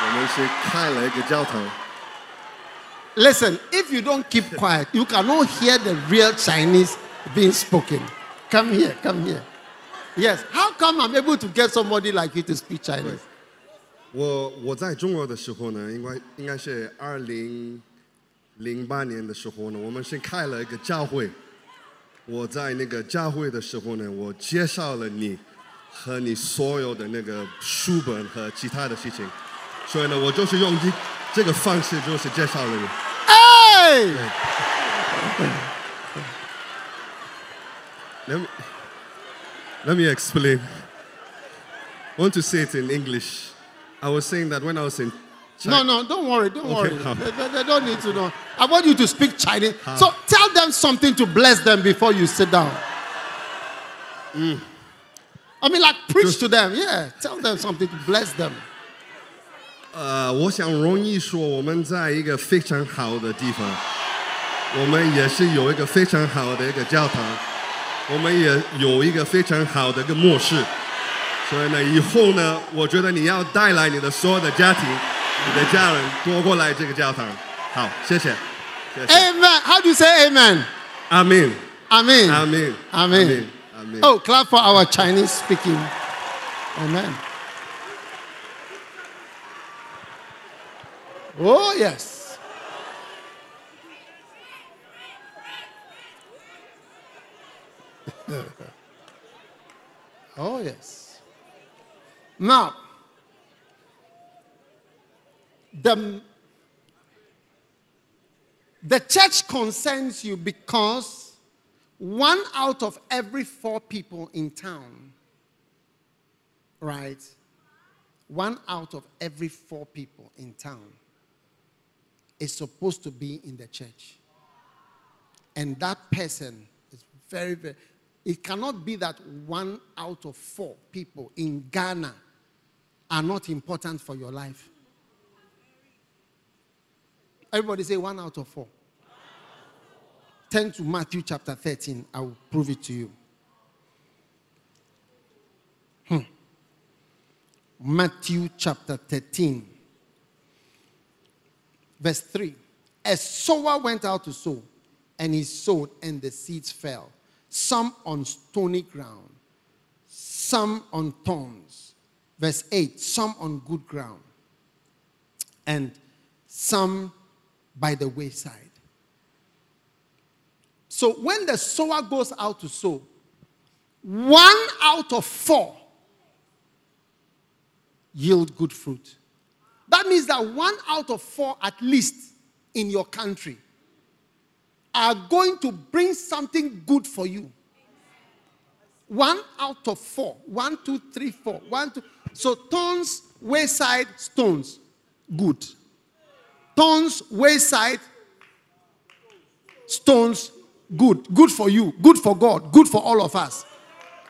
[0.00, 1.62] 我们是开了一个教堂。
[3.16, 6.96] Listen, if you don't keep quiet, you cannot hear the real Chinese
[7.34, 8.00] being spoken.
[8.50, 9.42] Come here, come here.
[10.16, 10.42] Yes.
[10.50, 13.20] How come I'm able to get somebody like you to speak Chinese?
[14.12, 17.82] 我我在中国的时候呢，应该应该是二零
[18.57, 21.29] 零八年的时候呢，我们是开了一个教会。
[22.25, 25.37] 我在那个教会的时候呢，我介绍了你
[25.91, 29.27] 和你所有的那个书本和其他的事情。
[29.87, 30.91] 所以呢，我就是用这
[31.33, 32.87] 这个方式，就是介绍了你。
[33.27, 34.07] 哎。
[39.85, 40.61] Let me explain.
[42.17, 43.49] I want to say it in English.
[43.99, 45.11] I was saying that when I was in
[45.64, 47.02] No, China, no, don't worry, don't Okay, worry.
[47.02, 47.14] how?
[47.14, 48.32] They, they- they don't need to know.
[48.58, 49.74] I want you to speak Chinese.
[49.96, 52.70] So tell them something to bless them before you sit down.
[54.34, 56.74] I mean, like preach to them.
[56.76, 58.52] Yeah, tell them something to bless them.
[59.92, 63.66] 呃，我想容易说，我们在一个非常好的地方，
[64.78, 67.20] 我们也是有一个非常好的一个教堂，
[68.12, 70.54] 我们也有一个非常好的一个末世。
[71.50, 74.84] 所以呢，以后呢，我觉得你要带来你的所有的家庭、
[75.46, 77.26] 你的家人多过来这个教堂。
[77.74, 78.34] 好，谢谢，
[78.94, 79.14] 谢谢。
[79.14, 79.60] Amen.
[79.62, 80.64] How do you say amen?
[81.08, 81.50] 阿门，
[81.88, 82.30] Amen.
[82.30, 82.74] 阿门， Amen.
[82.90, 83.46] 阿门，
[83.76, 84.00] 阿门。
[84.02, 85.78] Oh, clap for our Chinese speaking.
[86.78, 87.12] Amen.
[91.40, 92.36] Oh, yes.
[100.36, 101.20] oh, yes.
[102.38, 102.74] Now,
[105.81, 106.21] the,
[108.83, 111.35] the church concerns you because
[111.97, 115.13] one out of every four people in town,
[116.79, 117.21] right?
[118.27, 120.85] One out of every four people in town
[122.39, 124.17] is supposed to be in the church.
[125.55, 127.75] And that person is very, very,
[128.25, 132.13] it cannot be that one out of four people in Ghana
[133.09, 134.69] are not important for your life.
[137.53, 138.65] Everybody say one out of four.
[140.49, 142.03] Turn to Matthew chapter 13.
[142.11, 143.11] I will prove it to you.
[146.07, 146.17] Hmm.
[147.79, 149.69] Matthew chapter 13,
[151.99, 152.55] verse 3.
[153.05, 154.63] A sower went out to sow,
[155.19, 157.11] and he sowed, and the seeds fell.
[157.49, 159.29] Some on stony ground,
[160.07, 161.93] some on thorns.
[162.39, 162.99] Verse 8.
[162.99, 164.21] Some on good ground,
[165.67, 165.91] and
[166.47, 167.11] some
[167.75, 168.53] by the wayside.
[170.87, 173.01] So when the sower goes out to sow,
[174.01, 175.75] one out of four
[178.13, 179.15] yield good fruit.
[179.87, 182.33] That means that one out of four, at least
[182.73, 183.57] in your country,
[184.93, 187.51] are going to bring something good for you.
[189.07, 190.37] One out of four.
[190.45, 191.61] One, two, three, four.
[191.69, 192.03] One, two.
[192.33, 194.79] So thorns, wayside, stones,
[195.35, 195.63] good.
[196.75, 197.99] Thorns, wayside,
[199.85, 200.51] stones,
[200.95, 201.27] good.
[201.33, 203.65] Good for you, good for God, good for all of us.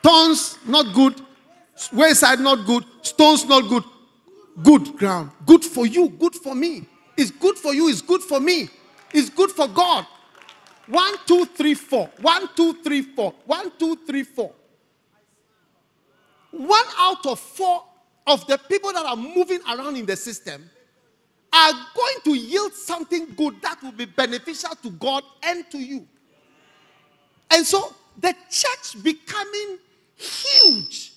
[0.02, 1.22] Thorns, not good.
[1.92, 2.84] Wayside, not good.
[3.02, 3.84] Stones, not good.
[4.62, 5.32] Good ground.
[5.46, 6.86] Good for you, good for me.
[7.18, 8.70] It's good for you, it's good for me.
[9.14, 10.06] It's good for God.
[10.88, 12.10] One, two, three, four.
[12.20, 13.34] One, two, three, four.
[13.46, 14.54] One, two, three, four.
[16.52, 17.84] One out of four
[18.28, 20.70] of the people that are moving around in the system
[21.64, 26.06] are going to yield something good that will be beneficial to God and to you.
[27.50, 29.80] And so the church becoming
[30.16, 31.14] huge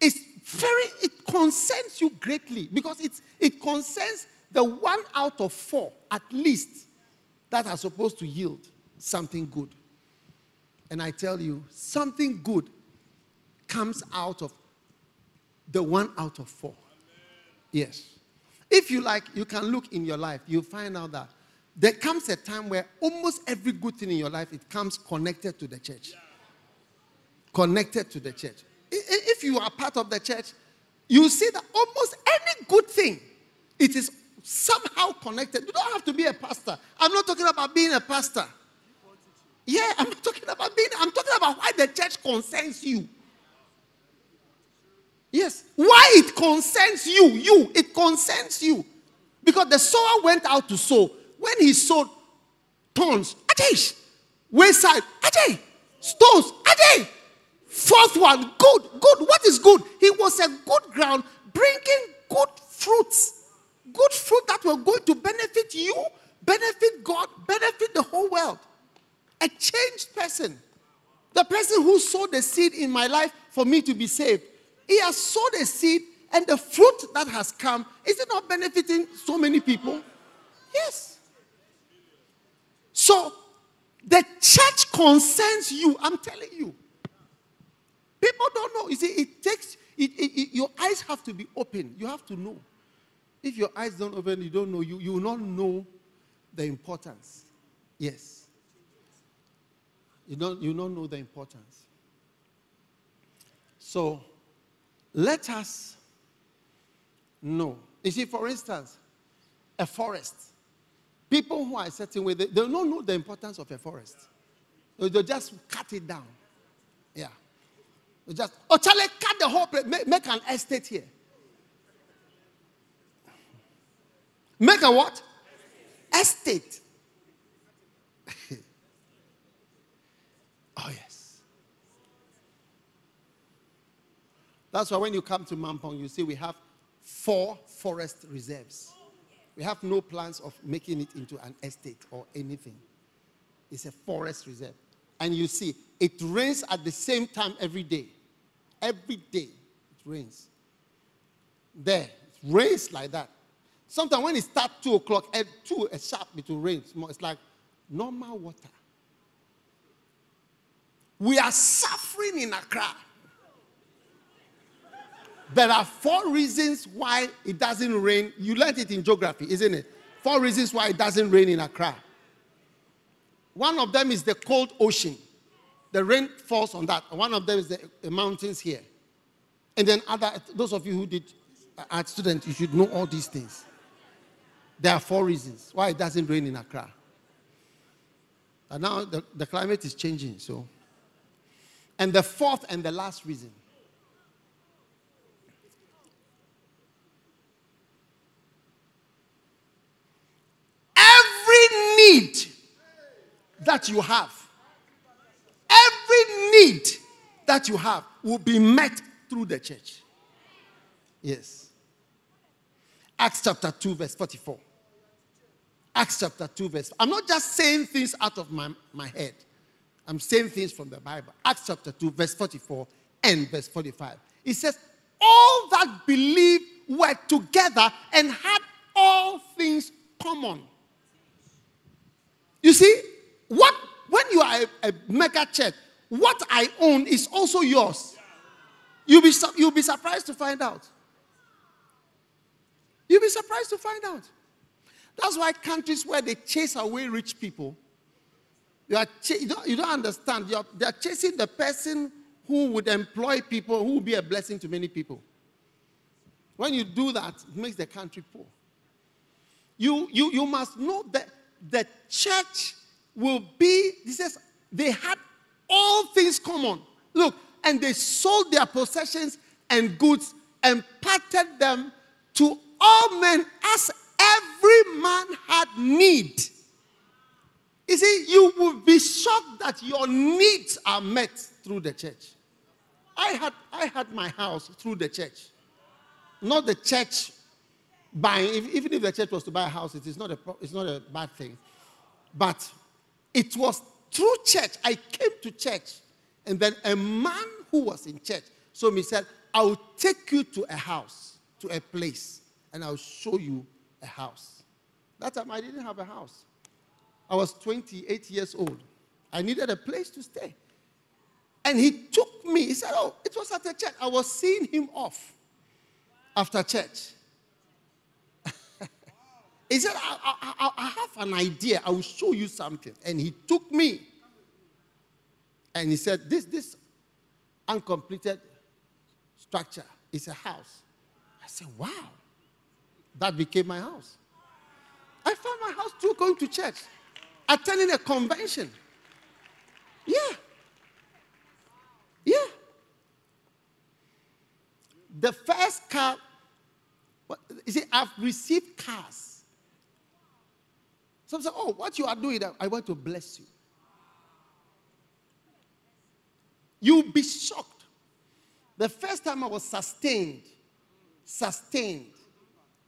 [0.00, 5.92] is very, it concerns you greatly because it's, it concerns the one out of four,
[6.10, 6.86] at least,
[7.50, 8.66] that are supposed to yield
[8.96, 9.74] something good.
[10.90, 12.70] And I tell you, something good
[13.68, 14.52] comes out of
[15.70, 16.74] the one out of four.
[17.70, 18.17] Yes.
[18.70, 21.28] If you like, you can look in your life, you'll find out that
[21.74, 25.58] there comes a time where almost every good thing in your life it comes connected
[25.60, 26.14] to the church.
[27.52, 28.62] connected to the church.
[28.90, 30.52] If you are part of the church,
[31.08, 33.20] you see that almost any good thing,
[33.78, 34.12] it is
[34.42, 35.64] somehow connected.
[35.66, 36.78] You don't have to be a pastor.
[37.00, 38.46] I'm not talking about being a pastor.
[39.66, 43.08] Yeah, I'm not talking about being, I'm talking about why the church concerns you.
[45.30, 45.64] Yes.
[45.76, 47.26] Why it concerns you.
[47.28, 47.70] You.
[47.74, 48.84] It concerns you.
[49.44, 51.10] Because the sower went out to sow.
[51.38, 52.08] When he sowed
[52.94, 53.94] thorns, Ajay.
[54.50, 55.58] Wayside, Ajay.
[56.00, 57.08] Stones, Ajay.
[57.66, 59.18] Fourth one, good, good.
[59.20, 59.82] What is good?
[60.00, 61.22] He was a good ground,
[61.52, 63.44] bringing good fruits.
[63.92, 65.94] Good fruit that were going to benefit you,
[66.42, 68.58] benefit God, benefit the whole world.
[69.40, 70.58] A changed person.
[71.32, 74.42] The person who sowed the seed in my life for me to be saved.
[74.88, 76.02] He has sowed a seed,
[76.32, 80.00] and the fruit that has come, is it not benefiting so many people?
[80.74, 81.18] Yes.
[82.92, 83.32] So,
[84.06, 85.96] the church concerns you.
[86.00, 86.74] I'm telling you.
[88.20, 88.88] People don't know.
[88.88, 91.94] You see, it takes, it, it, it- your eyes have to be open.
[91.98, 92.58] You have to know.
[93.42, 95.86] If your eyes don't open, you don't know, you, you will not know
[96.54, 97.44] the importance.
[97.98, 98.46] Yes.
[100.26, 101.84] You don't, you don't know the importance.
[103.78, 104.20] So,
[105.14, 105.96] let us
[107.42, 107.78] know.
[108.02, 108.96] You see, for instance,
[109.78, 110.34] a forest.
[111.30, 114.16] People who are a certain way, they, don't know the importance of a forest.
[114.98, 116.26] They they just cut it down.
[117.14, 117.28] Yeah.
[118.26, 121.04] They just, oh, Charlie, cut the whole place, make, make an estate here.
[124.58, 125.22] Make a what?
[126.12, 126.80] Estate.
[130.76, 131.40] oh, yes.
[134.70, 136.54] That's why when you come to Mampong, you see we have
[137.00, 138.92] four forest reserves.
[139.56, 142.76] We have no plans of making it into an estate or anything.
[143.70, 144.74] It's a forest reserve.
[145.20, 148.06] And you see, it rains at the same time every day.
[148.80, 150.46] Every day it rains.
[151.74, 153.30] There, it rains like that.
[153.88, 156.78] Sometimes when it starts 2 o'clock, at 2 a sharp, it will rain.
[156.84, 157.38] It's It's like
[157.88, 158.68] normal water.
[161.18, 162.94] We are suffering in Accra.
[165.54, 168.32] There are four reasons why it doesn't rain.
[168.38, 169.86] You learned it in geography, isn't it?
[170.22, 171.96] Four reasons why it doesn't rain in Accra.
[173.54, 175.16] One of them is the cold ocean.
[175.92, 177.04] The rain falls on that.
[177.10, 178.80] One of them is the, the mountains here.
[179.76, 181.24] And then other, those of you who did
[181.78, 183.64] uh, art student, you should know all these things.
[184.78, 186.92] There are four reasons why it doesn't rain in Accra.
[188.70, 190.68] And now the, the climate is changing, so.
[191.98, 193.50] And the fourth and the last reason
[201.48, 202.36] every need
[203.60, 204.32] that you have,
[205.68, 206.86] every need
[207.46, 210.02] that you have will be met through the church.
[211.22, 211.68] Yes.
[213.18, 214.58] Acts chapter 2, verse 44.
[215.94, 216.92] Acts chapter 2, verse.
[217.00, 219.34] I'm not just saying things out of my, my head.
[220.06, 221.34] I'm saying things from the Bible.
[221.44, 222.86] Acts chapter 2, verse 44
[223.24, 224.16] and verse 45.
[224.44, 224.78] It says,
[225.20, 228.58] All that believed were together and had
[228.94, 229.90] all things
[230.22, 230.62] common.
[232.62, 233.02] You see,
[233.48, 233.74] what
[234.08, 235.74] when you are a, a mega church,
[236.08, 238.16] what I own is also yours.
[239.06, 240.86] You'll be, su- you'll be surprised to find out.
[243.08, 244.22] You'll be surprised to find out.
[245.16, 247.76] That's why countries where they chase away rich people,
[248.86, 250.48] you, are ch- you, don't, you don't understand.
[250.48, 252.12] You're, they're chasing the person
[252.46, 255.22] who would employ people who would be a blessing to many people.
[256.56, 258.46] When you do that, it makes the country poor.
[259.76, 261.28] You, you, you must know that
[261.70, 262.74] the church
[263.14, 264.38] will be, he says,
[264.72, 265.16] they had
[265.68, 266.80] all things common.
[267.14, 271.92] Look, and they sold their possessions and goods and parted them
[272.34, 273.44] to all men
[273.74, 276.40] as every man had need.
[277.88, 281.30] You see, you will be shocked that your needs are met
[281.64, 282.32] through the church.
[283.16, 285.48] I had, I had my house through the church,
[286.40, 287.32] not the church
[288.12, 288.54] buying.
[288.54, 290.72] If, even if the church was to buy a house, it is not a, it's
[290.72, 291.56] not a bad thing.
[292.34, 292.70] But
[293.32, 294.72] it was through church.
[294.84, 295.94] I came to church,
[296.46, 298.44] and then a man who was in church
[298.78, 303.36] so me said, I'll take you to a house, to a place, and I'll show
[303.36, 303.66] you
[304.00, 304.62] a house.
[305.18, 306.44] That time I didn't have a house.
[307.28, 308.80] I was 28 years old.
[309.32, 310.54] I needed a place to stay.
[311.64, 312.66] And he took me.
[312.66, 313.94] He said, Oh, it was at a church.
[314.00, 315.32] I was seeing him off
[316.36, 317.14] after church.
[319.68, 321.80] He said, I, I, I, have an idea.
[321.84, 322.94] I will show you something.
[323.04, 324.00] And he took me.
[325.74, 326.76] And he said, This, this,
[327.68, 328.40] uncompleted
[329.36, 329.84] structure.
[330.10, 330.82] is a house.
[331.42, 332.08] I said, wow.
[333.18, 334.16] That became my house.
[335.24, 336.76] I found my house through going to church,
[337.48, 338.70] attending a convention.
[340.06, 340.16] Yeah.
[342.24, 342.36] Yeah.
[345.20, 346.16] The first car,
[347.66, 349.37] you see, I've received cars.
[351.28, 353.44] Some say, oh, what you are doing, I want to bless you.
[356.80, 357.84] You'll be shocked.
[358.78, 360.44] The first time I was sustained,
[361.26, 362.14] sustained,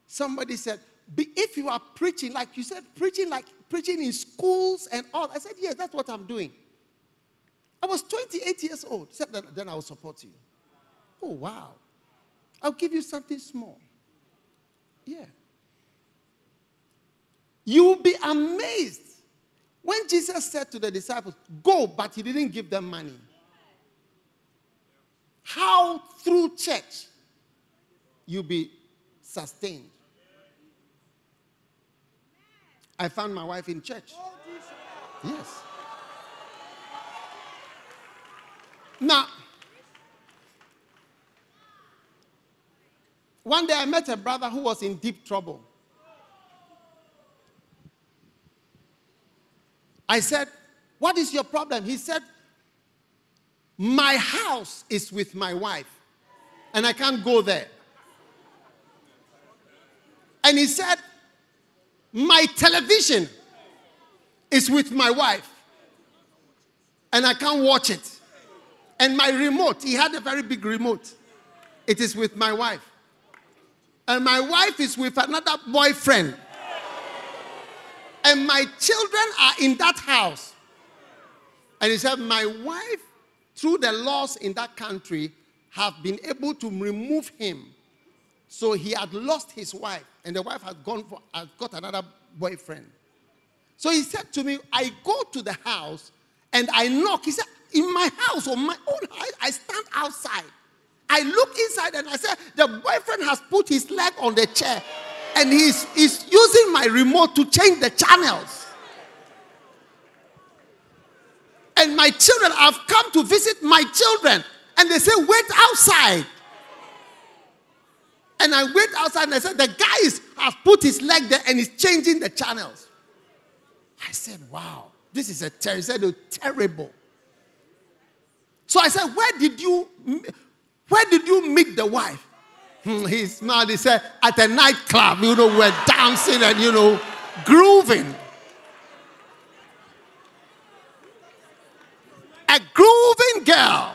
[0.06, 0.80] somebody said,
[1.18, 5.38] if you are preaching, like you said, preaching like preaching in schools and all, I
[5.38, 6.50] said, yes, that's what I'm doing.
[7.82, 9.12] I was 28 years old.
[9.12, 10.30] Said, then, I will support you.
[11.22, 11.72] Oh, wow.
[12.62, 13.78] I'll give you something small.
[15.04, 15.26] Yeah.
[17.70, 19.12] You'll be amazed
[19.80, 23.14] when Jesus said to the disciples, Go, but he didn't give them money.
[25.44, 27.06] How through church
[28.26, 28.72] you'll be
[29.22, 29.88] sustained.
[32.98, 34.14] I found my wife in church.
[35.22, 35.62] Yes.
[38.98, 39.28] Now,
[43.44, 45.69] one day I met a brother who was in deep trouble.
[50.11, 50.49] I said,
[50.99, 51.85] What is your problem?
[51.85, 52.20] He said,
[53.78, 55.89] My house is with my wife,
[56.74, 57.69] and I can't go there.
[60.43, 60.97] And he said,
[62.12, 63.28] My television
[64.51, 65.49] is with my wife,
[67.12, 68.19] and I can't watch it.
[68.99, 71.09] And my remote, he had a very big remote,
[71.87, 72.85] it is with my wife.
[74.09, 76.35] And my wife is with another boyfriend.
[78.24, 80.55] And my children are in that house.
[81.80, 83.02] And he said, My wife,
[83.55, 85.32] through the laws in that country,
[85.70, 87.72] have been able to remove him.
[88.48, 92.02] So he had lost his wife, and the wife had gone for had got another
[92.38, 92.86] boyfriend.
[93.76, 96.12] So he said to me, I go to the house
[96.52, 97.24] and I knock.
[97.24, 100.44] He said, In my house, on my own house, I stand outside.
[101.09, 104.82] I look inside and I said, The boyfriend has put his leg on the chair
[105.36, 108.66] and he's, he's using my remote to change the channels.
[111.77, 114.44] And my children have come to visit my children
[114.77, 116.27] and they say, Wait outside.
[118.39, 121.59] And I wait outside and I said, The guy has put his leg there and
[121.59, 122.89] he's changing the channels.
[124.07, 125.81] I said, Wow, this is a ter-.
[125.81, 126.90] Said, oh, terrible.
[128.66, 129.89] So I said, Where did you
[130.89, 132.27] where did you meet the wife?
[132.85, 133.69] Hmm, he smiled.
[133.70, 136.98] He said, At a nightclub, you know, we're dancing and you know,
[137.44, 138.15] grooving.
[142.48, 143.94] A grooving girl.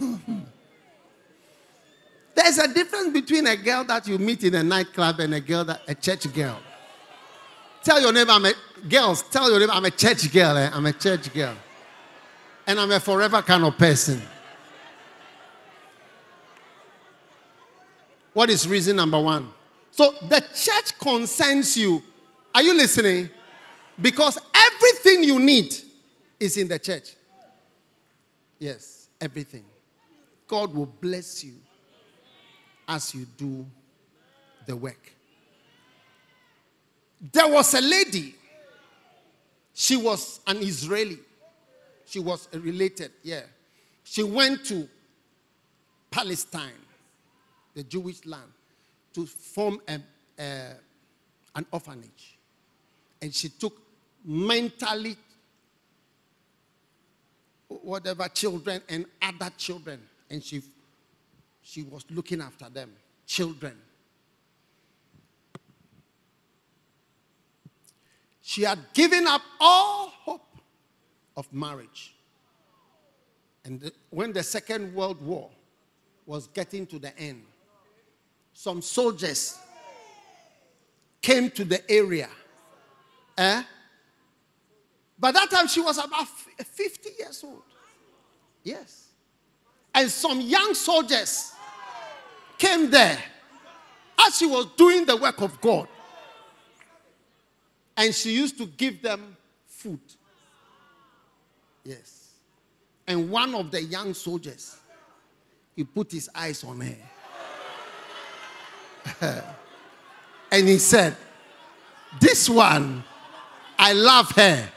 [2.34, 5.64] There's a difference between a girl that you meet in a nightclub and a girl
[5.64, 6.58] that a church girl.
[7.82, 8.52] Tell your neighbor, I'm a
[8.88, 9.22] girls.
[9.22, 10.56] Tell your neighbor, I'm a church girl.
[10.56, 10.70] eh?
[10.72, 11.54] I'm a church girl,
[12.66, 14.22] and I'm a forever kind of person.
[18.34, 19.48] What is reason number one?
[19.90, 22.02] So the church concerns you.
[22.54, 23.30] Are you listening?
[24.00, 25.74] Because everything you need
[26.38, 27.14] is in the church.
[28.58, 29.64] Yes, everything.
[30.46, 31.54] God will bless you
[32.86, 33.64] as you do
[34.66, 35.12] the work.
[37.32, 38.34] There was a lady,
[39.72, 41.18] she was an Israeli.
[42.06, 43.40] She was related, yeah.
[44.04, 44.88] She went to
[46.10, 46.70] Palestine,
[47.74, 48.50] the Jewish land,
[49.14, 49.98] to form a,
[50.38, 50.74] a-
[51.54, 52.38] an orphanage.
[53.20, 53.76] And she took
[54.24, 55.16] mentally
[57.68, 60.62] whatever children and other children, and she
[61.62, 62.92] she was looking after them,
[63.26, 63.74] children.
[68.42, 70.46] She had given up all hope
[71.36, 72.14] of marriage.
[73.64, 75.50] And the- when the Second World War
[76.26, 77.44] was getting to the end,
[78.54, 79.58] some soldiers
[81.20, 82.28] came to the area.
[83.36, 83.62] Eh?
[85.18, 87.62] By that time, she was about 50 years old.
[88.62, 89.08] Yes.
[89.94, 91.52] And some young soldiers
[92.56, 93.18] came there
[94.18, 95.88] as she was doing the work of God.
[97.96, 99.36] And she used to give them
[99.66, 100.00] food.
[101.84, 102.30] Yes.
[103.06, 104.76] And one of the young soldiers,
[105.76, 106.96] he put his eyes on her.
[110.50, 111.16] and he said,
[112.20, 113.04] This one,
[113.78, 114.68] I love her.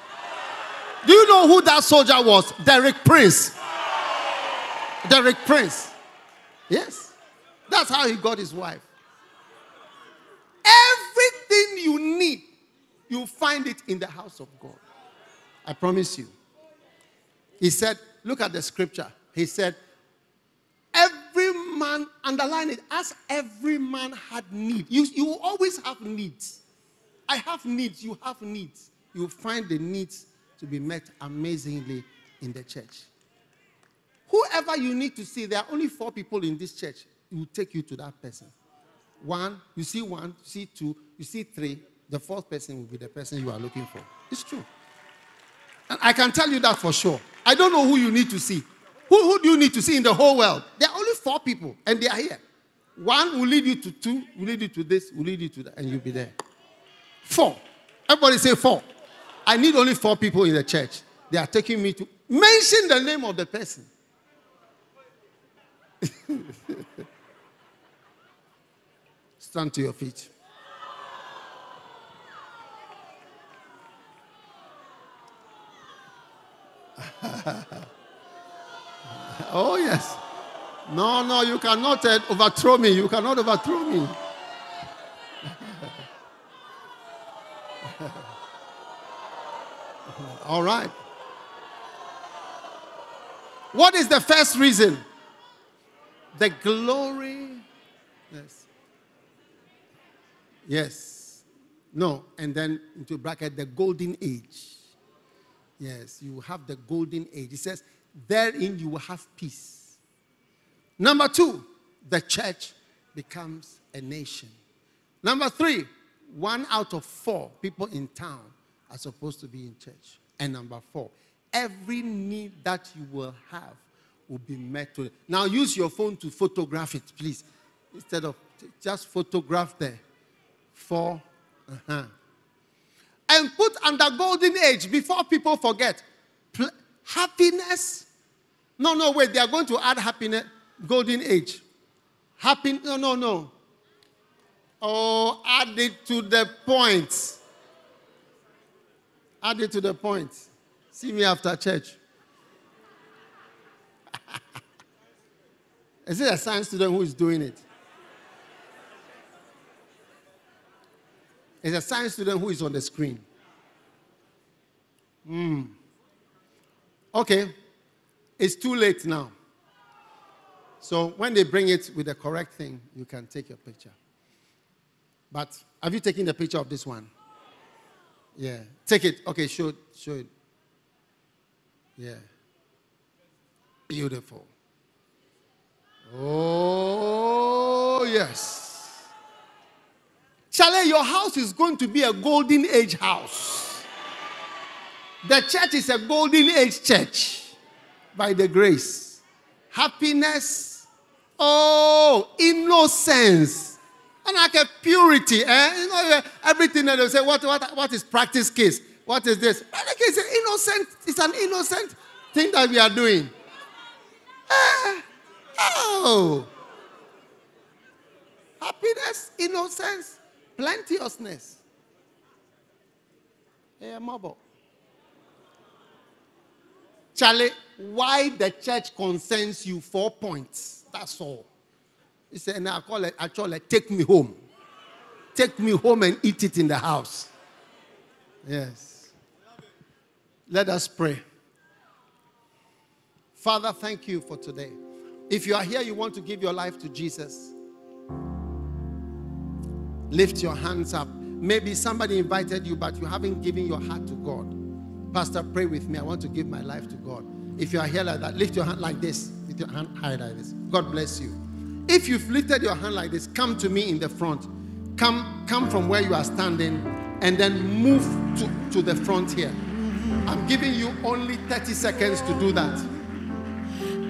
[1.05, 2.51] Do you know who that soldier was?
[2.63, 3.55] Derek Prince.
[5.09, 5.91] Derek Prince.
[6.69, 7.13] Yes.
[7.69, 8.81] That's how he got his wife.
[10.65, 12.43] Everything you need,
[13.07, 14.75] you find it in the house of God.
[15.65, 16.27] I promise you.
[17.59, 19.11] He said, look at the scripture.
[19.33, 19.75] He said,
[20.93, 21.17] every
[21.77, 24.87] man, underline it, as every man had need.
[24.89, 26.61] You, you always have needs.
[27.29, 28.91] I have needs, you have needs.
[29.13, 30.27] You find the needs
[30.59, 32.03] to be met amazingly
[32.41, 33.01] in the church.
[34.29, 37.05] Whoever you need to see, there are only four people in this church.
[37.31, 38.47] It will take you to that person.
[39.23, 41.79] One, you see one, you see two, you see three.
[42.09, 44.01] The fourth person will be the person you are looking for.
[44.31, 44.63] It's true.
[45.89, 47.19] And I can tell you that for sure.
[47.45, 48.63] I don't know who you need to see.
[49.09, 50.63] Who, who do you need to see in the whole world?
[50.77, 52.39] There are only four people, and they are here.
[52.97, 55.63] One will lead you to two, will lead you to this, will lead you to
[55.63, 56.31] that, and you'll be there.
[57.23, 57.55] Four.
[58.09, 58.81] Everybody say four.
[59.45, 61.01] I need only four people in the church.
[61.29, 63.85] They are taking me to mention the name of the person.
[69.39, 70.29] Stand to your feet.
[79.51, 80.15] oh, yes.
[80.91, 82.89] No, no, you cannot uh, overthrow me.
[82.89, 84.07] You cannot overthrow me.
[90.45, 90.89] All right.
[93.73, 94.97] What is the first reason?
[96.37, 97.49] The glory.
[98.33, 98.65] Yes.
[100.67, 101.43] Yes.
[101.93, 102.23] No.
[102.37, 104.75] And then into bracket, the golden age.
[105.79, 106.21] Yes.
[106.21, 107.53] You have the golden age.
[107.53, 107.83] It says,
[108.27, 109.97] therein you will have peace.
[110.97, 111.63] Number two,
[112.09, 112.73] the church
[113.13, 114.49] becomes a nation.
[115.21, 115.85] Number three,
[116.35, 118.41] one out of four people in town
[118.89, 120.19] are supposed to be in church.
[120.39, 121.09] And number four,
[121.51, 123.73] every need that you will have
[124.27, 127.43] will be met Now use your phone to photograph it, please.
[127.93, 128.35] Instead of
[128.81, 129.99] just photograph there.
[130.73, 131.21] 4
[131.69, 132.03] uh-huh.
[133.29, 136.01] And put under golden age before people forget.
[136.53, 136.69] Pl-
[137.03, 138.06] happiness.
[138.77, 140.43] No, no, wait, they are going to add happiness,
[140.85, 141.61] golden age.
[142.37, 143.51] Happy, no, no, no.
[144.81, 147.37] Oh, add it to the point.
[149.41, 150.31] Add it to the point.
[150.91, 151.95] See me after church.
[156.05, 157.59] is it a science student who is doing it?
[161.63, 163.19] It's a science student who is on the screen.
[165.25, 165.63] Hmm.
[167.13, 167.53] Okay.
[168.39, 169.31] It's too late now.
[170.79, 173.91] So when they bring it with the correct thing, you can take your picture.
[175.31, 177.09] But have you taken the picture of this one?
[178.37, 178.59] Yeah.
[178.85, 179.21] Take it.
[179.25, 179.75] Okay, show it.
[179.95, 180.27] Show it.
[181.97, 182.13] Yeah.
[183.87, 184.45] Beautiful.
[186.15, 189.03] Oh, yes.
[190.51, 193.83] Charlie, your house is going to be a golden age house.
[195.27, 197.46] The church is a golden age church
[198.17, 199.21] by the grace.
[199.69, 200.87] Happiness.
[201.39, 203.77] Oh, innocence.
[204.25, 205.43] And like a purity.
[205.45, 205.81] Eh?
[205.81, 208.81] You know, everything that they say, what, what, what is practice case?
[209.05, 209.63] What is this?
[209.99, 211.95] It's an innocent, it's an innocent
[212.33, 213.29] thing that we are doing.
[214.49, 215.01] Eh,
[215.59, 216.47] oh.
[218.59, 220.19] Happiness, innocence,
[220.57, 221.57] plenteousness.
[223.79, 224.37] Yeah, mobile.
[227.15, 230.85] Charlie, why the church concerns you four points.
[230.91, 231.45] That's all.
[232.31, 234.35] He said, now I call it, I call it, take me home.
[235.35, 237.29] Take me home and eat it in the house.
[238.47, 239.09] Yes.
[240.49, 241.21] Let us pray.
[243.35, 244.71] Father, thank you for today.
[245.29, 247.51] If you are here, you want to give your life to Jesus,
[250.09, 251.07] lift your hands up.
[251.07, 254.55] Maybe somebody invited you, but you haven't given your heart to God.
[255.13, 255.99] Pastor, pray with me.
[255.99, 257.25] I want to give my life to God.
[257.57, 259.31] If you are here like that, lift your hand like this.
[259.47, 260.53] Lift your hand high like this.
[260.69, 261.35] God bless you.
[261.89, 264.45] If you've lifted your hand like this, come to me in the front.
[264.97, 266.85] Come, come from where you are standing
[267.21, 268.03] and then move
[268.37, 269.53] to, to the front here.
[270.27, 272.77] I'm giving you only 30 seconds to do that.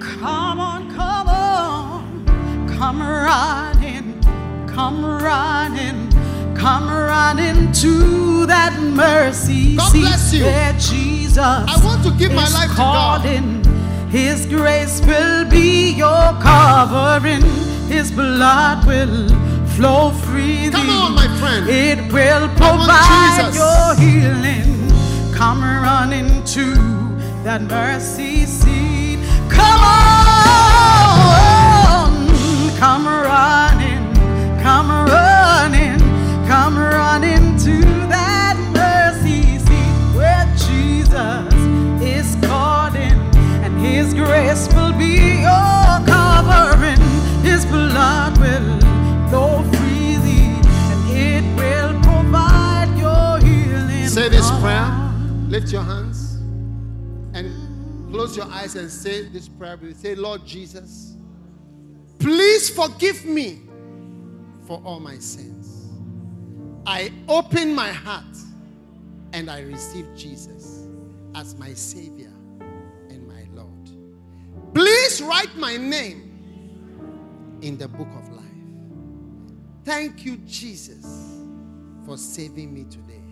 [0.00, 4.20] Come on, come on, come running,
[4.66, 6.10] come running,
[6.58, 10.44] Come running to that mercy God seat bless you.
[10.44, 11.38] where Jesus.
[11.38, 13.62] I want to give my life calling.
[13.62, 14.10] to God.
[14.10, 17.42] His grace will be your covering.
[17.88, 19.28] His blood will
[19.76, 20.70] flow freely.
[20.70, 21.68] Come on, my friend.
[21.68, 24.88] It will provide your healing.
[25.34, 26.74] Come running to
[27.44, 29.18] that mercy seat.
[29.48, 30.26] Come on,
[32.78, 34.12] come running,
[34.62, 35.27] come running.
[44.08, 46.98] His grace will be your covering.
[47.42, 48.80] His blood will
[49.28, 54.08] flow freely, and it will provide your healing.
[54.08, 55.12] Say this prayer.
[55.48, 56.36] Lift your hands
[57.34, 59.78] and close your eyes and say this prayer.
[59.92, 61.14] Say, Lord Jesus,
[62.18, 63.60] please forgive me
[64.66, 65.86] for all my sins.
[66.86, 68.24] I open my heart
[69.34, 70.86] and I receive Jesus
[71.34, 72.32] as my Savior
[75.08, 78.44] Please write my name in the book of life.
[79.82, 81.40] Thank you, Jesus,
[82.04, 83.22] for saving me today.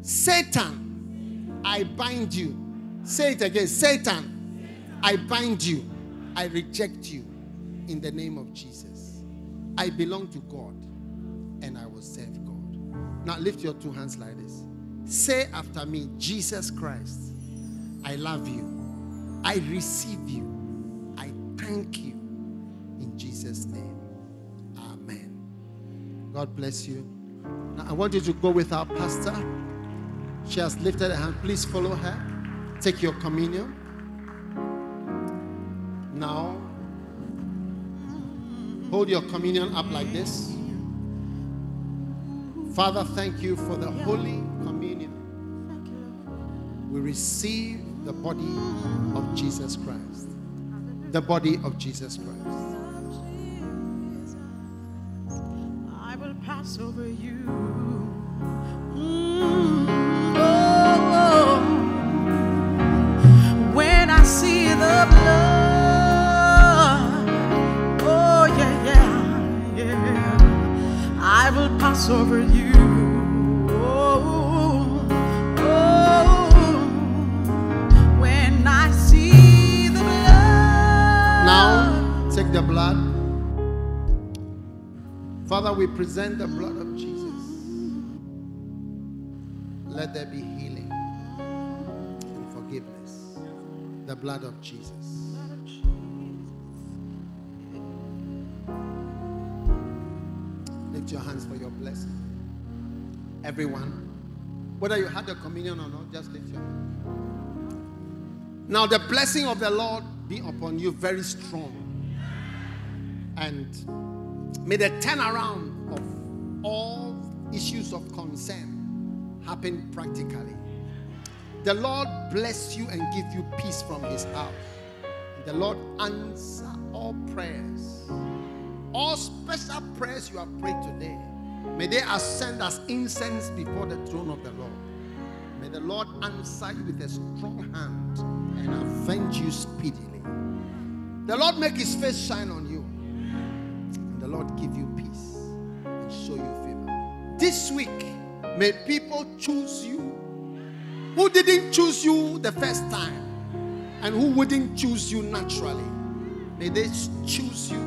[0.00, 2.56] Satan, I bind you.
[3.02, 5.84] Say it again Satan, I bind you.
[6.34, 7.26] I reject you
[7.86, 9.20] in the name of Jesus.
[9.76, 10.74] I belong to God
[11.62, 13.26] and I will serve God.
[13.26, 14.62] Now lift your two hands like this.
[15.04, 17.34] Say after me, Jesus Christ,
[18.06, 19.40] I love you.
[19.44, 20.57] I receive you.
[21.68, 22.12] Thank you.
[22.98, 24.00] In Jesus' name.
[24.78, 26.30] Amen.
[26.32, 27.06] God bless you.
[27.76, 29.36] Now I want you to go with our pastor.
[30.48, 31.34] She has lifted her hand.
[31.42, 32.78] Please follow her.
[32.80, 33.76] Take your communion.
[36.14, 36.56] Now,
[38.90, 40.56] hold your communion up like this.
[42.74, 45.12] Father, thank you for the Holy Communion.
[46.90, 48.56] We receive the body
[49.14, 50.37] of Jesus Christ.
[51.10, 52.46] The body of Jesus Christ.
[56.02, 57.44] I will pass over you.
[58.94, 59.86] Mm,
[60.36, 61.60] oh, oh.
[63.74, 65.18] When I see the blood,
[68.02, 72.77] oh yeah, yeah, yeah, I will pass over you.
[82.48, 82.96] Take the blood.
[85.48, 87.42] Father, we present the blood of Jesus.
[89.86, 90.90] Let there be healing
[91.38, 93.38] and forgiveness.
[94.06, 94.90] The blood of Jesus.
[100.92, 102.14] Lift your hands for your blessing.
[103.44, 104.08] Everyone,
[104.78, 106.84] whether you had the communion or not, just lift your hand.
[108.68, 111.87] Now, the blessing of the Lord be upon you very strong.
[113.40, 117.16] And may the turnaround of all
[117.52, 120.56] issues of concern happen practically.
[121.64, 124.52] The Lord bless you and give you peace from his house.
[125.44, 128.10] The Lord answer all prayers.
[128.92, 131.18] All special prayers you have prayed today.
[131.76, 134.72] May they ascend as incense before the throne of the Lord.
[135.60, 138.18] May the Lord answer you with a strong hand
[138.58, 140.22] and avenge you speedily.
[141.26, 142.77] The Lord make his face shine on you.
[144.28, 145.36] Lord give you peace
[145.84, 147.36] and show you favor.
[147.38, 148.04] This week,
[148.56, 149.98] may people choose you
[151.14, 153.24] who didn't choose you the first time
[154.02, 155.84] and who wouldn't choose you naturally.
[156.58, 156.88] May they
[157.26, 157.78] choose you,